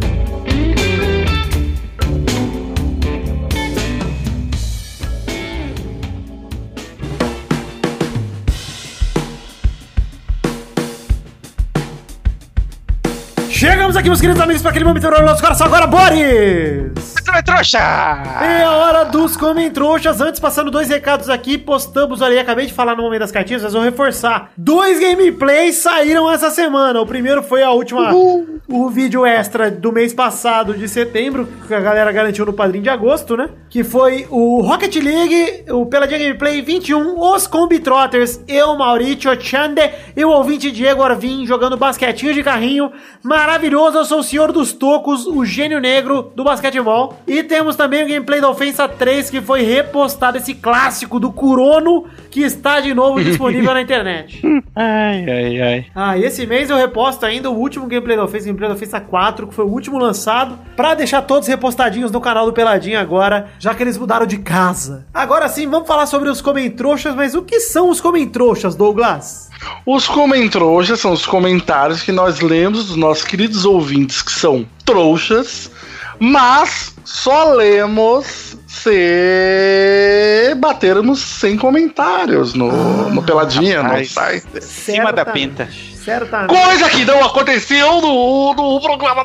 Chegamos 13.91 13.97
aqui, 13.97 14.09
meus 14.09 14.21
queridos 14.21 14.43
amigos, 14.43 14.63
para 14.63 14.71
aquele 14.71 14.85
momento 14.85 15.11
do 15.11 15.23
nosso 15.23 15.43
coração. 15.43 15.67
Agora, 15.67 15.85
Boris! 15.85 17.11
Trouxa! 17.45 17.79
É 17.79 18.63
a 18.63 18.73
hora 18.73 19.05
dos 19.05 19.37
Comentroxas. 19.37 20.21
Antes, 20.21 20.39
passando 20.39 20.71
dois 20.71 20.89
recados 20.89 21.29
aqui, 21.29 21.57
postamos 21.57 22.23
ali, 22.23 22.39
acabei 22.39 22.67
de 22.67 22.73
falar 22.73 22.95
no 22.95 23.03
momento 23.03 23.21
das 23.21 23.33
cartinhas, 23.33 23.63
mas 23.63 23.73
vou 23.73 23.83
reforçar. 23.83 24.51
Dois 24.57 25.01
gameplays 25.01 25.77
saíram 25.77 26.31
essa 26.31 26.51
semana. 26.51 27.01
O 27.01 27.07
primeiro 27.07 27.43
foi 27.43 27.63
a 27.63 27.71
última, 27.71 28.13
o 28.13 28.89
vídeo 28.91 29.25
extra 29.25 29.71
do 29.71 29.91
mês 29.91 30.13
passado, 30.13 30.75
de 30.75 30.89
setembro, 30.89 31.49
que 31.67 31.75
a 31.75 31.81
galera 31.81 32.13
garantiu 32.13 32.45
no 32.45 32.53
padrinho 32.53 32.85
de 32.85 32.91
agosto, 32.91 33.37
né? 33.37 33.49
Que 33.69 33.83
foi 33.83 34.27
o 34.31 34.61
Rocket 34.61 34.95
League, 34.97 35.65
o 35.71 35.87
Peladinha 35.87 36.19
Gameplay 36.19 36.61
21, 36.61 37.19
os 37.19 37.47
Combitrotters, 37.47 38.41
eu, 38.47 38.77
Maurício 38.77 39.31
Chande 39.41 39.91
e 40.17 40.25
o 40.25 40.31
ouvinte 40.31 40.71
Diego 40.71 41.03
Arvin 41.03 41.47
jogando 41.47 41.77
basquetinho 41.77 42.35
de 42.35 42.43
carrinho. 42.43 42.93
Maravilhoso, 43.23 43.80
eu 43.89 44.05
sou 44.05 44.21
o 44.21 44.23
senhor 44.23 44.53
dos 44.53 44.73
tocos, 44.73 45.27
o 45.27 45.45
gênio 45.45 45.81
negro 45.81 46.31
do 46.35 46.45
basquetebol. 46.45 47.17
E 47.27 47.43
temos 47.43 47.77
também 47.77 48.05
o 48.05 48.07
gameplay 48.07 48.41
da 48.41 48.51
Ofensa 48.51 48.87
3, 48.87 49.31
que 49.31 49.41
foi 49.41 49.63
repostado, 49.63 50.37
esse 50.37 50.55
clássico 50.55 51.19
do 51.19 51.33
Curono, 51.33 52.05
que 52.31 52.43
está 52.43 52.81
de 52.81 52.93
novo 52.95 53.21
disponível 53.25 53.73
na 53.73 53.81
internet. 53.81 54.41
Ai, 54.77 55.25
ai, 55.29 55.61
ai. 55.61 55.87
Ah, 55.95 56.19
e 56.19 56.25
esse 56.25 56.47
mês 56.47 56.69
eu 56.71 56.77
reposto 56.77 57.25
ainda 57.25 57.51
o 57.51 57.59
último 57.59 57.87
gameplay 57.87 58.17
da 58.17 58.25
Ofensa, 58.25 58.47
gameplay 58.47 58.69
da 58.69 58.75
Ofensa 58.75 59.01
4, 59.01 59.47
que 59.47 59.55
foi 59.55 59.65
o 59.65 59.69
último 59.69 59.99
lançado, 59.99 60.59
pra 60.77 60.95
deixar 60.95 61.23
todos 61.23 61.49
repostadinhos 61.49 62.13
no 62.13 62.21
canal 62.21 62.47
do 62.47 62.53
Peladinho 62.53 62.99
agora, 63.01 63.49
já 63.59 63.75
que 63.75 63.83
eles 63.83 63.97
mudaram 63.99 64.27
de 64.27 64.39
casa. 64.39 65.07
Agora 65.13 65.49
sim, 65.49 65.67
vamos 65.67 65.89
falar 65.89 66.07
sobre 66.07 66.29
os 66.29 66.41
comentroxas, 66.41 67.15
mas 67.15 67.35
o 67.35 67.43
que 67.43 67.61
são 67.61 67.89
os 67.89 68.01
comentroxas, 68.01 68.77
Douglas? 68.77 69.51
Os 69.85 70.07
comentroxas 70.07 71.01
são 71.01 71.13
os 71.13 71.27
comentários 71.27 72.03
que 72.03 72.13
nós 72.13 72.41
lemos 72.41 72.87
dos 72.87 72.97
nossos 72.97 73.25
queridos 73.25 73.65
ouvintes 73.71 74.23
que 74.23 74.33
são 74.33 74.67
trouxas, 74.85 75.71
mas 76.19 76.95
só 77.05 77.55
lemos 77.55 78.57
se 78.67 80.55
batermos 80.57 81.21
sem 81.21 81.57
comentários 81.57 82.55
no, 82.55 83.11
no 83.11 83.23
Peladinha, 83.23 83.83
no 83.83 83.89
rapaz. 83.89 84.11
site. 84.13 84.63
Cima 84.63 85.13
da 85.13 85.25
pinta. 85.25 85.69
Certamente. 86.11 86.61
Coisa 86.61 86.91
que 86.91 87.05
não 87.05 87.25
aconteceu 87.25 88.01
no, 88.01 88.53
no 88.55 88.81
programa. 88.81 89.25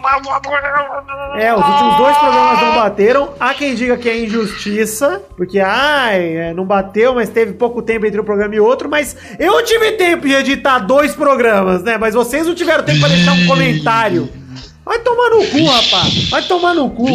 É, 1.36 1.51
os 1.51 1.65
últimos 1.65 1.97
dois 1.97 2.17
programas 2.17 2.61
não 2.61 2.75
bateram. 2.75 3.33
Há 3.39 3.53
quem 3.55 3.73
diga 3.73 3.97
que 3.97 4.07
é 4.07 4.23
injustiça, 4.23 5.23
porque, 5.36 5.59
ai, 5.59 6.38
é, 6.38 6.53
não 6.53 6.63
bateu, 6.63 7.15
mas 7.15 7.29
teve 7.29 7.53
pouco 7.53 7.81
tempo 7.81 8.05
entre 8.05 8.21
um 8.21 8.23
programa 8.23 8.53
e 8.53 8.59
outro. 8.59 8.88
Mas 8.88 9.15
eu 9.39 9.63
tive 9.63 9.93
tempo 9.93 10.27
de 10.27 10.33
editar 10.33 10.77
dois 10.77 11.15
programas, 11.15 11.81
né? 11.81 11.97
Mas 11.97 12.13
vocês 12.13 12.45
não 12.45 12.53
tiveram 12.53 12.83
tempo 12.83 12.99
pra 12.99 13.09
deixar 13.09 13.33
um 13.33 13.47
comentário. 13.47 14.29
Vai 14.86 14.99
tomar 14.99 15.29
no 15.31 15.38
cu, 15.47 15.63
rapaz. 15.65 16.29
Vai 16.29 16.41
tomar 16.43 16.73
no 16.75 16.89
cu. 16.91 17.05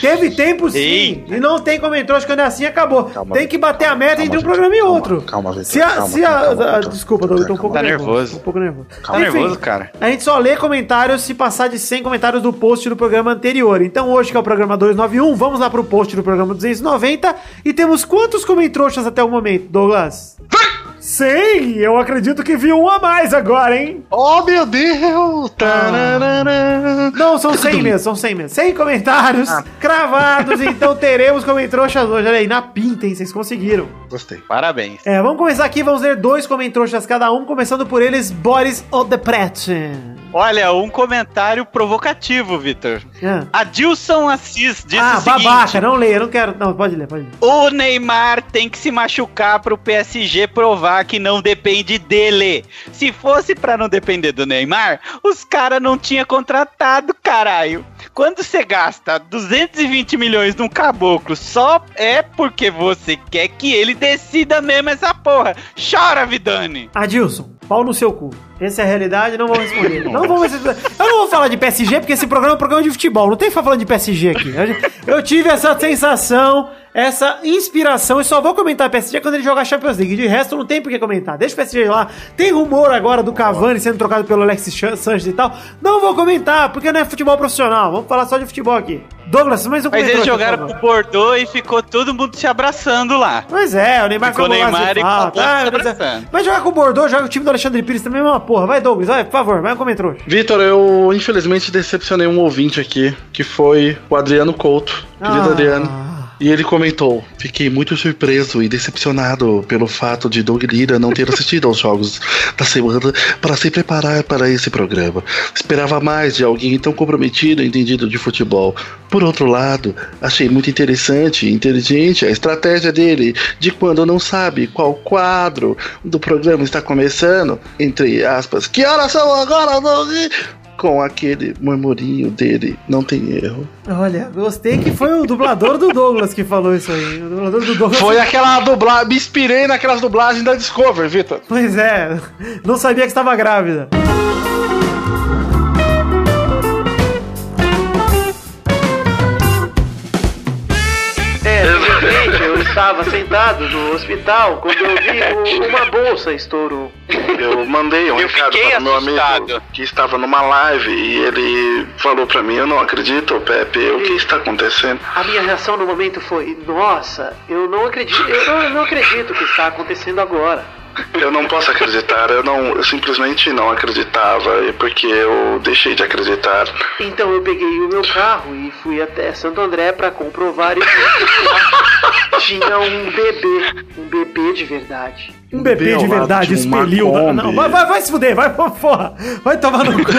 Teve 0.00 0.30
tempo 0.30 0.70
sim. 0.70 0.78
Eita. 0.78 1.36
E 1.36 1.40
não 1.40 1.58
tem 1.60 1.78
comentários 1.78 2.24
quando 2.24 2.40
é 2.40 2.44
assim, 2.44 2.64
acabou. 2.64 3.04
Calma, 3.04 3.34
tem 3.34 3.46
que 3.46 3.58
bater 3.58 3.84
a 3.84 3.94
meta 3.94 4.16
calma, 4.16 4.24
entre 4.24 4.38
um 4.38 4.42
programa 4.42 4.74
e 4.74 4.78
Calma, 4.78 4.94
outro. 4.94 5.22
calma, 5.22 5.50
Vitor, 5.50 5.64
Se 5.66 5.82
a, 5.82 5.88
calma, 5.88 6.08
se 6.08 6.24
a, 6.24 6.30
calma, 6.30 6.80
desculpa, 6.88 7.26
Douglas, 7.26 7.42
eu 7.42 7.46
tô 7.48 7.54
um 7.54 7.56
pouco 7.58 7.74
Tá 7.76 7.82
nervoso. 7.82 8.08
nervoso. 8.10 8.32
Tô 8.32 8.38
um 8.38 8.42
pouco 8.42 8.58
nervoso. 8.58 8.86
Tá 9.04 9.18
nervoso, 9.18 9.58
cara? 9.58 9.92
A 10.00 10.10
gente 10.10 10.24
só 10.24 10.38
lê 10.38 10.56
comentários 10.56 11.20
se 11.22 11.34
passar 11.34 11.68
de 11.68 11.78
100 11.78 12.02
comentários 12.02 12.42
do 12.42 12.52
post 12.52 12.88
do 12.88 12.96
programa 12.96 13.32
anterior. 13.32 13.82
Então 13.82 14.10
hoje, 14.10 14.30
que 14.30 14.36
é 14.36 14.40
o 14.40 14.42
programa 14.42 14.76
291, 14.76 15.34
vamos 15.36 15.60
lá 15.60 15.68
pro 15.68 15.84
post 15.84 16.16
do 16.16 16.22
programa 16.22 16.54
290 16.54 17.36
e 17.64 17.74
temos 17.74 18.04
quantos 18.06 18.42
comentroxas 18.44 19.06
até 19.06 19.22
o 19.22 19.28
momento, 19.28 19.66
Douglas? 19.68 20.36
100! 21.02 21.78
Eu 21.78 21.98
acredito 21.98 22.44
que 22.44 22.56
vi 22.56 22.72
um 22.72 22.88
a 22.88 23.00
mais 23.00 23.34
agora, 23.34 23.76
hein? 23.76 24.04
Oh, 24.08 24.44
meu 24.44 24.64
Deus! 24.64 25.50
Não, 27.18 27.36
são 27.38 27.54
100 27.54 27.82
mesmo, 27.82 27.98
são 27.98 28.14
100 28.14 28.34
mesmo. 28.36 28.54
100 28.54 28.74
comentários 28.74 29.50
cravados, 29.80 30.60
então 30.62 30.94
teremos 30.94 31.42
comentroxas 31.42 32.08
hoje. 32.08 32.28
Olha 32.28 32.38
aí, 32.38 32.46
na 32.46 32.62
pinta, 32.62 33.04
hein? 33.04 33.16
Vocês 33.16 33.32
conseguiram. 33.32 33.88
Gostei. 34.08 34.38
Parabéns. 34.38 35.04
É, 35.04 35.20
vamos 35.20 35.38
começar 35.38 35.64
aqui, 35.64 35.82
vamos 35.82 36.02
ler 36.02 36.14
dois 36.14 36.46
comentroxas 36.46 37.04
cada 37.04 37.32
um, 37.32 37.44
começando 37.44 37.84
por 37.84 38.00
eles, 38.00 38.30
Boris 38.30 38.84
Odepret. 38.92 39.72
Olha, 40.32 40.72
um 40.72 40.88
comentário 40.88 41.66
provocativo, 41.66 42.58
Vitor. 42.58 43.02
Ah, 43.22 43.46
Adilson 43.52 44.28
Assis 44.28 44.82
disse 44.84 44.98
ah 44.98 45.18
o 45.18 45.20
seguinte: 45.20 45.44
babaca, 45.44 45.80
não 45.80 45.94
leia, 45.94 46.20
não 46.20 46.28
quero. 46.28 46.56
Não, 46.58 46.72
pode 46.72 46.96
ler, 46.96 47.06
pode 47.06 47.24
ler. 47.24 47.32
O 47.40 47.68
Neymar 47.68 48.42
tem 48.42 48.68
que 48.68 48.78
se 48.78 48.90
machucar 48.90 49.60
pro 49.60 49.76
PSG 49.76 50.46
provar 50.48 51.04
que 51.04 51.18
não 51.18 51.42
depende 51.42 51.98
dele. 51.98 52.64
Se 52.92 53.12
fosse 53.12 53.54
pra 53.54 53.76
não 53.76 53.88
depender 53.88 54.32
do 54.32 54.46
Neymar, 54.46 55.00
os 55.22 55.44
caras 55.44 55.82
não 55.82 55.98
tinha 55.98 56.24
contratado, 56.24 57.14
caralho. 57.22 57.84
Quando 58.14 58.42
você 58.42 58.64
gasta 58.64 59.18
220 59.18 60.16
milhões 60.16 60.54
num 60.56 60.68
caboclo, 60.68 61.36
só 61.36 61.84
é 61.94 62.22
porque 62.22 62.70
você 62.70 63.16
quer 63.30 63.48
que 63.48 63.72
ele 63.72 63.94
decida 63.94 64.60
mesmo 64.60 64.90
essa 64.90 65.14
porra. 65.14 65.54
Chora, 65.76 66.24
Vidani. 66.26 66.90
Adilson, 66.94 67.50
pau 67.72 67.82
no 67.82 67.94
seu 67.94 68.12
cu. 68.12 68.28
Essa 68.60 68.82
é 68.82 68.84
a 68.84 68.88
realidade, 68.88 69.38
não 69.38 69.48
vou 69.48 69.56
responder. 69.56 70.04
não 70.12 70.28
vou 70.28 70.42
responder. 70.42 70.76
Eu 70.98 71.06
não 71.06 71.18
vou 71.20 71.28
falar 71.28 71.48
de 71.48 71.56
PSG, 71.56 72.00
porque 72.00 72.12
esse 72.12 72.26
programa 72.26 72.52
é 72.52 72.54
um 72.56 72.58
programa 72.58 72.82
de 72.82 72.90
futebol. 72.90 73.28
Não 73.28 73.36
tem 73.36 73.48
que 73.48 73.52
ficar 73.52 73.62
falando 73.62 73.80
de 73.80 73.86
PSG 73.86 74.28
aqui. 74.28 74.54
Eu 75.06 75.22
tive 75.22 75.48
essa 75.48 75.78
sensação 75.78 76.68
essa 76.94 77.38
inspiração. 77.44 78.20
E 78.20 78.24
só 78.24 78.40
vou 78.40 78.54
comentar 78.54 78.90
PSG 78.90 79.20
quando 79.20 79.34
ele 79.34 79.42
jogar 79.44 79.64
Champions 79.64 79.96
League. 79.98 80.16
De 80.16 80.26
resto, 80.26 80.56
não 80.56 80.66
tem 80.66 80.80
por 80.82 80.90
que 80.90 80.98
comentar. 80.98 81.38
Deixa 81.38 81.54
o 81.54 81.56
PSG 81.56 81.88
lá. 81.88 82.08
Tem 82.36 82.52
rumor 82.52 82.92
agora 82.92 83.22
do 83.22 83.32
Cavani 83.32 83.80
sendo 83.80 83.98
trocado 83.98 84.24
pelo 84.24 84.42
Alexis 84.42 84.74
Chan- 84.74 84.96
Sanchez 84.96 85.26
e 85.26 85.32
tal. 85.32 85.56
Não 85.80 86.00
vou 86.00 86.14
comentar, 86.14 86.70
porque 86.72 86.92
não 86.92 87.00
é 87.00 87.04
futebol 87.04 87.36
profissional. 87.36 87.92
Vamos 87.92 88.06
falar 88.08 88.26
só 88.26 88.38
de 88.38 88.46
futebol 88.46 88.74
aqui. 88.76 89.02
Douglas, 89.26 89.66
mais 89.66 89.86
um 89.86 89.90
Mas 89.90 90.06
eles 90.08 90.26
jogaram 90.26 90.66
pro. 90.66 90.80
Bordeaux 90.80 91.40
e 91.40 91.46
ficou 91.46 91.82
todo 91.82 92.12
mundo 92.12 92.36
se 92.36 92.46
abraçando 92.46 93.16
lá. 93.16 93.44
Pois 93.48 93.74
é, 93.74 94.04
o 94.04 94.08
Neymar 94.08 94.32
Ficou 94.32 94.46
foi 94.46 94.56
golaço 94.58 94.72
Neymar 94.72 94.98
e 94.98 95.00
Ah, 95.02 95.30
se 95.64 95.70
mas, 95.70 95.86
é- 96.00 96.22
mas 96.30 96.44
jogar 96.44 96.60
com 96.60 96.68
o 96.68 96.72
Bordeaux, 96.72 97.10
joga 97.10 97.24
o 97.24 97.28
time 97.28 97.44
do 97.44 97.48
Alexandre 97.48 97.82
Pires 97.82 98.02
também 98.02 98.20
é 98.20 98.24
uma 98.24 98.40
porra. 98.40 98.66
Vai, 98.66 98.80
Douglas, 98.82 99.08
vai, 99.08 99.24
por 99.24 99.30
favor, 99.32 99.62
vai 99.62 99.72
um 99.72 99.76
comentário. 99.76 100.16
Vitor, 100.26 100.60
eu 100.60 101.10
infelizmente 101.14 101.70
decepcionei 101.70 102.26
um 102.26 102.38
ouvinte 102.40 102.78
aqui, 102.80 103.16
que 103.32 103.42
foi 103.42 103.96
o 104.10 104.16
Adriano 104.16 104.52
Couto. 104.52 105.06
Querido 105.18 105.48
Ah. 105.48 105.52
Adriano. 105.52 106.11
E 106.42 106.48
ele 106.48 106.64
comentou: 106.64 107.24
Fiquei 107.38 107.70
muito 107.70 107.96
surpreso 107.96 108.60
e 108.60 108.68
decepcionado 108.68 109.64
pelo 109.68 109.86
fato 109.86 110.28
de 110.28 110.42
Doug 110.42 110.64
Lira 110.64 110.98
não 110.98 111.12
ter 111.12 111.28
assistido 111.32 111.68
aos 111.68 111.78
jogos 111.78 112.20
da 112.58 112.64
semana 112.64 113.12
para 113.40 113.56
se 113.56 113.70
preparar 113.70 114.24
para 114.24 114.50
esse 114.50 114.68
programa. 114.68 115.22
Esperava 115.54 116.00
mais 116.00 116.34
de 116.34 116.42
alguém 116.42 116.76
tão 116.80 116.92
comprometido 116.92 117.62
e 117.62 117.68
entendido 117.68 118.08
de 118.08 118.18
futebol. 118.18 118.74
Por 119.08 119.22
outro 119.22 119.46
lado, 119.46 119.94
achei 120.20 120.48
muito 120.48 120.68
interessante 120.68 121.46
e 121.46 121.52
inteligente 121.52 122.26
a 122.26 122.30
estratégia 122.30 122.90
dele 122.90 123.36
de 123.60 123.70
quando 123.70 124.04
não 124.04 124.18
sabe 124.18 124.66
qual 124.66 124.94
quadro 124.94 125.76
do 126.04 126.18
programa 126.18 126.64
está 126.64 126.82
começando, 126.82 127.60
entre 127.78 128.24
aspas, 128.24 128.66
que 128.66 128.84
horas 128.84 129.12
são 129.12 129.32
agora, 129.32 129.80
Doug? 129.80 130.10
Com 130.82 131.00
aquele 131.00 131.54
murmurinho 131.60 132.28
dele, 132.28 132.76
não 132.88 133.04
tem 133.04 133.30
erro. 133.36 133.68
Olha, 133.88 134.28
gostei 134.34 134.78
que 134.78 134.90
foi 134.90 135.12
o 135.12 135.24
dublador 135.24 135.78
do 135.78 135.92
Douglas 135.92 136.34
que 136.34 136.42
falou 136.42 136.74
isso 136.74 136.90
aí. 136.90 137.22
O 137.22 137.28
dublador 137.28 137.60
do 137.60 137.74
Douglas. 137.76 138.00
Foi 138.00 138.18
aquela 138.18 138.58
dublagem, 138.58 139.06
me 139.06 139.14
inspirei 139.14 139.68
naquelas 139.68 140.00
dublagens 140.00 140.44
da 140.44 140.56
Discovery, 140.56 141.06
Vitor. 141.06 141.40
Pois 141.48 141.78
é, 141.78 142.18
não 142.66 142.76
sabia 142.76 143.04
que 143.04 143.10
estava 143.10 143.36
grávida. 143.36 143.90
Estava 152.72 153.04
sentado 153.04 153.68
no 153.68 153.92
hospital 153.92 154.56
quando 154.62 154.78
eu 154.78 154.96
vi 154.96 155.60
o- 155.60 155.66
uma 155.68 155.84
bolsa 155.86 156.32
estourou. 156.32 156.90
Eu 157.38 157.66
mandei 157.66 158.10
um 158.10 158.18
Eu 158.18 158.26
recado 158.28 158.56
para 158.58 158.78
o 158.78 158.82
meu 158.82 158.96
amigo 158.96 159.62
que 159.74 159.82
estava 159.82 160.16
numa 160.16 160.40
live 160.40 160.90
e 160.90 161.18
ele 161.24 161.86
falou 161.98 162.26
pra 162.26 162.42
mim: 162.42 162.54
Eu 162.56 162.66
não 162.66 162.80
acredito, 162.80 163.38
Pepe, 163.40 163.78
o 163.90 164.00
que 164.00 164.12
está 164.14 164.36
acontecendo? 164.36 164.98
A 165.14 165.22
minha 165.24 165.42
reação 165.42 165.76
no 165.76 165.86
momento 165.86 166.20
foi: 166.22 166.56
Nossa, 166.66 167.36
eu 167.48 167.68
não 167.68 167.86
acredito, 167.86 168.26
eu 168.26 168.46
não, 168.46 168.62
eu 168.62 168.70
não 168.70 168.82
acredito 168.82 169.34
que 169.34 169.44
está 169.44 169.66
acontecendo 169.66 170.20
agora. 170.20 170.64
Eu 171.14 171.30
não 171.30 171.46
posso 171.46 171.70
acreditar, 171.70 172.30
eu 172.30 172.42
não, 172.42 172.68
eu 172.68 172.84
simplesmente 172.84 173.52
não 173.52 173.70
acreditava, 173.70 174.50
porque 174.78 175.06
eu 175.06 175.60
deixei 175.62 175.94
de 175.94 176.02
acreditar. 176.02 176.66
Então 177.00 177.30
eu 177.32 177.42
peguei 177.42 177.78
o 177.80 177.88
meu 177.88 178.02
carro 178.02 178.54
e 178.54 178.70
fui 178.82 179.00
até 179.00 179.32
Santo 179.32 179.60
André 179.60 179.92
para 179.92 180.10
comprovar 180.10 180.76
e 180.76 180.80
tinha 182.40 182.78
um 182.78 183.10
bebê, 183.10 183.84
um 183.98 184.08
bebê 184.08 184.52
de 184.52 184.64
verdade. 184.64 185.42
Um 185.52 185.62
bebê 185.62 185.96
de 185.96 186.06
verdade 186.06 186.54
expeliu. 186.54 187.12
Não, 187.34 187.54
vai, 187.54 187.68
vai, 187.68 187.86
vai 187.86 188.00
se 188.00 188.10
fuder, 188.10 188.34
vai, 188.34 188.48
porra. 188.56 189.14
Vai 189.44 189.58
tomar 189.58 189.84
no 189.84 189.92
cu. 189.92 190.10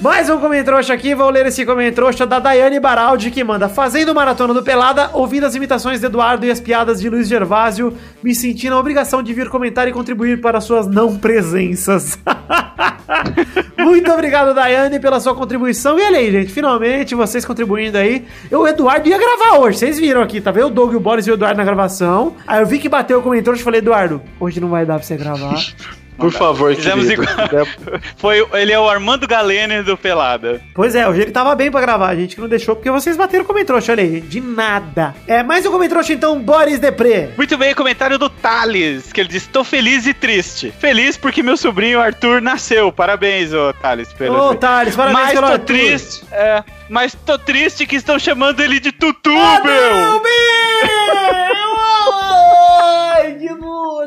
Mais 0.00 0.28
um 0.28 0.38
comentrouxa 0.40 0.92
aqui, 0.92 1.14
vou 1.14 1.30
ler 1.30 1.46
esse 1.46 1.64
comentrouxa 1.64 2.26
da 2.26 2.40
Daiane 2.40 2.80
Baraldi, 2.80 3.30
que 3.30 3.44
manda: 3.44 3.68
Fazendo 3.68 4.12
maratona 4.12 4.52
do 4.52 4.64
Pelada, 4.64 5.10
ouvindo 5.12 5.46
as 5.46 5.54
imitações 5.54 6.00
de 6.00 6.06
Eduardo 6.06 6.44
e 6.44 6.50
as 6.50 6.60
piadas 6.60 7.00
de 7.00 7.08
Luiz 7.08 7.28
Gervásio, 7.28 7.96
me 8.20 8.34
senti 8.34 8.68
na 8.68 8.76
obrigação 8.76 9.22
de 9.22 9.32
vir 9.32 9.48
comentar 9.48 9.86
e 9.86 9.92
contribuir 10.04 10.38
para 10.42 10.60
suas 10.60 10.86
não 10.86 11.16
presenças. 11.16 12.18
Muito 13.78 14.12
obrigado, 14.12 14.54
Daiane, 14.54 15.00
pela 15.00 15.18
sua 15.18 15.34
contribuição. 15.34 15.98
E 15.98 16.02
olha 16.02 16.18
aí, 16.18 16.30
gente, 16.30 16.52
finalmente 16.52 17.14
vocês 17.14 17.44
contribuindo 17.44 17.96
aí. 17.96 18.26
Eu, 18.50 18.60
o 18.60 18.68
Eduardo 18.68 19.08
ia 19.08 19.16
gravar 19.16 19.58
hoje, 19.58 19.78
vocês 19.78 19.98
viram 19.98 20.20
aqui, 20.20 20.42
tá 20.42 20.50
vendo? 20.50 20.66
O 20.66 20.70
Doug, 20.70 20.94
o 20.94 21.00
Boris 21.00 21.26
e 21.26 21.30
o 21.30 21.34
Eduardo 21.34 21.56
na 21.56 21.64
gravação. 21.64 22.34
Aí 22.46 22.60
eu 22.60 22.66
vi 22.66 22.78
que 22.78 22.88
bateu 22.88 23.18
o 23.18 23.22
comentário 23.22 23.58
e 23.58 23.62
falei, 23.62 23.78
Eduardo, 23.78 24.20
hoje 24.38 24.60
não 24.60 24.68
vai 24.68 24.84
dar 24.84 24.96
pra 24.96 25.02
você 25.02 25.16
gravar. 25.16 25.56
Por 26.16 26.30
favor, 26.32 26.74
Fizemos 26.74 27.06
querido. 27.08 27.22
igual. 27.24 27.66
Foi, 28.16 28.46
ele 28.54 28.72
é 28.72 28.78
o 28.78 28.88
Armando 28.88 29.26
Galene 29.26 29.82
do 29.82 29.96
Pelada. 29.96 30.60
Pois 30.74 30.94
é, 30.94 31.08
hoje 31.08 31.22
ele 31.22 31.30
tava 31.32 31.54
bem 31.54 31.70
pra 31.70 31.80
gravar, 31.80 32.08
a 32.08 32.14
gente 32.16 32.34
que 32.36 32.40
não 32.40 32.48
deixou, 32.48 32.76
porque 32.76 32.90
vocês 32.90 33.16
bateram 33.16 33.44
o 33.44 33.46
comentrouxa, 33.46 33.92
olha 33.92 34.02
aí, 34.02 34.20
de 34.20 34.40
nada. 34.40 35.14
É, 35.26 35.42
mais 35.42 35.66
um 35.66 35.70
comentrouxa 35.72 36.12
então, 36.12 36.38
Boris 36.40 36.78
Depré. 36.78 37.30
Muito 37.36 37.58
bem, 37.58 37.74
comentário 37.74 38.18
do 38.18 38.28
Thales, 38.30 39.12
que 39.12 39.20
ele 39.20 39.28
diz: 39.28 39.46
Tô 39.46 39.64
feliz 39.64 40.06
e 40.06 40.14
triste. 40.14 40.72
Feliz 40.78 41.16
porque 41.16 41.42
meu 41.42 41.56
sobrinho 41.56 42.00
Arthur 42.00 42.40
nasceu. 42.40 42.92
Parabéns, 42.92 43.52
ô 43.52 43.72
Thales. 43.72 44.12
Pelo 44.12 44.50
Ô, 44.50 44.54
Thales, 44.54 44.94
parabéns 44.94 45.20
mas 45.24 45.32
pelo 45.34 45.46
tô 45.46 45.52
Arthur. 45.52 45.66
triste. 45.66 46.24
É, 46.30 46.62
mas 46.88 47.14
tô 47.26 47.36
triste 47.38 47.86
que 47.86 47.96
estão 47.96 48.18
chamando 48.18 48.60
ele 48.60 48.78
de 48.78 48.92
Tutu, 48.92 49.30
Ah, 49.36 49.60
meu! 49.64 49.94
não, 49.96 50.22
meu! 50.22 50.34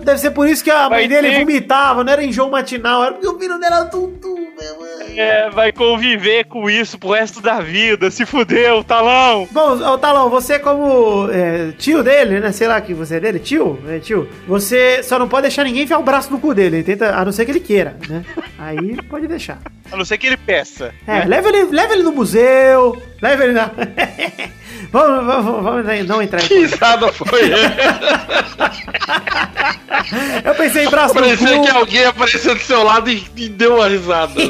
Deve 0.03 0.17
ser 0.19 0.31
por 0.31 0.47
isso 0.47 0.63
que 0.63 0.71
a 0.71 0.81
mãe 0.89 0.91
Vai 0.99 1.07
dele 1.07 1.31
ter- 1.31 1.39
vomitava, 1.39 2.03
não 2.03 2.11
era 2.13 2.23
enjoo 2.23 2.49
matinal, 2.49 3.03
era 3.03 3.11
porque 3.13 3.27
o 3.27 3.37
filho 3.39 3.59
dela 3.59 3.75
era 3.77 3.85
mãe. 3.85 5.17
É, 5.19 5.49
vai 5.49 5.71
conviver 5.71 6.45
com 6.45 6.69
isso 6.69 6.97
pro 6.99 7.11
resto 7.11 7.41
da 7.41 7.59
vida. 7.59 8.09
Se 8.11 8.25
fudeu, 8.25 8.83
talão! 8.83 9.47
Bom, 9.51 9.71
ô, 9.77 9.97
Talão, 9.97 10.29
você 10.29 10.59
como 10.59 11.29
é, 11.31 11.71
tio 11.77 12.03
dele, 12.03 12.39
né? 12.39 12.51
Sei 12.51 12.67
lá 12.67 12.79
que 12.79 12.93
você 12.93 13.15
é 13.15 13.19
dele, 13.19 13.39
tio? 13.39 13.79
É, 13.87 13.99
tio. 13.99 14.29
Você 14.47 15.01
só 15.03 15.17
não 15.17 15.27
pode 15.27 15.43
deixar 15.43 15.63
ninguém 15.63 15.83
enfiar 15.83 15.97
o 15.99 16.03
braço 16.03 16.31
no 16.31 16.39
cu 16.39 16.53
dele. 16.53 16.77
Ele 16.77 16.83
tenta, 16.83 17.15
a 17.15 17.25
não 17.25 17.31
ser 17.31 17.45
que 17.45 17.51
ele 17.51 17.59
queira, 17.59 17.97
né? 18.07 18.23
Aí 18.59 18.95
pode 19.03 19.27
deixar. 19.27 19.59
A 19.91 19.97
não 19.97 20.05
ser 20.05 20.17
que 20.17 20.27
ele 20.27 20.37
peça. 20.37 20.93
É, 21.07 21.25
leva 21.25 21.49
ele, 21.49 21.63
leva 21.71 21.93
ele 21.93 22.03
no 22.03 22.11
museu, 22.11 23.01
leva 23.21 23.43
ele 23.43 23.53
na. 23.53 23.71
vamos, 24.91 25.25
vamos, 25.25 25.63
vamos 25.63 26.07
não 26.07 26.21
entrar 26.21 26.43
em. 26.43 26.47
Que 26.47 26.59
risada 26.59 27.11
foi 27.11 27.27
Eu 30.43 30.55
pensei 30.55 30.85
em 30.85 30.89
braço 30.89 31.13
no 31.13 31.21
Parecia 31.21 31.57
cu. 31.57 31.63
que 31.63 31.69
alguém 31.69 32.05
apareceu 32.05 32.55
do 32.55 32.61
seu 32.61 32.83
lado 32.83 33.09
e, 33.09 33.25
e 33.35 33.49
deu 33.49 33.75
uma 33.75 33.87
risada. 33.87 34.33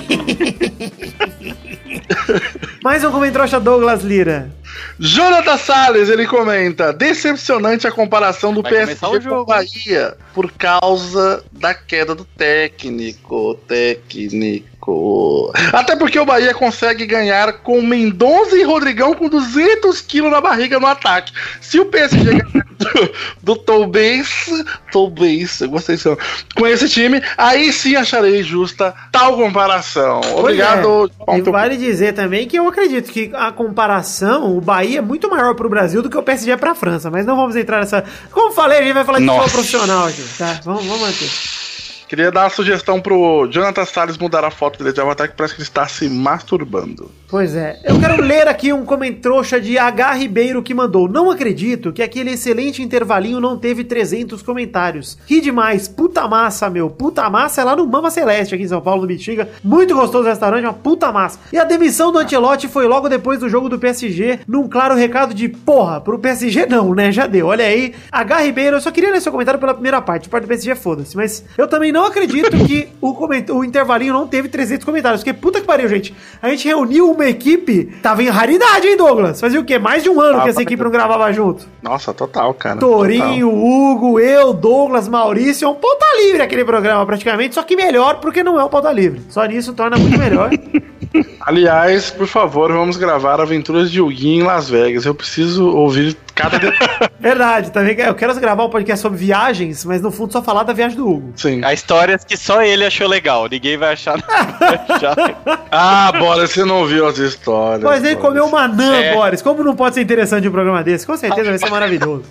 Mais 2.84 3.04
um 3.04 3.12
comentário 3.12 3.60
Douglas 3.60 4.04
Lira. 4.04 4.52
Jonathan 5.00 5.58
Salles, 5.58 6.10
ele 6.10 6.28
comenta: 6.28 6.94
decepcionante 6.94 7.88
a 7.88 7.92
comparação 7.92 8.54
do 8.54 8.62
Vai 8.62 8.72
PSG 8.72 9.06
com 9.06 9.12
o 9.12 9.22
jogo. 9.22 9.46
Bahia 9.46 10.16
por 10.34 10.52
causa 10.52 11.44
da 11.52 11.74
queda 11.74 12.14
do 12.16 12.24
técnico. 12.24 13.56
Técnico. 13.68 14.77
Até 15.74 15.96
porque 15.96 16.18
o 16.18 16.26
Bahia 16.26 16.54
consegue 16.54 17.06
ganhar 17.06 17.54
com 17.60 17.82
Mendonça 17.82 18.56
e 18.56 18.64
Rodrigão 18.64 19.14
com 19.14 19.28
200 19.28 20.00
quilos 20.02 20.32
na 20.32 20.40
barriga 20.40 20.80
no 20.80 20.88
ataque. 20.88 21.34
Se 21.60 21.80
o 21.80 21.86
PSG 21.86 22.24
ganhar 22.24 22.68
do, 22.78 23.14
do 23.44 23.56
Tobes, 23.56 24.50
Tobes, 24.92 25.60
eu 25.60 25.70
gostei 25.70 25.96
disso, 25.96 26.18
com 26.56 26.66
esse 26.66 26.88
time, 26.88 27.22
aí 27.38 27.74
sim 27.74 27.96
acharei 27.96 28.44
justa 28.44 28.94
tal 29.12 29.36
comparação. 29.36 30.22
Obrigado. 30.36 31.12
É. 31.28 31.38
E 31.38 31.42
vale 31.42 31.76
dizer 31.76 32.14
também 32.14 32.48
que 32.48 32.58
eu 32.58 32.68
acredito 32.68 33.12
que 33.12 33.32
a 33.34 33.52
comparação, 33.52 34.56
o 34.56 34.62
Bahia 34.62 35.00
é 35.00 35.02
muito 35.02 35.30
maior 35.30 35.54
pro 35.56 35.70
Brasil 35.70 36.02
do 36.02 36.10
que 36.10 36.18
o 36.18 36.24
PSG 36.24 36.52
é 36.52 36.58
pra 36.58 36.76
França, 36.76 37.12
mas 37.12 37.26
não 37.26 37.36
vamos 37.36 37.56
entrar 37.56 37.80
nessa. 37.80 38.04
Como 38.32 38.54
falei, 38.54 38.80
a 38.80 38.84
gente 38.84 38.94
vai 38.94 39.04
falar 39.04 39.20
de 39.20 39.26
futebol 39.26 39.50
profissional 39.50 40.08
aqui, 40.08 40.24
tá? 40.38 40.60
Vamos, 40.64 40.86
vamos 40.86 41.02
manter. 41.02 41.57
Queria 42.08 42.32
dar 42.32 42.44
uma 42.44 42.50
sugestão 42.50 43.02
pro 43.02 43.48
Jonathan 43.52 43.86
Salles 43.86 44.18
mudar 44.18 44.46
a 44.46 44.50
foto 44.50 44.80
dele 44.80 44.94
de 44.94 45.02
avatar 45.02 45.30
que 45.30 45.36
parece 45.36 45.54
que 45.54 45.62
ele 45.62 45.68
está 45.68 45.86
se 45.88 46.10
masturbando. 46.10 47.12
Pois 47.30 47.54
é. 47.54 47.78
Eu 47.84 48.00
quero 48.00 48.22
ler 48.22 48.48
aqui 48.48 48.72
um 48.72 48.86
comentrouxa 48.86 49.60
de 49.60 49.78
H. 49.78 50.14
Ribeiro 50.14 50.64
que 50.64 50.74
mandou. 50.74 51.10
Não 51.10 51.30
acredito 51.30 51.92
que 51.92 52.02
aquele 52.02 52.32
excelente 52.32 52.82
intervalinho 52.82 53.42
não 53.42 53.58
teve 53.58 53.84
300 53.84 54.42
comentários. 54.42 55.18
Ri 55.28 55.42
demais. 55.42 55.90
Puta 55.90 56.26
massa, 56.26 56.70
meu. 56.70 56.90
Puta 56.90 57.30
massa 57.30 57.60
é 57.60 57.64
lá 57.66 57.76
no 57.76 57.86
Mama 57.86 58.10
Celeste, 58.10 58.56
aqui 58.56 58.64
em 58.64 58.68
São 58.70 58.80
Paulo, 58.80 59.02
no 59.02 59.08
Bexiga. 59.08 59.50
Muito 59.62 59.94
gostoso 59.94 60.24
o 60.24 60.30
restaurante, 60.30 60.64
uma 60.64 60.74
puta 60.74 61.12
massa. 61.12 61.40
E 61.52 61.58
a 61.58 61.66
demissão 61.66 62.14
do 62.14 62.20
Ancelotti 62.20 62.70
foi 62.70 62.88
logo 62.88 63.10
depois 63.10 63.40
do 63.40 63.50
jogo 63.50 63.68
do 63.68 63.78
PSG, 63.78 64.40
num 64.48 64.70
claro 64.70 64.96
recado 64.96 65.34
de 65.34 65.50
porra, 65.50 66.00
pro 66.00 66.18
PSG 66.18 66.66
não, 66.68 66.96
né? 66.96 67.12
Já 67.12 67.28
deu. 67.28 67.48
Olha 67.48 67.66
aí. 67.66 67.94
H. 68.10 68.38
Ribeiro, 68.40 68.78
eu 68.78 68.82
só 68.82 68.92
queria 68.92 69.12
ler 69.12 69.20
seu 69.20 69.34
comentário 69.34 69.60
pela 69.60 69.74
primeira 69.74 70.02
parte. 70.02 70.28
A 70.28 70.32
parte 70.32 70.46
do 70.46 70.48
PSG, 70.48 70.76
foda-se. 70.76 71.18
Mas 71.18 71.44
eu 71.58 71.68
também 71.68 71.92
não 71.92 71.97
acredito 72.06 72.50
que 72.66 72.90
o, 73.02 73.14
coment... 73.14 73.46
o 73.50 73.64
intervalinho 73.64 74.14
não 74.14 74.28
teve 74.28 74.50
300 74.50 74.86
comentários. 74.86 75.22
Porque 75.22 75.34
puta 75.34 75.60
que 75.60 75.68
pariu, 75.68 75.88
gente. 75.88 76.14
A 76.42 76.50
gente 76.50 76.68
reuniu 76.68 77.12
uma 77.12 77.26
equipe, 77.26 77.86
tava 78.02 78.24
em 78.24 78.30
raridade, 78.30 78.88
hein, 78.88 78.98
Douglas? 78.98 79.40
Fazia 79.40 79.60
o 79.60 79.66
quê? 79.66 79.78
Mais 79.78 80.04
de 80.04 80.10
um 80.10 80.20
ano 80.20 80.42
que 80.42 80.50
essa 80.50 80.62
equipe 80.62 80.84
não 80.84 80.92
gravava 80.92 81.32
junto. 81.32 81.68
Nossa, 81.82 82.14
total, 82.14 82.54
cara. 82.54 82.80
Torinho, 82.80 83.50
Hugo, 83.50 84.20
eu, 84.20 84.54
Douglas, 84.54 85.08
Maurício. 85.08 85.66
É 85.66 85.70
um 85.70 85.76
pauta 85.76 86.06
livre 86.22 86.42
aquele 86.42 86.66
programa, 86.66 87.06
praticamente. 87.06 87.56
Só 87.56 87.64
que 87.64 87.76
melhor 87.76 88.20
porque 88.20 88.44
não 88.44 88.60
é 88.60 88.64
um 88.64 88.70
pauta 88.70 88.92
livre. 88.92 89.22
Só 89.30 89.46
nisso 89.46 89.74
torna 89.74 89.98
muito 89.98 90.18
melhor. 90.18 90.50
Aliás, 91.42 92.10
por 92.10 92.28
favor, 92.28 92.72
vamos 92.72 92.98
gravar 92.98 93.40
Aventuras 93.40 93.90
de 93.90 94.02
Huguinho 94.02 94.44
em 94.44 94.46
Las 94.46 94.70
Vegas. 94.70 95.06
Eu 95.06 95.16
preciso 95.16 95.68
ouvir 95.70 96.18
Cada. 96.38 96.60
Verdade, 97.20 97.72
também. 97.72 98.00
Eu 98.00 98.14
quero 98.16 98.34
gravar 98.40 98.64
um 98.66 98.70
podcast 98.70 99.02
sobre 99.02 99.18
viagens, 99.18 99.84
mas 99.84 100.02
no 100.02 100.12
fundo 100.12 100.32
só 100.32 100.42
falar 100.42 100.64
da 100.64 100.72
viagem 100.72 100.96
do 100.96 101.08
Hugo. 101.10 101.34
Sim. 101.36 101.62
A 101.66 101.74
história 101.74 102.14
é 102.14 102.18
que 102.18 102.38
só 102.38 102.62
ele 102.62 102.86
achou 102.86 103.08
legal. 103.08 103.48
Ninguém 103.50 103.76
vai 103.78 103.94
achar. 103.94 104.18
Ah, 105.72 106.12
bora, 106.18 106.48
você 106.48 106.64
não 106.64 106.86
viu 106.86 107.06
as 107.08 107.18
histórias. 107.18 107.84
Mas 107.84 108.04
ele 108.04 108.16
Boris. 108.16 108.22
comeu 108.28 108.46
uma 108.46 108.62
anã, 108.62 108.96
É. 108.96 109.14
Boris. 109.14 109.42
Como 109.42 109.64
não 109.64 109.76
pode 109.76 109.96
ser 109.96 110.02
interessante 110.02 110.48
um 110.48 110.52
programa 110.52 110.84
desse? 110.84 111.06
Com 111.06 111.16
certeza 111.18 111.50
vai 111.50 111.58
ser 111.58 111.70
maravilhoso. 111.72 112.24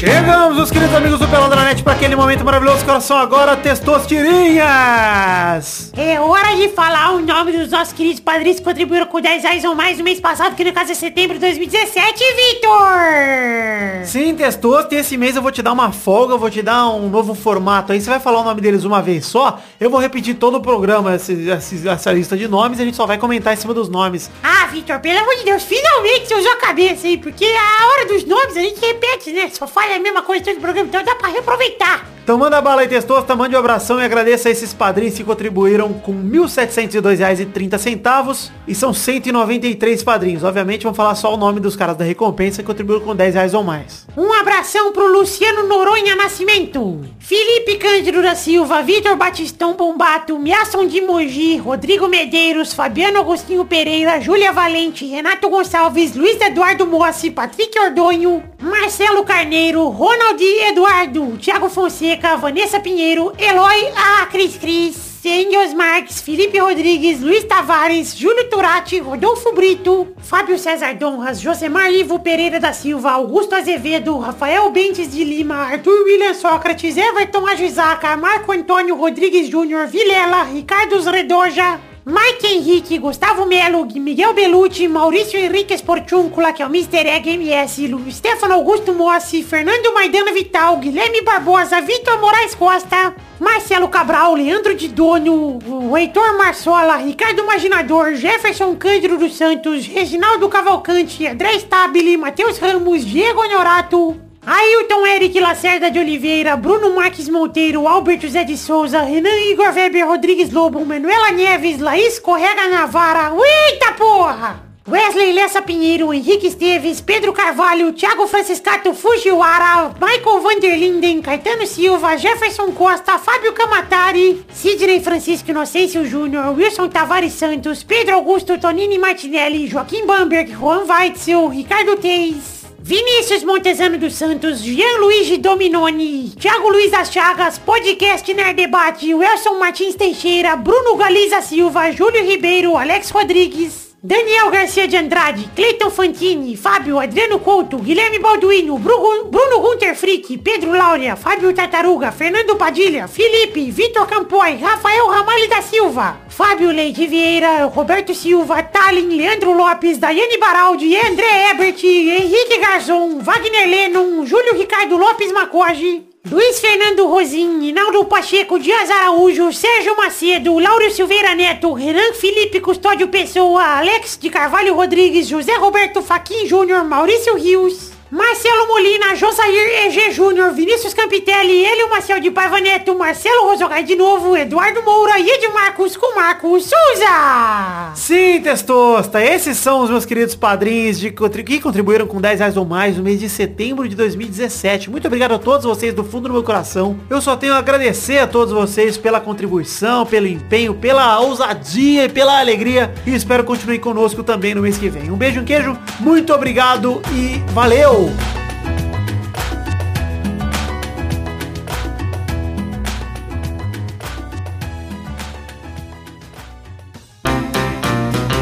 Chegamos, 0.00 0.58
os 0.58 0.70
queridos 0.70 0.94
amigos 0.94 1.18
do 1.18 1.28
Pelada 1.28 1.54
na 1.54 1.62
Net, 1.64 1.82
para 1.82 1.92
aquele 1.92 2.16
momento 2.16 2.42
maravilhoso. 2.42 2.82
Coração 2.86 3.18
agora, 3.18 3.54
Testosterinhas! 3.54 5.92
É 5.94 6.18
hora 6.18 6.56
de 6.56 6.70
falar 6.70 7.10
o 7.12 7.20
nome 7.20 7.52
dos 7.52 7.70
nossos 7.70 7.92
queridos 7.92 8.18
padrinhos 8.18 8.60
que 8.60 8.64
contribuíram 8.64 9.04
com 9.04 9.20
10 9.20 9.42
reais 9.42 9.62
ou 9.62 9.74
mais 9.74 9.98
no 9.98 10.04
mês 10.04 10.18
passado, 10.18 10.56
que 10.56 10.64
no 10.64 10.72
caso 10.72 10.92
é 10.92 10.94
setembro 10.94 11.34
de 11.34 11.40
2017, 11.40 12.24
Vitor! 12.34 14.06
Sim, 14.06 14.34
Testosto, 14.34 14.94
e 14.94 14.98
esse 14.98 15.18
mês 15.18 15.36
eu 15.36 15.42
vou 15.42 15.52
te 15.52 15.60
dar 15.60 15.72
uma 15.72 15.92
folga, 15.92 16.32
eu 16.32 16.38
vou 16.38 16.48
te 16.48 16.62
dar 16.62 16.88
um 16.88 17.10
novo 17.10 17.34
formato 17.34 17.92
aí. 17.92 18.00
Você 18.00 18.08
vai 18.08 18.20
falar 18.20 18.40
o 18.40 18.44
nome 18.44 18.62
deles 18.62 18.84
uma 18.84 19.02
vez 19.02 19.26
só. 19.26 19.60
Eu 19.78 19.90
vou 19.90 20.00
repetir 20.00 20.34
todo 20.36 20.56
o 20.56 20.62
programa, 20.62 21.16
esse- 21.16 21.46
esse- 21.50 21.86
essa 21.86 22.10
lista 22.10 22.38
de 22.38 22.48
nomes, 22.48 22.78
e 22.78 22.82
a 22.82 22.86
gente 22.86 22.96
só 22.96 23.04
vai 23.04 23.18
comentar 23.18 23.52
em 23.52 23.56
cima 23.56 23.74
dos 23.74 23.90
nomes. 23.90 24.30
Ah, 24.42 24.66
Vitor, 24.72 24.98
pelo 25.00 25.18
amor 25.18 25.36
de 25.36 25.44
Deus, 25.44 25.62
finalmente 25.62 26.26
você 26.26 26.36
usou 26.36 26.52
a 26.52 26.56
cabeça 26.56 27.06
aí, 27.06 27.18
porque 27.18 27.44
a 27.44 27.86
hora 27.86 28.06
dos 28.06 28.24
nomes 28.24 28.56
a 28.56 28.60
gente 28.60 28.80
repete, 28.80 29.30
né? 29.32 29.50
Só 29.52 29.66
fala 29.90 29.96
a 29.96 30.02
mesma 30.02 30.22
coisa 30.22 30.44
todo 30.44 30.60
programa, 30.60 30.88
então 30.88 31.02
dá 31.02 31.16
pra 31.16 31.28
reaproveitar. 31.28 32.06
Então 32.30 32.38
manda 32.38 32.60
bala 32.60 32.82
aí, 32.82 32.86
Testosta, 32.86 33.34
mande 33.34 33.56
um 33.56 33.58
abração 33.58 34.00
e 34.00 34.04
agradeça 34.04 34.48
a 34.48 34.52
esses 34.52 34.72
padrinhos 34.72 35.16
que 35.16 35.24
contribuíram 35.24 35.92
com 35.92 36.12
R$ 36.12 36.38
1.702,30 36.38 38.52
e 38.68 38.72
são 38.72 38.94
193 38.94 40.04
padrinhos. 40.04 40.44
Obviamente 40.44 40.84
vamos 40.84 40.96
falar 40.96 41.16
só 41.16 41.34
o 41.34 41.36
nome 41.36 41.58
dos 41.58 41.74
caras 41.74 41.96
da 41.96 42.04
recompensa 42.04 42.62
que 42.62 42.68
contribuíram 42.68 43.04
com 43.04 43.16
10 43.16 43.34
reais 43.34 43.52
ou 43.52 43.64
mais. 43.64 44.06
Um 44.16 44.32
abração 44.32 44.92
pro 44.92 45.12
Luciano 45.12 45.66
Noronha 45.66 46.14
Nascimento, 46.14 47.00
Felipe 47.18 47.78
Cândido 47.78 48.22
da 48.22 48.36
Silva, 48.36 48.80
Vitor 48.80 49.16
Batistão 49.16 49.74
Bombato, 49.74 50.38
Miasson 50.38 50.86
de 50.86 51.00
Mogi, 51.00 51.56
Rodrigo 51.56 52.06
Medeiros, 52.06 52.72
Fabiano 52.72 53.18
Agostinho 53.18 53.64
Pereira, 53.64 54.20
Júlia 54.20 54.52
Valente, 54.52 55.04
Renato 55.04 55.48
Gonçalves, 55.48 56.14
Luiz 56.14 56.40
Eduardo 56.40 56.86
Mossi, 56.86 57.32
Patrick 57.32 57.76
Ordonho, 57.76 58.40
Marcelo 58.62 59.24
Carneiro, 59.24 59.88
Ronald 59.88 60.40
Eduardo, 60.40 61.36
Thiago 61.36 61.68
Fonseca, 61.68 62.19
Vanessa 62.36 62.78
Pinheiro, 62.78 63.32
Eloy 63.38 63.92
A. 63.96 64.26
Cris 64.26 64.56
Cris, 64.56 65.24
Engels 65.24 65.74
Marques, 65.74 66.20
Felipe 66.20 66.58
Rodrigues, 66.58 67.20
Luiz 67.20 67.44
Tavares, 67.44 68.14
Júlio 68.14 68.48
Turati, 68.48 69.00
Rodolfo 69.00 69.52
Brito, 69.52 70.08
Fábio 70.18 70.58
César 70.58 70.94
Donras, 70.94 71.40
Josemar 71.40 71.90
Ivo 71.92 72.18
Pereira 72.20 72.60
da 72.60 72.72
Silva, 72.72 73.12
Augusto 73.12 73.54
Azevedo, 73.54 74.18
Rafael 74.18 74.70
Bentes 74.70 75.10
de 75.10 75.24
Lima, 75.24 75.56
Arthur 75.56 76.04
William 76.04 76.34
Sócrates, 76.34 76.96
Everton 76.96 77.46
Ajuizaca, 77.46 78.16
Marco 78.16 78.52
Antônio 78.52 78.96
Rodrigues 78.96 79.48
Júnior, 79.48 79.86
Vilela, 79.86 80.44
Ricardo 80.44 81.00
Redoja, 81.10 81.80
Mike 82.10 82.44
Henrique, 82.44 82.98
Gustavo 82.98 83.46
Melo, 83.46 83.86
Miguel 83.94 84.34
Belucci, 84.34 84.88
Maurício 84.88 85.38
Henrique 85.38 85.72
Esportúncula, 85.72 86.52
que 86.52 86.60
é 86.60 86.66
o 86.66 86.68
Mr. 86.68 87.06
Egg 87.06 87.36
MS, 87.36 87.88
Stefano 88.10 88.54
Augusto 88.54 88.92
Mossi, 88.92 89.44
Fernando 89.44 89.94
Maidana 89.94 90.32
Vital, 90.32 90.78
Guilherme 90.78 91.22
Barbosa, 91.22 91.80
Vitor 91.80 92.20
Moraes 92.20 92.56
Costa, 92.56 93.14
Marcelo 93.38 93.88
Cabral, 93.88 94.34
Leandro 94.34 94.74
de 94.74 94.88
Dono, 94.88 95.60
Heitor 95.96 96.36
Marsola, 96.36 96.96
Ricardo 96.96 97.44
Imaginador, 97.44 98.16
Jefferson 98.16 98.74
Cândido 98.74 99.16
dos 99.16 99.36
Santos, 99.36 99.86
Reginaldo 99.86 100.48
Cavalcante, 100.48 101.28
André 101.28 101.60
Stabile, 101.60 102.16
Matheus 102.16 102.58
Ramos, 102.58 103.04
Diego 103.04 103.40
Honorato, 103.40 104.29
Ailton 104.52 105.06
Eric 105.06 105.38
Lacerda 105.38 105.92
de 105.92 106.00
Oliveira, 106.00 106.56
Bruno 106.56 106.92
Marques 106.92 107.28
Monteiro, 107.28 107.86
Alberto 107.86 108.26
Zé 108.26 108.44
de 108.44 108.56
Souza, 108.56 109.02
Renan 109.02 109.38
Igor 109.48 109.72
Weber 109.72 110.04
Rodrigues 110.04 110.50
Lobo, 110.50 110.84
Manuela 110.84 111.30
Neves, 111.30 111.78
Laís 111.78 112.18
Correga 112.18 112.66
Navara, 112.68 113.30
eita 113.68 113.92
porra! 113.92 114.60
Wesley 114.88 115.32
Lessa 115.34 115.62
Pinheiro, 115.62 116.12
Henrique 116.12 116.48
Esteves, 116.48 117.00
Pedro 117.00 117.32
Carvalho, 117.32 117.92
Thiago 117.92 118.26
Franciscato 118.26 118.92
Fujiwara, 118.92 119.94
Michael 120.00 120.40
Vanderlinden, 120.40 121.22
Caetano 121.22 121.64
Silva, 121.64 122.16
Jefferson 122.16 122.72
Costa, 122.72 123.18
Fábio 123.18 123.52
Camatari, 123.52 124.44
Sidney 124.52 124.98
Francisco 124.98 125.52
Inocêncio 125.52 126.04
Júnior, 126.04 126.56
Wilson 126.56 126.88
Tavares 126.88 127.34
Santos, 127.34 127.84
Pedro 127.84 128.16
Augusto 128.16 128.58
Tonini 128.58 128.98
Martinelli, 128.98 129.68
Joaquim 129.68 130.06
Bamberg, 130.06 130.52
Juan 130.52 130.88
Weitzel, 130.88 131.46
Ricardo 131.50 131.94
Teis, 131.98 132.59
Vinícius 132.90 133.44
Montezano 133.44 133.98
dos 133.98 134.14
Santos, 134.14 134.64
Jean-Luigi 134.64 135.38
Dominoni, 135.38 136.30
Thiago 136.36 136.70
Luiz 136.70 136.90
das 136.90 137.08
Chagas, 137.08 137.56
Podcast 137.56 138.26
Nerd 138.34 138.56
Debate, 138.56 139.14
Wilson 139.14 139.60
Martins 139.60 139.94
Teixeira, 139.94 140.56
Bruno 140.56 140.96
Galiza 140.96 141.40
Silva, 141.40 141.92
Júlio 141.92 142.24
Ribeiro, 142.24 142.76
Alex 142.76 143.12
Rodrigues, 143.12 143.89
Daniel 144.02 144.48
Garcia 144.50 144.88
de 144.88 144.96
Andrade, 144.96 145.46
Cleiton 145.54 145.90
Fantini, 145.90 146.56
Fábio 146.56 146.98
Adriano 146.98 147.38
Couto, 147.38 147.76
Guilherme 147.76 148.18
Balduino, 148.18 148.78
Bruno, 148.78 149.60
Gunter 149.60 149.94
Frick, 149.94 150.38
Pedro 150.38 150.72
Laura, 150.72 151.16
Fábio 151.16 151.52
Tartaruga, 151.52 152.10
Fernando 152.10 152.56
Padilha, 152.56 153.06
Felipe, 153.06 153.70
Vitor 153.70 154.06
Campoy, 154.06 154.56
Rafael 154.56 155.06
Ramalho 155.06 155.48
da 155.50 155.60
Silva, 155.60 156.18
Fábio 156.28 156.70
Leite 156.70 157.06
Vieira, 157.06 157.66
Roberto 157.66 158.14
Silva, 158.14 158.62
Talin, 158.62 159.14
Leandro 159.14 159.52
Lopes, 159.52 159.98
Daiane 159.98 160.38
Baraldi, 160.38 160.96
André 160.96 161.50
Ebert, 161.50 161.84
Henrique 161.84 162.58
Garzon, 162.58 163.18
Wagner 163.20 163.66
Lennon, 163.66 164.24
Júlio 164.24 164.54
Ricardo 164.56 164.96
Lopes 164.96 165.30
Macoge, 165.30 166.09
Luiz 166.28 166.60
Fernando 166.60 167.08
Rosim, 167.08 167.62
Inaldo 167.62 168.04
Pacheco, 168.04 168.58
Dias 168.58 168.90
Araújo, 168.90 169.50
Sérgio 169.52 169.96
Macedo, 169.96 170.58
Lauro 170.58 170.90
Silveira 170.90 171.34
Neto, 171.34 171.72
Renan 171.72 172.12
Felipe 172.12 172.60
Custódio 172.60 173.08
Pessoa, 173.08 173.78
Alex 173.78 174.18
de 174.20 174.28
Carvalho 174.28 174.74
Rodrigues, 174.74 175.30
José 175.30 175.56
Roberto 175.56 176.02
Faquin 176.02 176.46
Júnior, 176.46 176.84
Maurício 176.84 177.34
Rios, 177.36 177.89
Marcelo 178.10 178.66
Molina, 178.66 179.14
Josair 179.14 179.86
EG 179.86 180.10
Júnior, 180.10 180.52
Vinícius 180.52 180.92
Campitelli, 180.92 181.64
Elio 181.64 181.88
Marcel 181.88 182.18
de 182.18 182.28
Paiva 182.28 182.60
Neto, 182.60 182.92
Marcelo 182.98 183.48
Rosogai 183.48 183.84
de 183.84 183.94
novo, 183.94 184.36
Eduardo 184.36 184.82
Moura 184.82 185.16
e 185.20 185.30
Edmarcos 185.30 185.96
com 185.96 186.16
Marcos 186.16 186.64
Souza. 186.64 187.92
Sim, 187.94 188.40
Testosta, 188.40 189.22
esses 189.22 189.56
são 189.58 189.84
os 189.84 189.90
meus 189.90 190.04
queridos 190.04 190.34
padrinhos 190.34 190.98
de, 190.98 191.12
que 191.12 191.60
contribuíram 191.60 192.04
com 192.04 192.20
10 192.20 192.40
reais 192.40 192.56
ou 192.56 192.64
mais 192.64 192.96
no 192.96 193.04
mês 193.04 193.20
de 193.20 193.28
setembro 193.28 193.88
de 193.88 193.94
2017. 193.94 194.90
Muito 194.90 195.06
obrigado 195.06 195.32
a 195.32 195.38
todos 195.38 195.64
vocês 195.64 195.94
do 195.94 196.02
fundo 196.02 196.26
do 196.26 196.34
meu 196.34 196.42
coração. 196.42 196.98
Eu 197.08 197.20
só 197.20 197.36
tenho 197.36 197.52
a 197.52 197.58
agradecer 197.58 198.18
a 198.18 198.26
todos 198.26 198.52
vocês 198.52 198.98
pela 198.98 199.20
contribuição, 199.20 200.04
pelo 200.04 200.26
empenho, 200.26 200.74
pela 200.74 201.20
ousadia 201.20 202.06
e 202.06 202.08
pela 202.08 202.40
alegria. 202.40 202.92
E 203.06 203.14
espero 203.14 203.44
que 203.44 203.48
continue 203.50 203.78
conosco 203.78 204.24
também 204.24 204.52
no 204.52 204.62
mês 204.62 204.76
que 204.76 204.88
vem. 204.88 205.12
Um 205.12 205.16
beijo, 205.16 205.40
um 205.40 205.44
queijo, 205.44 205.78
muito 206.00 206.32
obrigado 206.32 207.00
e 207.12 207.38
valeu! 207.52 207.99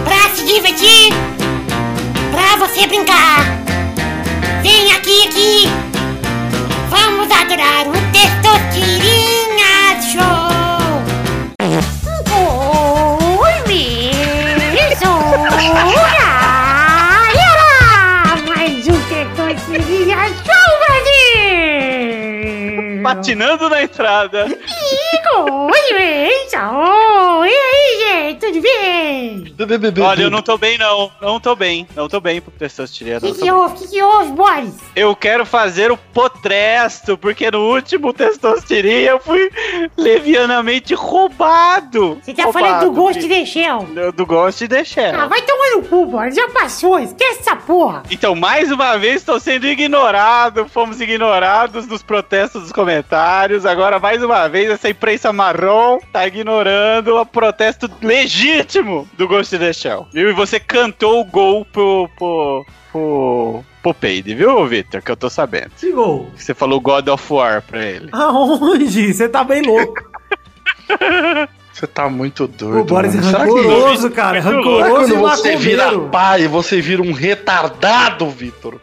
Pra 0.05 0.31
se 0.35 0.45
divertir, 0.45 1.13
pra 2.31 2.67
você 2.67 2.87
brincar. 2.87 3.45
Vem 4.63 4.93
aqui, 4.93 5.27
aqui. 5.27 5.69
Vamos 6.91 7.29
adorar 7.31 7.89
o 7.89 7.93
Testosterinha 8.13 9.38
Patinando 23.03 23.69
na 23.69 23.83
Oi, 25.41 25.93
mesmo. 25.95 27.45
E 27.45 27.55
aí, 27.55 27.99
gente, 28.33 28.41
tudo 28.41 28.61
bem? 28.61 29.55
Olha, 30.03 30.23
eu 30.23 30.31
não 30.31 30.43
tô 30.43 30.59
bem, 30.59 30.77
não. 30.79 31.11
Não 31.21 31.41
tô 31.41 31.55
bem. 31.55 31.87
Não 31.95 32.09
tô 32.09 32.21
bem 32.21 32.41
pro 32.41 32.51
testosterona. 32.53 33.19
O 33.19 33.35
que, 33.35 33.41
que 33.43 33.51
houve? 33.51 33.75
O 33.75 33.79
que, 33.79 33.89
que 33.89 34.03
houve, 34.03 34.33
Boris? 34.33 34.75
Eu 34.95 35.15
quero 35.15 35.47
fazer 35.47 35.91
o 35.91 35.97
potresto, 35.97 37.17
porque 37.17 37.51
no 37.51 37.61
último 37.73 38.13
testosterona 38.13 38.89
eu 38.89 39.21
fui 39.21 39.51
levianamente 39.97 40.95
roubado. 40.95 42.19
Você 42.23 42.35
tá 42.35 42.53
falando 42.53 42.87
do 42.87 42.93
Ghost 42.93 43.27
de 43.27 43.47
Shell. 43.47 43.89
Do, 44.15 44.27
Ghost 44.27 44.67
de 44.67 44.85
Shell. 44.85 45.15
Ah, 45.15 45.27
vai 45.27 45.43
tomar 45.43 45.71
no 45.77 45.83
cu, 45.83 46.07
Boris. 46.07 46.35
Já 46.35 46.49
passou. 46.49 46.99
Esquece 46.99 47.41
essa 47.41 47.57
porra. 47.57 48.03
Então, 48.11 48.35
mais 48.35 48.71
uma 48.71 48.97
vez, 48.97 49.17
estou 49.17 49.39
sendo 49.41 49.67
ignorado. 49.67 50.69
Fomos 50.69 51.01
ignorados 51.01 51.87
nos 51.87 52.03
protestos 52.03 52.63
dos 52.63 52.73
comentários. 52.73 53.65
Agora, 53.65 53.99
mais 53.99 54.23
uma 54.23 54.49
vez, 54.49 54.71
essa 54.79 54.89
imprensa 54.89 55.33
marrom 55.33 55.99
tá 56.13 56.27
ignorando 56.27 57.17
o 57.17 57.27
protesto 57.27 57.91
legítimo 58.01 59.09
do 59.19 59.27
Ghost 59.27 59.55
in 59.57 59.59
the 59.59 59.73
Shell. 59.73 60.07
Viu? 60.13 60.31
E 60.31 60.33
você 60.33 60.61
cantou 60.61 61.21
o 61.21 61.25
gol 61.25 61.65
pro. 61.65 62.09
pro. 62.17 62.65
pro. 62.93 63.65
pro 63.83 63.95
Peide, 63.95 64.35
viu, 64.35 64.65
Victor? 64.67 65.03
Que 65.03 65.11
eu 65.11 65.17
tô 65.17 65.29
sabendo. 65.29 65.71
Que 65.79 65.91
gol? 65.93 66.31
Você 66.37 66.55
falou 66.55 66.81
God 66.81 67.09
of 67.09 67.33
War 67.33 67.63
pra 67.63 67.85
ele. 67.85 68.09
Aonde? 68.13 69.13
Você 69.13 69.29
tá 69.29 69.43
bem 69.43 69.63
louco. 69.63 69.95
Você 71.73 71.87
tá 71.87 72.09
muito 72.09 72.49
doido. 72.49 72.81
O 72.81 72.85
Boris 72.85 73.15
é. 73.15 73.23
Será 73.23 73.45
que- 73.45 73.53
rancoroso, 73.53 74.11
cara. 74.11 74.41
Que 74.41 74.49
Rancoroso 74.49 75.15
e 75.15 75.17
quando 75.17 75.21
você 75.21 75.55
vira 75.55 75.97
pai, 76.11 76.49
você 76.49 76.81
vira 76.81 77.01
um 77.01 77.13
retardado, 77.13 78.29
Vitor? 78.29 78.81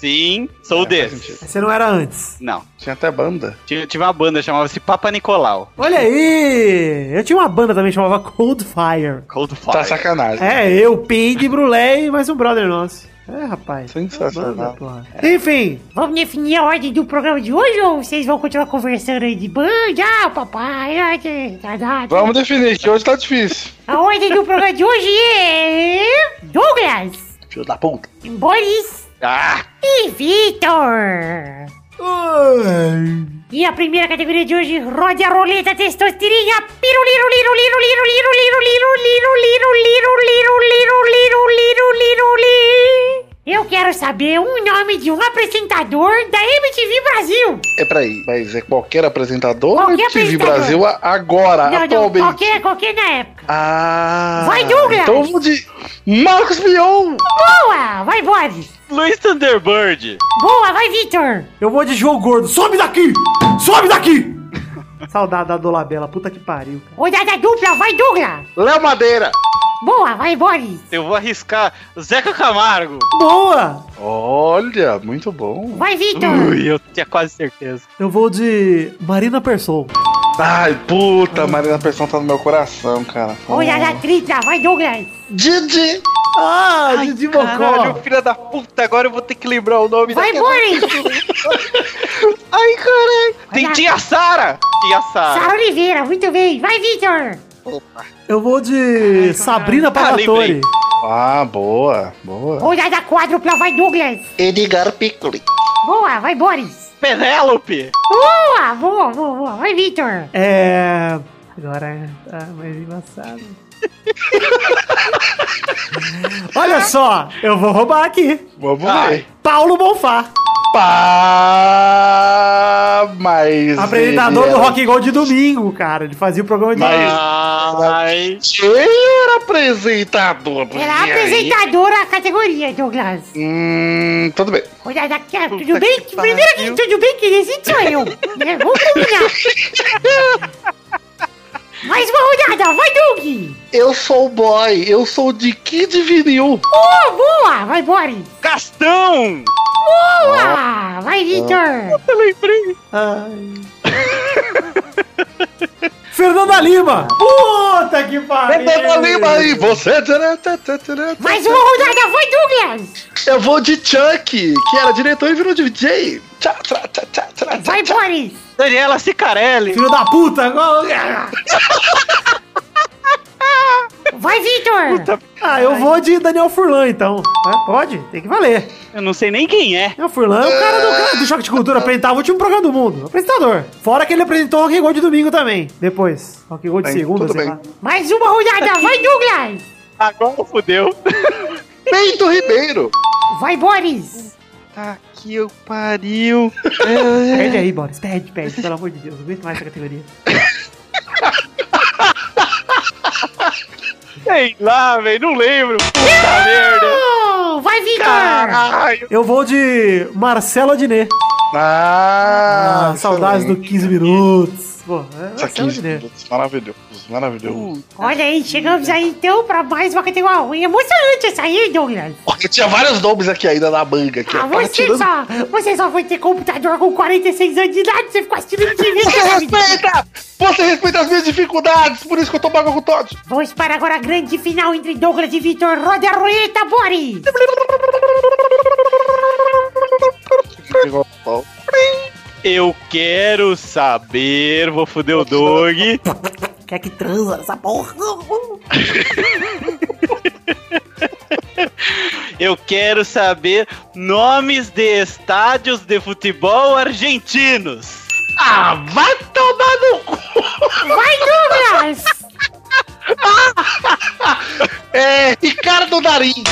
Sim, 0.00 0.48
sou 0.62 0.86
É, 0.90 1.08
sentido. 1.08 1.38
Você 1.38 1.60
não 1.60 1.70
era 1.70 1.88
antes. 1.88 2.36
Não. 2.40 2.62
Tinha 2.78 2.92
até 2.92 3.10
banda. 3.10 3.56
Tinha, 3.66 3.86
tinha 3.86 4.00
uma 4.02 4.12
banda, 4.12 4.40
chamava-se 4.40 4.78
Papa 4.78 5.10
Nicolau. 5.10 5.72
Olha 5.76 5.98
aí! 5.98 7.10
Eu 7.12 7.24
tinha 7.24 7.36
uma 7.38 7.48
banda 7.48 7.74
também 7.74 7.90
que 7.90 7.94
chamava 7.96 8.20
Cold 8.20 8.64
Fire. 8.64 9.22
Cold 9.28 9.54
Fire. 9.56 9.72
Tá 9.72 9.82
sacanagem. 9.84 10.46
É, 10.46 10.70
eu, 10.72 10.98
Peide, 10.98 11.48
Brulé 11.48 12.04
e 12.04 12.10
mais 12.10 12.28
um 12.28 12.36
brother 12.36 12.68
nosso. 12.68 13.08
É, 13.28 13.44
rapaz. 13.44 13.90
Sensacional. 13.90 14.54
Banda, 14.54 14.72
porra. 14.78 15.06
Enfim, 15.22 15.78
Vamos 15.94 16.14
definir 16.14 16.56
a 16.56 16.62
ordem 16.62 16.92
do 16.92 17.04
programa 17.04 17.38
de 17.40 17.52
hoje 17.52 17.78
ou 17.80 18.02
vocês 18.02 18.24
vão 18.24 18.38
continuar 18.38 18.66
conversando 18.66 19.22
aí 19.24 19.34
de 19.34 19.48
banda? 19.48 19.70
Ah, 20.24 20.30
papai. 20.30 20.98
ah, 20.98 21.18
que- 21.18 21.58
tá, 21.60 21.76
tá, 21.76 21.78
tá. 21.78 22.06
Vamos 22.08 22.34
definir, 22.34 22.78
que 22.78 22.88
hoje 22.88 23.04
tá 23.04 23.16
difícil. 23.16 23.70
A 23.86 24.00
ordem 24.00 24.32
do 24.32 24.44
programa 24.44 24.72
de 24.72 24.82
hoje 24.82 25.08
é... 25.36 26.36
Douglas, 26.44 27.18
Filho 27.50 27.64
da 27.66 27.76
puta. 27.76 28.08
Boris 28.24 29.07
ah! 29.20 29.64
E 29.82 30.10
Vitor! 30.10 31.66
E 33.50 33.64
a 33.64 33.72
primeira 33.72 34.06
categoria 34.06 34.44
de 34.44 34.54
hoje, 34.54 34.78
rode 34.78 35.24
a 35.24 35.30
roleta 35.30 35.74
testosterinha. 35.74 36.62
Eu 43.44 43.64
quero 43.64 43.92
saber 43.92 44.38
um 44.38 44.64
nome 44.64 44.98
de 44.98 45.10
um 45.10 45.20
apresentador 45.20 46.12
da 46.30 46.38
MTV 46.38 47.00
Brasil. 47.00 47.60
É 47.80 47.84
peraí, 47.86 48.22
mas 48.24 48.54
é 48.54 48.60
qualquer 48.60 49.04
apresentador 49.04 49.84
da 49.84 49.94
MTV. 49.94 50.36
Brasil 50.36 50.86
agora, 50.86 51.70
não, 51.70 51.82
atualmente? 51.82 52.18
Não, 52.18 52.26
qualquer, 52.26 52.60
qualquer 52.60 52.94
na 52.94 53.08
época. 53.14 53.44
Ah. 53.48 54.44
Vai, 54.46 54.64
Douglas! 54.64 55.00
Então 55.00 55.24
vou 55.24 55.40
de 55.40 55.66
Marcos 56.06 56.60
Mion! 56.60 57.16
Boa! 57.16 58.04
Vai, 58.04 58.22
Boris! 58.22 58.77
Luiz 58.90 59.18
Thunderbird. 59.18 60.16
Boa, 60.40 60.72
vai, 60.72 60.88
Vitor. 60.90 61.44
eu 61.60 61.70
vou 61.70 61.84
de 61.84 61.94
João 61.94 62.18
Gordo. 62.20 62.48
Sobe 62.48 62.76
daqui! 62.78 63.12
Sobe 63.60 63.88
daqui! 63.88 64.34
Saudade 65.08 65.48
da 65.48 65.56
Dolabella, 65.56 66.08
puta 66.08 66.30
que 66.30 66.38
pariu. 66.38 66.80
Rodada 66.96 67.36
dupla, 67.38 67.74
vai, 67.74 67.94
Douglas. 67.94 68.46
Léo 68.56 68.82
Madeira. 68.82 69.30
Boa, 69.84 70.14
vai, 70.14 70.34
Boris. 70.34 70.80
Eu 70.90 71.04
vou 71.04 71.14
arriscar 71.14 71.72
Zeca 72.00 72.32
Camargo. 72.32 72.98
Boa! 73.18 73.84
Olha, 74.00 74.98
muito 74.98 75.30
bom. 75.30 75.74
Vai, 75.76 75.96
Vitor. 75.96 76.30
Ui, 76.48 76.66
eu 76.66 76.80
tinha 76.92 77.06
quase 77.06 77.34
certeza. 77.34 77.82
Eu 77.98 78.10
vou 78.10 78.28
de 78.28 78.92
Marina 79.00 79.40
Persson. 79.40 79.86
Ai, 80.38 80.74
puta, 80.86 81.46
Marina 81.46 81.78
Pressão 81.78 82.06
tá 82.06 82.18
no 82.18 82.24
meu 82.26 82.38
coração, 82.38 83.04
cara. 83.04 83.36
Olha 83.48 83.76
na 83.78 83.94
tripla, 83.94 84.40
vai 84.44 84.60
Douglas. 84.60 85.06
Didi! 85.30 86.00
Ah, 86.40 86.94
Didi 87.04 87.28
Caralho, 87.28 87.86
Mocó. 87.88 88.00
filha 88.00 88.22
da 88.22 88.34
puta, 88.34 88.84
agora 88.84 89.08
eu 89.08 89.10
vou 89.10 89.20
ter 89.20 89.34
que 89.34 89.48
lembrar 89.48 89.80
o 89.80 89.88
nome 89.88 90.14
Vai 90.14 90.32
daquela- 90.32 90.48
Boris. 90.48 90.84
Ai, 92.52 92.74
caralho. 92.76 93.34
Tem 93.52 93.64
Olha. 93.66 93.74
tia 93.74 93.98
Sara. 93.98 94.58
Tia 94.86 95.02
Sara. 95.12 95.40
Sara 95.40 95.52
Oliveira, 95.54 96.04
muito 96.04 96.30
bem. 96.30 96.60
Vai 96.60 96.78
Vitor. 96.80 97.38
Eu 98.28 98.40
vou 98.40 98.60
de 98.60 99.32
Sabrina 99.34 99.90
Pagatori. 99.90 100.54
lembrei. 100.54 100.60
Ah, 101.04 101.44
boa, 101.44 102.12
boa. 102.24 102.62
Olha 102.64 102.88
na 102.90 103.02
quádrupla, 103.02 103.56
vai 103.56 103.72
Douglas. 103.76 104.18
Edgar 104.38 104.90
Piccoli. 104.92 105.42
Boa, 105.86 106.18
vai 106.20 106.34
Boris. 106.34 106.88
Penélope. 107.00 107.90
Boa, 108.10 108.74
boa, 108.74 109.08
boa, 109.10 109.34
boa. 109.36 109.56
Vai 109.56 109.74
Vitor. 109.74 110.24
É. 110.32 111.18
Agora 111.56 112.10
tá 112.28 112.46
mais 112.56 112.76
embaçado. 112.76 113.40
Olha 116.54 116.80
só, 116.82 117.28
eu 117.42 117.58
vou 117.58 117.72
roubar 117.72 118.04
aqui. 118.04 118.38
Vamos 118.58 118.80
ver. 119.08 119.26
Paulo 119.42 119.76
Bonfá, 119.76 120.26
Pá, 120.72 123.08
mas. 123.18 123.76
apresentador 123.78 124.44
ele 124.44 124.52
do 124.52 124.58
era- 124.58 124.66
Rock 124.68 124.82
and 124.82 124.86
Roll 124.86 125.00
de 125.00 125.10
domingo, 125.10 125.72
cara. 125.72 126.04
Ele 126.04 126.14
fazia 126.14 126.42
o 126.42 126.46
programa 126.46 126.74
de. 126.74 126.80
Mas- 126.82 127.12
Ai. 127.80 128.38
Quem 128.42 129.22
era 129.22 129.36
apresentador? 129.42 130.66
Era 130.72 130.82
E 130.82 130.84
aí? 130.84 131.10
apresentadora 131.12 131.96
da 132.00 132.06
categoria, 132.06 132.72
Douglas. 132.74 133.20
Hum, 133.34 134.30
tudo 134.36 134.52
bem. 134.52 134.62
Olha 134.84 135.08
daqui, 135.08 135.38
tudo 135.48 135.80
bem? 135.80 136.00
Primeiro 136.00 136.54
que 136.56 136.70
tudo 136.72 136.98
bem 136.98 137.16
que 137.16 137.26
esse 137.26 137.58
sou 137.64 137.80
eu. 137.80 138.04
Né? 138.04 138.58
Vamos 138.58 138.78
combinar. 138.92 139.30
Mais 141.84 142.10
uma 142.10 142.18
rodada, 142.20 142.74
vai 142.74 142.92
Doug. 142.94 143.50
Eu 143.72 143.94
sou 143.94 144.26
o 144.26 144.28
boy, 144.28 144.84
eu 144.88 145.06
sou 145.06 145.32
de 145.32 145.52
Kid 145.52 146.02
Vinil. 146.02 146.56
Boa, 146.58 147.10
boa, 147.12 147.64
vai 147.66 147.82
Boris. 147.82 148.18
Castão. 148.40 149.44
Boa, 149.44 151.00
vai 151.02 151.24
Vitor. 151.24 152.00
Eu 152.08 152.18
lembrei. 152.18 152.76
Ai. 152.92 153.54
Fernanda 156.18 156.60
Lima! 156.60 157.06
Puta 157.16 158.02
que 158.02 158.18
pariu! 158.18 158.68
Fernanda 158.68 159.08
Lima 159.08 159.30
aí, 159.34 159.54
você. 159.54 159.92
Mais 161.20 161.46
uma 161.46 161.56
rodada, 161.56 162.08
vai 162.10 162.26
Douglas. 162.28 163.06
Eu 163.24 163.38
vou 163.38 163.60
de 163.60 163.76
Chuck, 163.76 164.24
que 164.24 164.76
era 164.76 164.90
diretor 164.90 165.30
e 165.30 165.34
virou 165.34 165.54
DJ. 165.54 166.20
Tchá, 166.40 166.56
tchá, 166.64 166.80
tchá, 166.92 167.02
tchá, 167.12 167.28
tchá, 167.36 167.58
Vai. 167.62 167.84
Boris. 167.84 168.32
Daniela 168.56 168.98
Cicarelli. 168.98 169.74
Filho 169.74 169.88
da 169.88 170.04
puta! 170.06 170.52
Vai 174.18 174.40
Vitor. 174.40 175.18
Ah, 175.40 175.62
eu 175.62 175.76
vou 175.76 176.00
de 176.00 176.18
Daniel 176.18 176.48
Furlan, 176.48 176.88
então. 176.88 177.22
É, 177.46 177.66
pode, 177.66 177.98
tem 178.10 178.20
que 178.20 178.26
valer. 178.28 178.68
Eu 178.92 179.00
não 179.00 179.12
sei 179.12 179.30
nem 179.30 179.46
quem 179.46 179.76
é. 179.76 179.90
Daniel 179.90 180.08
Furlan 180.08 180.40
é 180.42 180.46
o 180.46 180.58
cara 180.58 180.80
do, 180.80 180.90
cara 180.90 181.16
do 181.16 181.26
Choque 181.26 181.42
de 181.44 181.50
Cultura, 181.50 181.78
apresentava 181.78 182.14
o 182.14 182.16
último 182.18 182.36
programa 182.36 182.62
do 182.62 182.72
mundo. 182.72 183.06
Apresentador. 183.06 183.62
Fora 183.80 184.04
que 184.04 184.12
ele 184.12 184.22
apresentou 184.22 184.62
Rock 184.62 184.76
and 184.76 184.82
Roll 184.82 184.92
de 184.92 185.00
domingo 185.00 185.30
também. 185.30 185.68
Depois. 185.80 186.44
Rock 186.50 186.66
and 186.66 186.70
Roll 186.72 186.82
de 186.82 186.92
segunda, 186.92 187.20
tudo 187.26 187.32
sei 187.32 187.42
bem. 187.42 187.50
lá. 187.50 187.60
Mais 187.80 188.10
uma 188.10 188.28
rodada, 188.28 188.80
vai 188.80 188.98
Douglas. 188.98 189.62
Agora 189.98 190.44
fudeu. 190.44 190.94
Bento 191.90 192.28
Ribeiro. 192.28 192.90
Vai 193.40 193.56
Boris. 193.56 194.36
Tá 194.74 194.96
que 195.14 195.34
eu 195.34 195.50
pariu. 195.66 196.52
Perde 196.62 197.56
aí, 197.56 197.72
Boris. 197.72 197.98
Perde, 197.98 198.30
perde. 198.32 198.60
Pelo 198.60 198.74
amor 198.74 198.90
de 198.90 198.98
Deus. 198.98 199.16
Não 199.16 199.24
aguento 199.24 199.42
mais 199.44 199.56
essa 199.56 199.64
categoria. 199.64 200.02
Sei 204.24 204.56
lá, 204.60 204.98
velho. 204.98 205.20
Não 205.20 205.34
lembro. 205.36 205.76
Puta 205.78 206.44
merda. 206.44 206.86
Vai. 207.62 207.78
Caralho. 207.98 209.06
Eu 209.10 209.24
vou 209.24 209.44
de 209.44 210.06
Marcelo 210.14 210.72
Adnet. 210.72 211.08
Ah, 211.54 212.90
Ah, 212.92 212.96
saudades 212.96 213.44
do 213.46 213.56
15 213.56 213.88
minutos. 213.88 214.77
Pô, 214.88 215.00
é 215.20 215.34
Isso 215.36 215.44
aqui, 215.44 215.60
Adnet. 215.60 216.10
maravilhoso, 216.30 216.74
maravilhoso. 217.10 217.84
Olha 217.98 218.24
aí, 218.24 218.42
chegamos 218.42 218.88
aí 218.88 219.06
então 219.10 219.44
pra 219.44 219.62
mais 219.62 219.92
uma 219.92 220.02
categoria. 220.02 220.64
Emocionante 220.64 221.26
essa 221.26 221.42
aí, 221.42 221.70
Douglas. 221.70 222.14
Porque 222.24 222.48
tinha 222.48 222.66
vários 222.68 222.98
nomes 223.02 223.28
aqui 223.28 223.46
ainda 223.46 223.70
na 223.70 223.84
manga. 223.84 224.22
Aqui, 224.22 224.34
Ah, 224.34 224.46
você 224.46 224.68
tirando- 224.84 224.96
só, 224.96 225.26
você 225.50 225.76
só 225.76 225.90
foi 225.92 226.04
ter 226.04 226.16
computador 226.16 226.78
com 226.78 226.90
46 226.92 227.58
anos 227.58 227.74
de 227.74 227.80
idade, 227.80 228.10
você 228.10 228.22
ficou 228.22 228.38
assistindo 228.38 228.74
TV. 228.76 229.02
Você 229.04 229.20
respeita! 229.20 230.06
Você 230.38 230.62
respeita 230.62 231.00
as 231.00 231.08
minhas 231.08 231.24
dificuldades, 231.24 232.04
por 232.04 232.18
isso 232.18 232.30
que 232.30 232.36
eu 232.36 232.40
tô 232.40 232.48
bagulho 232.48 232.76
com 232.76 232.80
todos. 232.82 233.12
Vamos 233.26 233.52
para 233.52 233.74
agora 233.74 233.96
a 233.96 233.98
grande 233.98 234.38
final 234.38 234.74
entre 234.74 234.94
Douglas 234.94 235.30
e 235.34 235.38
Vitor. 235.38 235.76
Roda 235.84 236.08
a 236.08 236.12
roleta, 236.18 236.64
Boris. 236.64 237.20
Eu 242.44 242.76
quero 242.90 243.56
saber. 243.56 244.70
Vou 244.70 244.86
foder 244.86 245.16
o 245.18 245.24
dog. 245.24 246.00
Quer 246.66 246.78
que 246.78 246.90
transa 246.90 247.38
essa 247.40 247.56
porra? 247.56 247.94
Eu 252.38 252.56
quero 252.56 253.04
saber 253.04 253.66
nomes 253.94 254.70
de 254.70 255.02
estádios 255.02 255.80
de 255.80 256.00
futebol 256.00 256.76
argentinos. 256.76 258.06
Ah, 258.38 258.76
vai 258.90 259.14
tomar 259.34 259.76
no 259.80 259.98
cu! 260.04 260.16
Vai, 260.86 261.18
Douglas. 261.18 262.04
É, 264.92 265.36
Ricardo 265.40 266.00
Darim. 266.00 266.34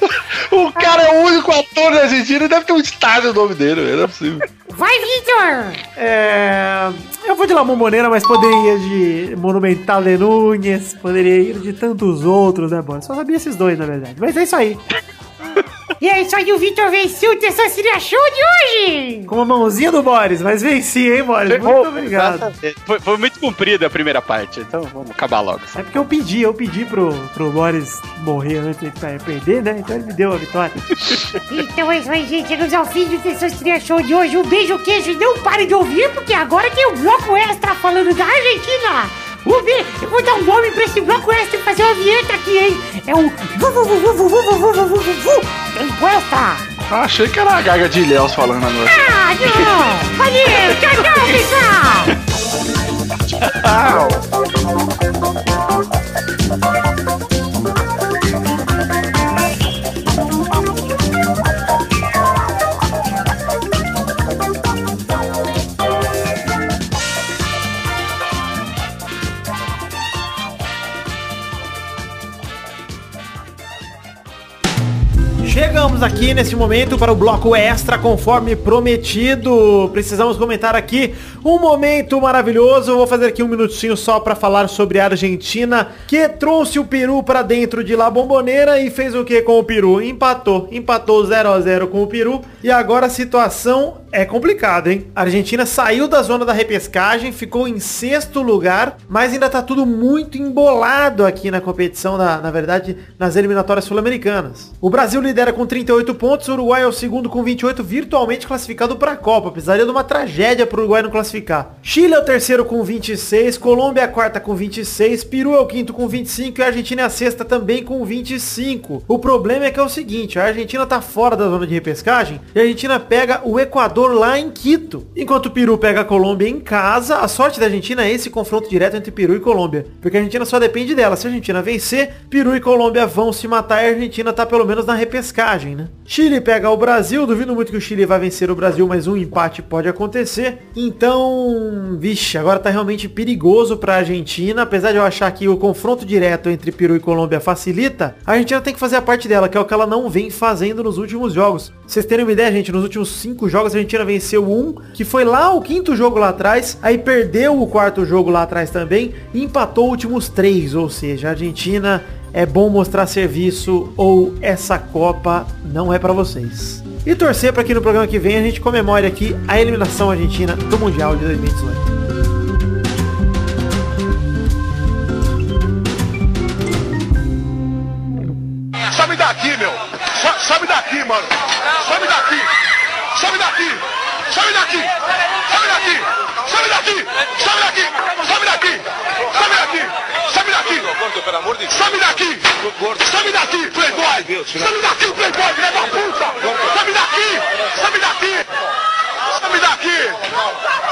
O 0.50 0.72
cara 0.72 1.02
é 1.02 1.20
o 1.20 1.26
único 1.26 1.52
ator 1.52 1.92
da 1.92 2.02
Argentina 2.02 2.44
e 2.44 2.48
deve 2.48 2.64
ter 2.64 2.72
um 2.72 2.80
estádio 2.80 3.32
no 3.32 3.42
nome 3.42 3.54
dele, 3.54 3.96
não 3.96 4.04
é 4.04 4.06
possível. 4.06 4.48
Vai, 4.70 4.92
Vitor. 4.98 5.72
É. 5.96 6.90
Eu 7.26 7.36
vou 7.36 7.46
de 7.46 7.54
La 7.54 7.62
Momboneira, 7.64 8.10
mas 8.10 8.26
poderia 8.26 8.74
ir 8.74 9.28
de 9.28 9.36
Monumental 9.36 10.02
de 10.02 10.16
Núñez, 10.16 10.94
poderia 10.94 11.38
ir 11.38 11.60
de 11.60 11.72
tantos 11.72 12.24
outros, 12.24 12.72
né, 12.72 12.82
Boris? 12.82 13.04
Só 13.04 13.14
sabia 13.14 13.36
esses 13.36 13.56
dois, 13.56 13.78
na 13.78 13.86
verdade. 13.86 14.16
Mas 14.18 14.36
é 14.36 14.42
isso 14.42 14.56
aí. 14.56 14.76
E 16.00 16.08
é 16.08 16.22
isso 16.22 16.34
aí, 16.34 16.50
o 16.50 16.58
Vitor 16.58 16.88
venceu 16.90 17.32
o 17.32 17.36
Testosterinha 17.36 18.00
Show 18.00 18.18
de 18.18 18.40
hoje. 18.88 19.24
Com 19.26 19.38
a 19.42 19.44
mãozinha 19.44 19.92
do 19.92 20.02
Boris, 20.02 20.40
mas 20.40 20.62
venci, 20.62 21.10
hein, 21.12 21.22
Boris? 21.24 21.58
Muito 21.62 21.88
obrigado. 21.88 22.54
Foi, 22.86 22.98
foi 22.98 23.16
muito 23.18 23.38
comprida 23.38 23.86
a 23.86 23.90
primeira 23.90 24.22
parte, 24.22 24.60
então 24.60 24.80
vamos 24.84 25.10
acabar 25.10 25.40
logo. 25.40 25.60
É 25.76 25.82
porque 25.82 25.98
eu 25.98 26.04
pedi, 26.06 26.40
eu 26.40 26.54
pedi 26.54 26.86
pro, 26.86 27.12
pro 27.34 27.50
Boris 27.50 28.00
morrer 28.20 28.58
antes 28.58 28.80
de 28.80 28.90
per- 28.98 29.22
perder, 29.22 29.62
né? 29.62 29.76
Então 29.78 29.94
ele 29.96 30.06
me 30.06 30.12
deu 30.14 30.32
a 30.32 30.36
vitória. 30.36 30.72
Então 31.52 31.90
é 31.92 31.98
isso 31.98 32.10
aí, 32.10 32.26
gente. 32.26 32.48
Chegamos 32.48 32.72
ao 32.72 32.84
fim 32.86 33.04
do 33.06 33.18
Testosterinha 33.18 33.78
Show 33.80 34.00
de 34.02 34.14
hoje. 34.14 34.36
Um 34.36 34.42
beijo, 34.44 34.78
queijo 34.80 35.10
e 35.10 35.16
não 35.16 35.38
pare 35.38 35.66
de 35.66 35.74
ouvir, 35.74 36.08
porque 36.12 36.32
agora 36.32 36.70
tem 36.70 36.86
um 36.88 36.94
bloco 36.96 37.36
extra 37.36 37.74
falando 37.74 38.14
da 38.14 38.24
Argentina. 38.24 39.10
Ubi, 39.44 39.86
eu 40.02 40.08
vou 40.08 40.22
dar 40.22 40.34
um 40.34 40.44
nome 40.44 40.70
pra 40.72 40.84
esse 40.84 41.00
bloco 41.00 41.32
extra 41.32 41.58
e 41.58 41.62
fazer 41.62 41.82
uma 41.82 41.94
vinheta 41.94 42.34
aqui, 42.34 42.58
hein? 42.58 42.80
É 43.06 43.14
o. 43.14 43.20
Enquesta! 45.82 46.56
Ah, 46.90 47.02
achei 47.02 47.28
que 47.28 47.38
era 47.38 47.52
a 47.52 47.62
gaga 47.62 47.88
de 47.88 48.00
Ilhéus 48.00 48.34
falando 48.34 48.66
agora. 48.66 48.90
Ah, 49.08 49.32
não! 49.34 50.16
Valeu! 50.16 50.44
Tchau, 50.80 50.90
tchau, 51.02 51.20
pessoal! 51.26 52.04
tchau! 56.58 56.79
Chegamos 75.60 76.02
aqui 76.02 76.32
nesse 76.32 76.56
momento 76.56 76.96
para 76.96 77.12
o 77.12 77.14
bloco 77.14 77.54
extra, 77.54 77.98
conforme 77.98 78.56
prometido. 78.56 79.90
Precisamos 79.92 80.38
comentar 80.38 80.74
aqui 80.74 81.14
um 81.44 81.58
momento 81.58 82.20
maravilhoso. 82.20 82.90
Eu 82.90 82.96
vou 82.98 83.06
fazer 83.06 83.26
aqui 83.26 83.42
um 83.42 83.48
minutinho 83.48 83.96
só 83.96 84.20
para 84.20 84.34
falar 84.34 84.68
sobre 84.68 85.00
a 85.00 85.06
Argentina, 85.06 85.88
que 86.06 86.28
trouxe 86.28 86.78
o 86.78 86.84
Peru 86.84 87.22
para 87.22 87.42
dentro 87.42 87.82
de 87.82 87.96
La 87.96 88.10
Bomboneira 88.10 88.80
e 88.80 88.90
fez 88.90 89.14
o 89.14 89.24
que 89.24 89.42
com 89.42 89.58
o 89.58 89.64
Peru? 89.64 90.00
Empatou. 90.02 90.68
Empatou 90.70 91.24
0 91.24 91.48
a 91.50 91.60
0 91.60 91.88
com 91.88 92.02
o 92.02 92.06
Peru. 92.06 92.40
E 92.62 92.70
agora 92.70 93.06
a 93.06 93.10
situação 93.10 93.98
é 94.12 94.24
complicada, 94.24 94.92
hein? 94.92 95.06
A 95.14 95.22
Argentina 95.22 95.64
saiu 95.64 96.08
da 96.08 96.20
zona 96.22 96.44
da 96.44 96.52
repescagem, 96.52 97.32
ficou 97.32 97.68
em 97.68 97.78
sexto 97.78 98.42
lugar, 98.42 98.98
mas 99.08 99.32
ainda 99.32 99.48
tá 99.48 99.62
tudo 99.62 99.86
muito 99.86 100.36
embolado 100.36 101.24
aqui 101.24 101.50
na 101.50 101.60
competição, 101.60 102.18
na, 102.18 102.38
na 102.38 102.50
verdade, 102.50 102.96
nas 103.18 103.36
eliminatórias 103.36 103.84
sul-americanas. 103.84 104.72
O 104.80 104.90
Brasil 104.90 105.20
lidera 105.20 105.52
com 105.52 105.64
38 105.64 106.14
pontos, 106.14 106.48
o 106.48 106.52
Uruguai 106.52 106.82
é 106.82 106.86
o 106.86 106.92
segundo 106.92 107.28
com 107.28 107.42
28, 107.42 107.82
virtualmente 107.84 108.46
classificado 108.46 108.96
para 108.96 109.12
a 109.12 109.16
Copa. 109.16 109.50
Precisaria 109.50 109.84
de 109.84 109.90
uma 109.90 110.04
tragédia 110.04 110.66
para 110.66 110.78
o 110.78 110.82
Uruguai 110.82 111.02
não 111.02 111.10
classificar. 111.10 111.29
Chile 111.82 112.14
é 112.14 112.18
o 112.18 112.24
terceiro 112.24 112.64
com 112.64 112.82
26, 112.82 113.58
Colômbia 113.58 114.02
é 114.02 114.04
a 114.04 114.08
quarta 114.08 114.40
com 114.40 114.54
26, 114.54 115.24
Peru 115.24 115.54
é 115.54 115.60
o 115.60 115.66
quinto 115.66 115.92
com 115.92 116.08
25 116.08 116.58
e 116.58 116.62
a 116.62 116.66
Argentina 116.66 117.02
é 117.02 117.04
a 117.04 117.10
sexta 117.10 117.44
também 117.44 117.82
com 117.84 118.04
25. 118.04 119.04
O 119.06 119.18
problema 119.18 119.66
é 119.66 119.70
que 119.70 119.78
é 119.78 119.82
o 119.82 119.88
seguinte, 119.88 120.38
a 120.38 120.44
Argentina 120.44 120.86
tá 120.86 121.00
fora 121.00 121.36
da 121.36 121.48
zona 121.48 121.66
de 121.66 121.74
repescagem 121.74 122.40
e 122.54 122.58
a 122.58 122.62
Argentina 122.62 122.98
pega 122.98 123.40
o 123.44 123.58
Equador 123.58 124.12
lá 124.12 124.38
em 124.38 124.50
Quito. 124.50 125.06
Enquanto 125.16 125.46
o 125.46 125.50
Peru 125.50 125.78
pega 125.78 126.00
a 126.00 126.04
Colômbia 126.04 126.48
em 126.48 126.60
casa, 126.60 127.18
a 127.18 127.28
sorte 127.28 127.60
da 127.60 127.66
Argentina 127.66 128.04
é 128.04 128.12
esse 128.12 128.30
confronto 128.30 128.68
direto 128.68 128.96
entre 128.96 129.10
Peru 129.10 129.34
e 129.34 129.40
Colômbia. 129.40 129.86
Porque 130.00 130.16
a 130.16 130.20
Argentina 130.20 130.44
só 130.44 130.58
depende 130.58 130.94
dela. 130.94 131.16
Se 131.16 131.26
a 131.26 131.30
Argentina 131.30 131.62
vencer, 131.62 132.14
Peru 132.28 132.54
e 132.56 132.60
Colômbia 132.60 133.06
vão 133.06 133.32
se 133.32 133.46
matar 133.46 133.82
e 133.82 133.86
a 133.86 133.90
Argentina 133.90 134.32
tá 134.32 134.44
pelo 134.46 134.64
menos 134.64 134.86
na 134.86 134.94
repescagem, 134.94 135.76
né? 135.76 135.88
Chile 136.04 136.40
pega 136.40 136.70
o 136.70 136.76
Brasil, 136.76 137.26
duvido 137.26 137.54
muito 137.54 137.70
que 137.70 137.78
o 137.78 137.80
Chile 137.80 138.04
vai 138.04 138.18
vencer 138.18 138.50
o 138.50 138.54
Brasil, 138.54 138.86
mas 138.86 139.06
um 139.06 139.16
empate 139.16 139.62
pode 139.62 139.88
acontecer. 139.88 140.58
Então, 140.74 141.19
vixe, 141.98 142.38
agora 142.38 142.58
tá 142.58 142.70
realmente 142.70 143.08
perigoso 143.08 143.76
pra 143.76 143.96
Argentina, 143.96 144.62
apesar 144.62 144.92
de 144.92 144.98
eu 144.98 145.02
achar 145.02 145.30
que 145.32 145.48
o 145.48 145.56
confronto 145.56 146.04
direto 146.04 146.48
entre 146.48 146.72
Peru 146.72 146.96
e 146.96 147.00
Colômbia 147.00 147.40
facilita, 147.40 148.16
a 148.26 148.32
Argentina 148.32 148.60
tem 148.60 148.74
que 148.74 148.80
fazer 148.80 148.96
a 148.96 149.02
parte 149.02 149.28
dela, 149.28 149.48
que 149.48 149.56
é 149.56 149.60
o 149.60 149.64
que 149.64 149.74
ela 149.74 149.86
não 149.86 150.08
vem 150.08 150.30
fazendo 150.30 150.82
nos 150.82 150.98
últimos 150.98 151.32
jogos. 151.32 151.72
Vocês 151.86 152.06
terem 152.06 152.24
uma 152.24 152.32
ideia, 152.32 152.52
gente, 152.52 152.72
nos 152.72 152.82
últimos 152.82 153.10
cinco 153.10 153.48
jogos 153.48 153.74
a 153.74 153.78
Argentina 153.78 154.04
venceu 154.04 154.50
um, 154.50 154.74
que 154.94 155.04
foi 155.04 155.24
lá 155.24 155.52
o 155.52 155.60
quinto 155.60 155.96
jogo 155.96 156.18
lá 156.18 156.30
atrás, 156.30 156.78
aí 156.82 156.98
perdeu 156.98 157.60
o 157.60 157.66
quarto 157.66 158.04
jogo 158.04 158.30
lá 158.30 158.42
atrás 158.42 158.70
também, 158.70 159.14
e 159.32 159.42
empatou 159.42 159.86
os 159.86 159.90
últimos 159.92 160.28
três, 160.28 160.74
ou 160.74 160.88
seja, 160.88 161.28
a 161.28 161.30
Argentina 161.30 162.02
é 162.32 162.46
bom 162.46 162.68
mostrar 162.68 163.06
serviço 163.06 163.92
ou 163.96 164.34
essa 164.40 164.78
Copa 164.78 165.46
não 165.64 165.92
é 165.92 165.98
pra 165.98 166.12
vocês. 166.12 166.82
E 167.06 167.14
torcer 167.14 167.52
para 167.52 167.64
que 167.64 167.72
no 167.72 167.80
programa 167.80 168.06
que 168.06 168.18
vem 168.18 168.36
a 168.36 168.42
gente 168.42 168.60
comemore 168.60 169.06
aqui 169.06 169.34
a 169.48 169.58
eliminação 169.58 170.10
argentina 170.10 170.54
do 170.54 170.78
Mundial 170.78 171.16
de 171.16 171.24
2018. 171.24 171.80
Sobe 178.92 179.16
daqui, 179.16 179.56
meu. 179.56 179.72
Sobe 180.40 180.66
daqui, 180.66 181.04
mano. 181.04 181.26
Sobe 181.86 182.06
daqui. 182.06 182.40
Sobe 183.18 183.38
daqui. 183.38 183.70
Sobe 184.30 184.52
daqui. 184.52 184.82
Sobe 185.50 185.68
daqui. 185.68 185.96
Sobe 186.50 186.68
daqui. 186.68 186.96
Sobe 187.38 187.60
daqui. 187.60 187.86
Sobe 188.26 188.44
daqui. 188.44 188.80
Sobe 189.32 189.54
daqui 189.56 189.99
gordo, 191.10 191.22
pelo 191.22 191.38
amor 191.38 191.56
de 191.56 191.66
Deus. 191.66 191.76
Sabe 191.76 191.98
daqui! 191.98 192.38
Gordo. 192.78 193.04
Sabe 193.04 193.32
daqui, 193.32 193.66
playboy! 193.70 194.44
Sabe 194.46 194.80
daqui, 194.80 195.12
playboy, 195.12 195.54
filha 195.54 195.70
da 195.72 195.80
puta! 195.88 196.34
Sabe 196.74 196.92
daqui! 196.92 197.80
Sabe 197.80 197.98
daqui! 197.98 198.46
Sabe 199.40 199.60
daqui! 199.60 200.90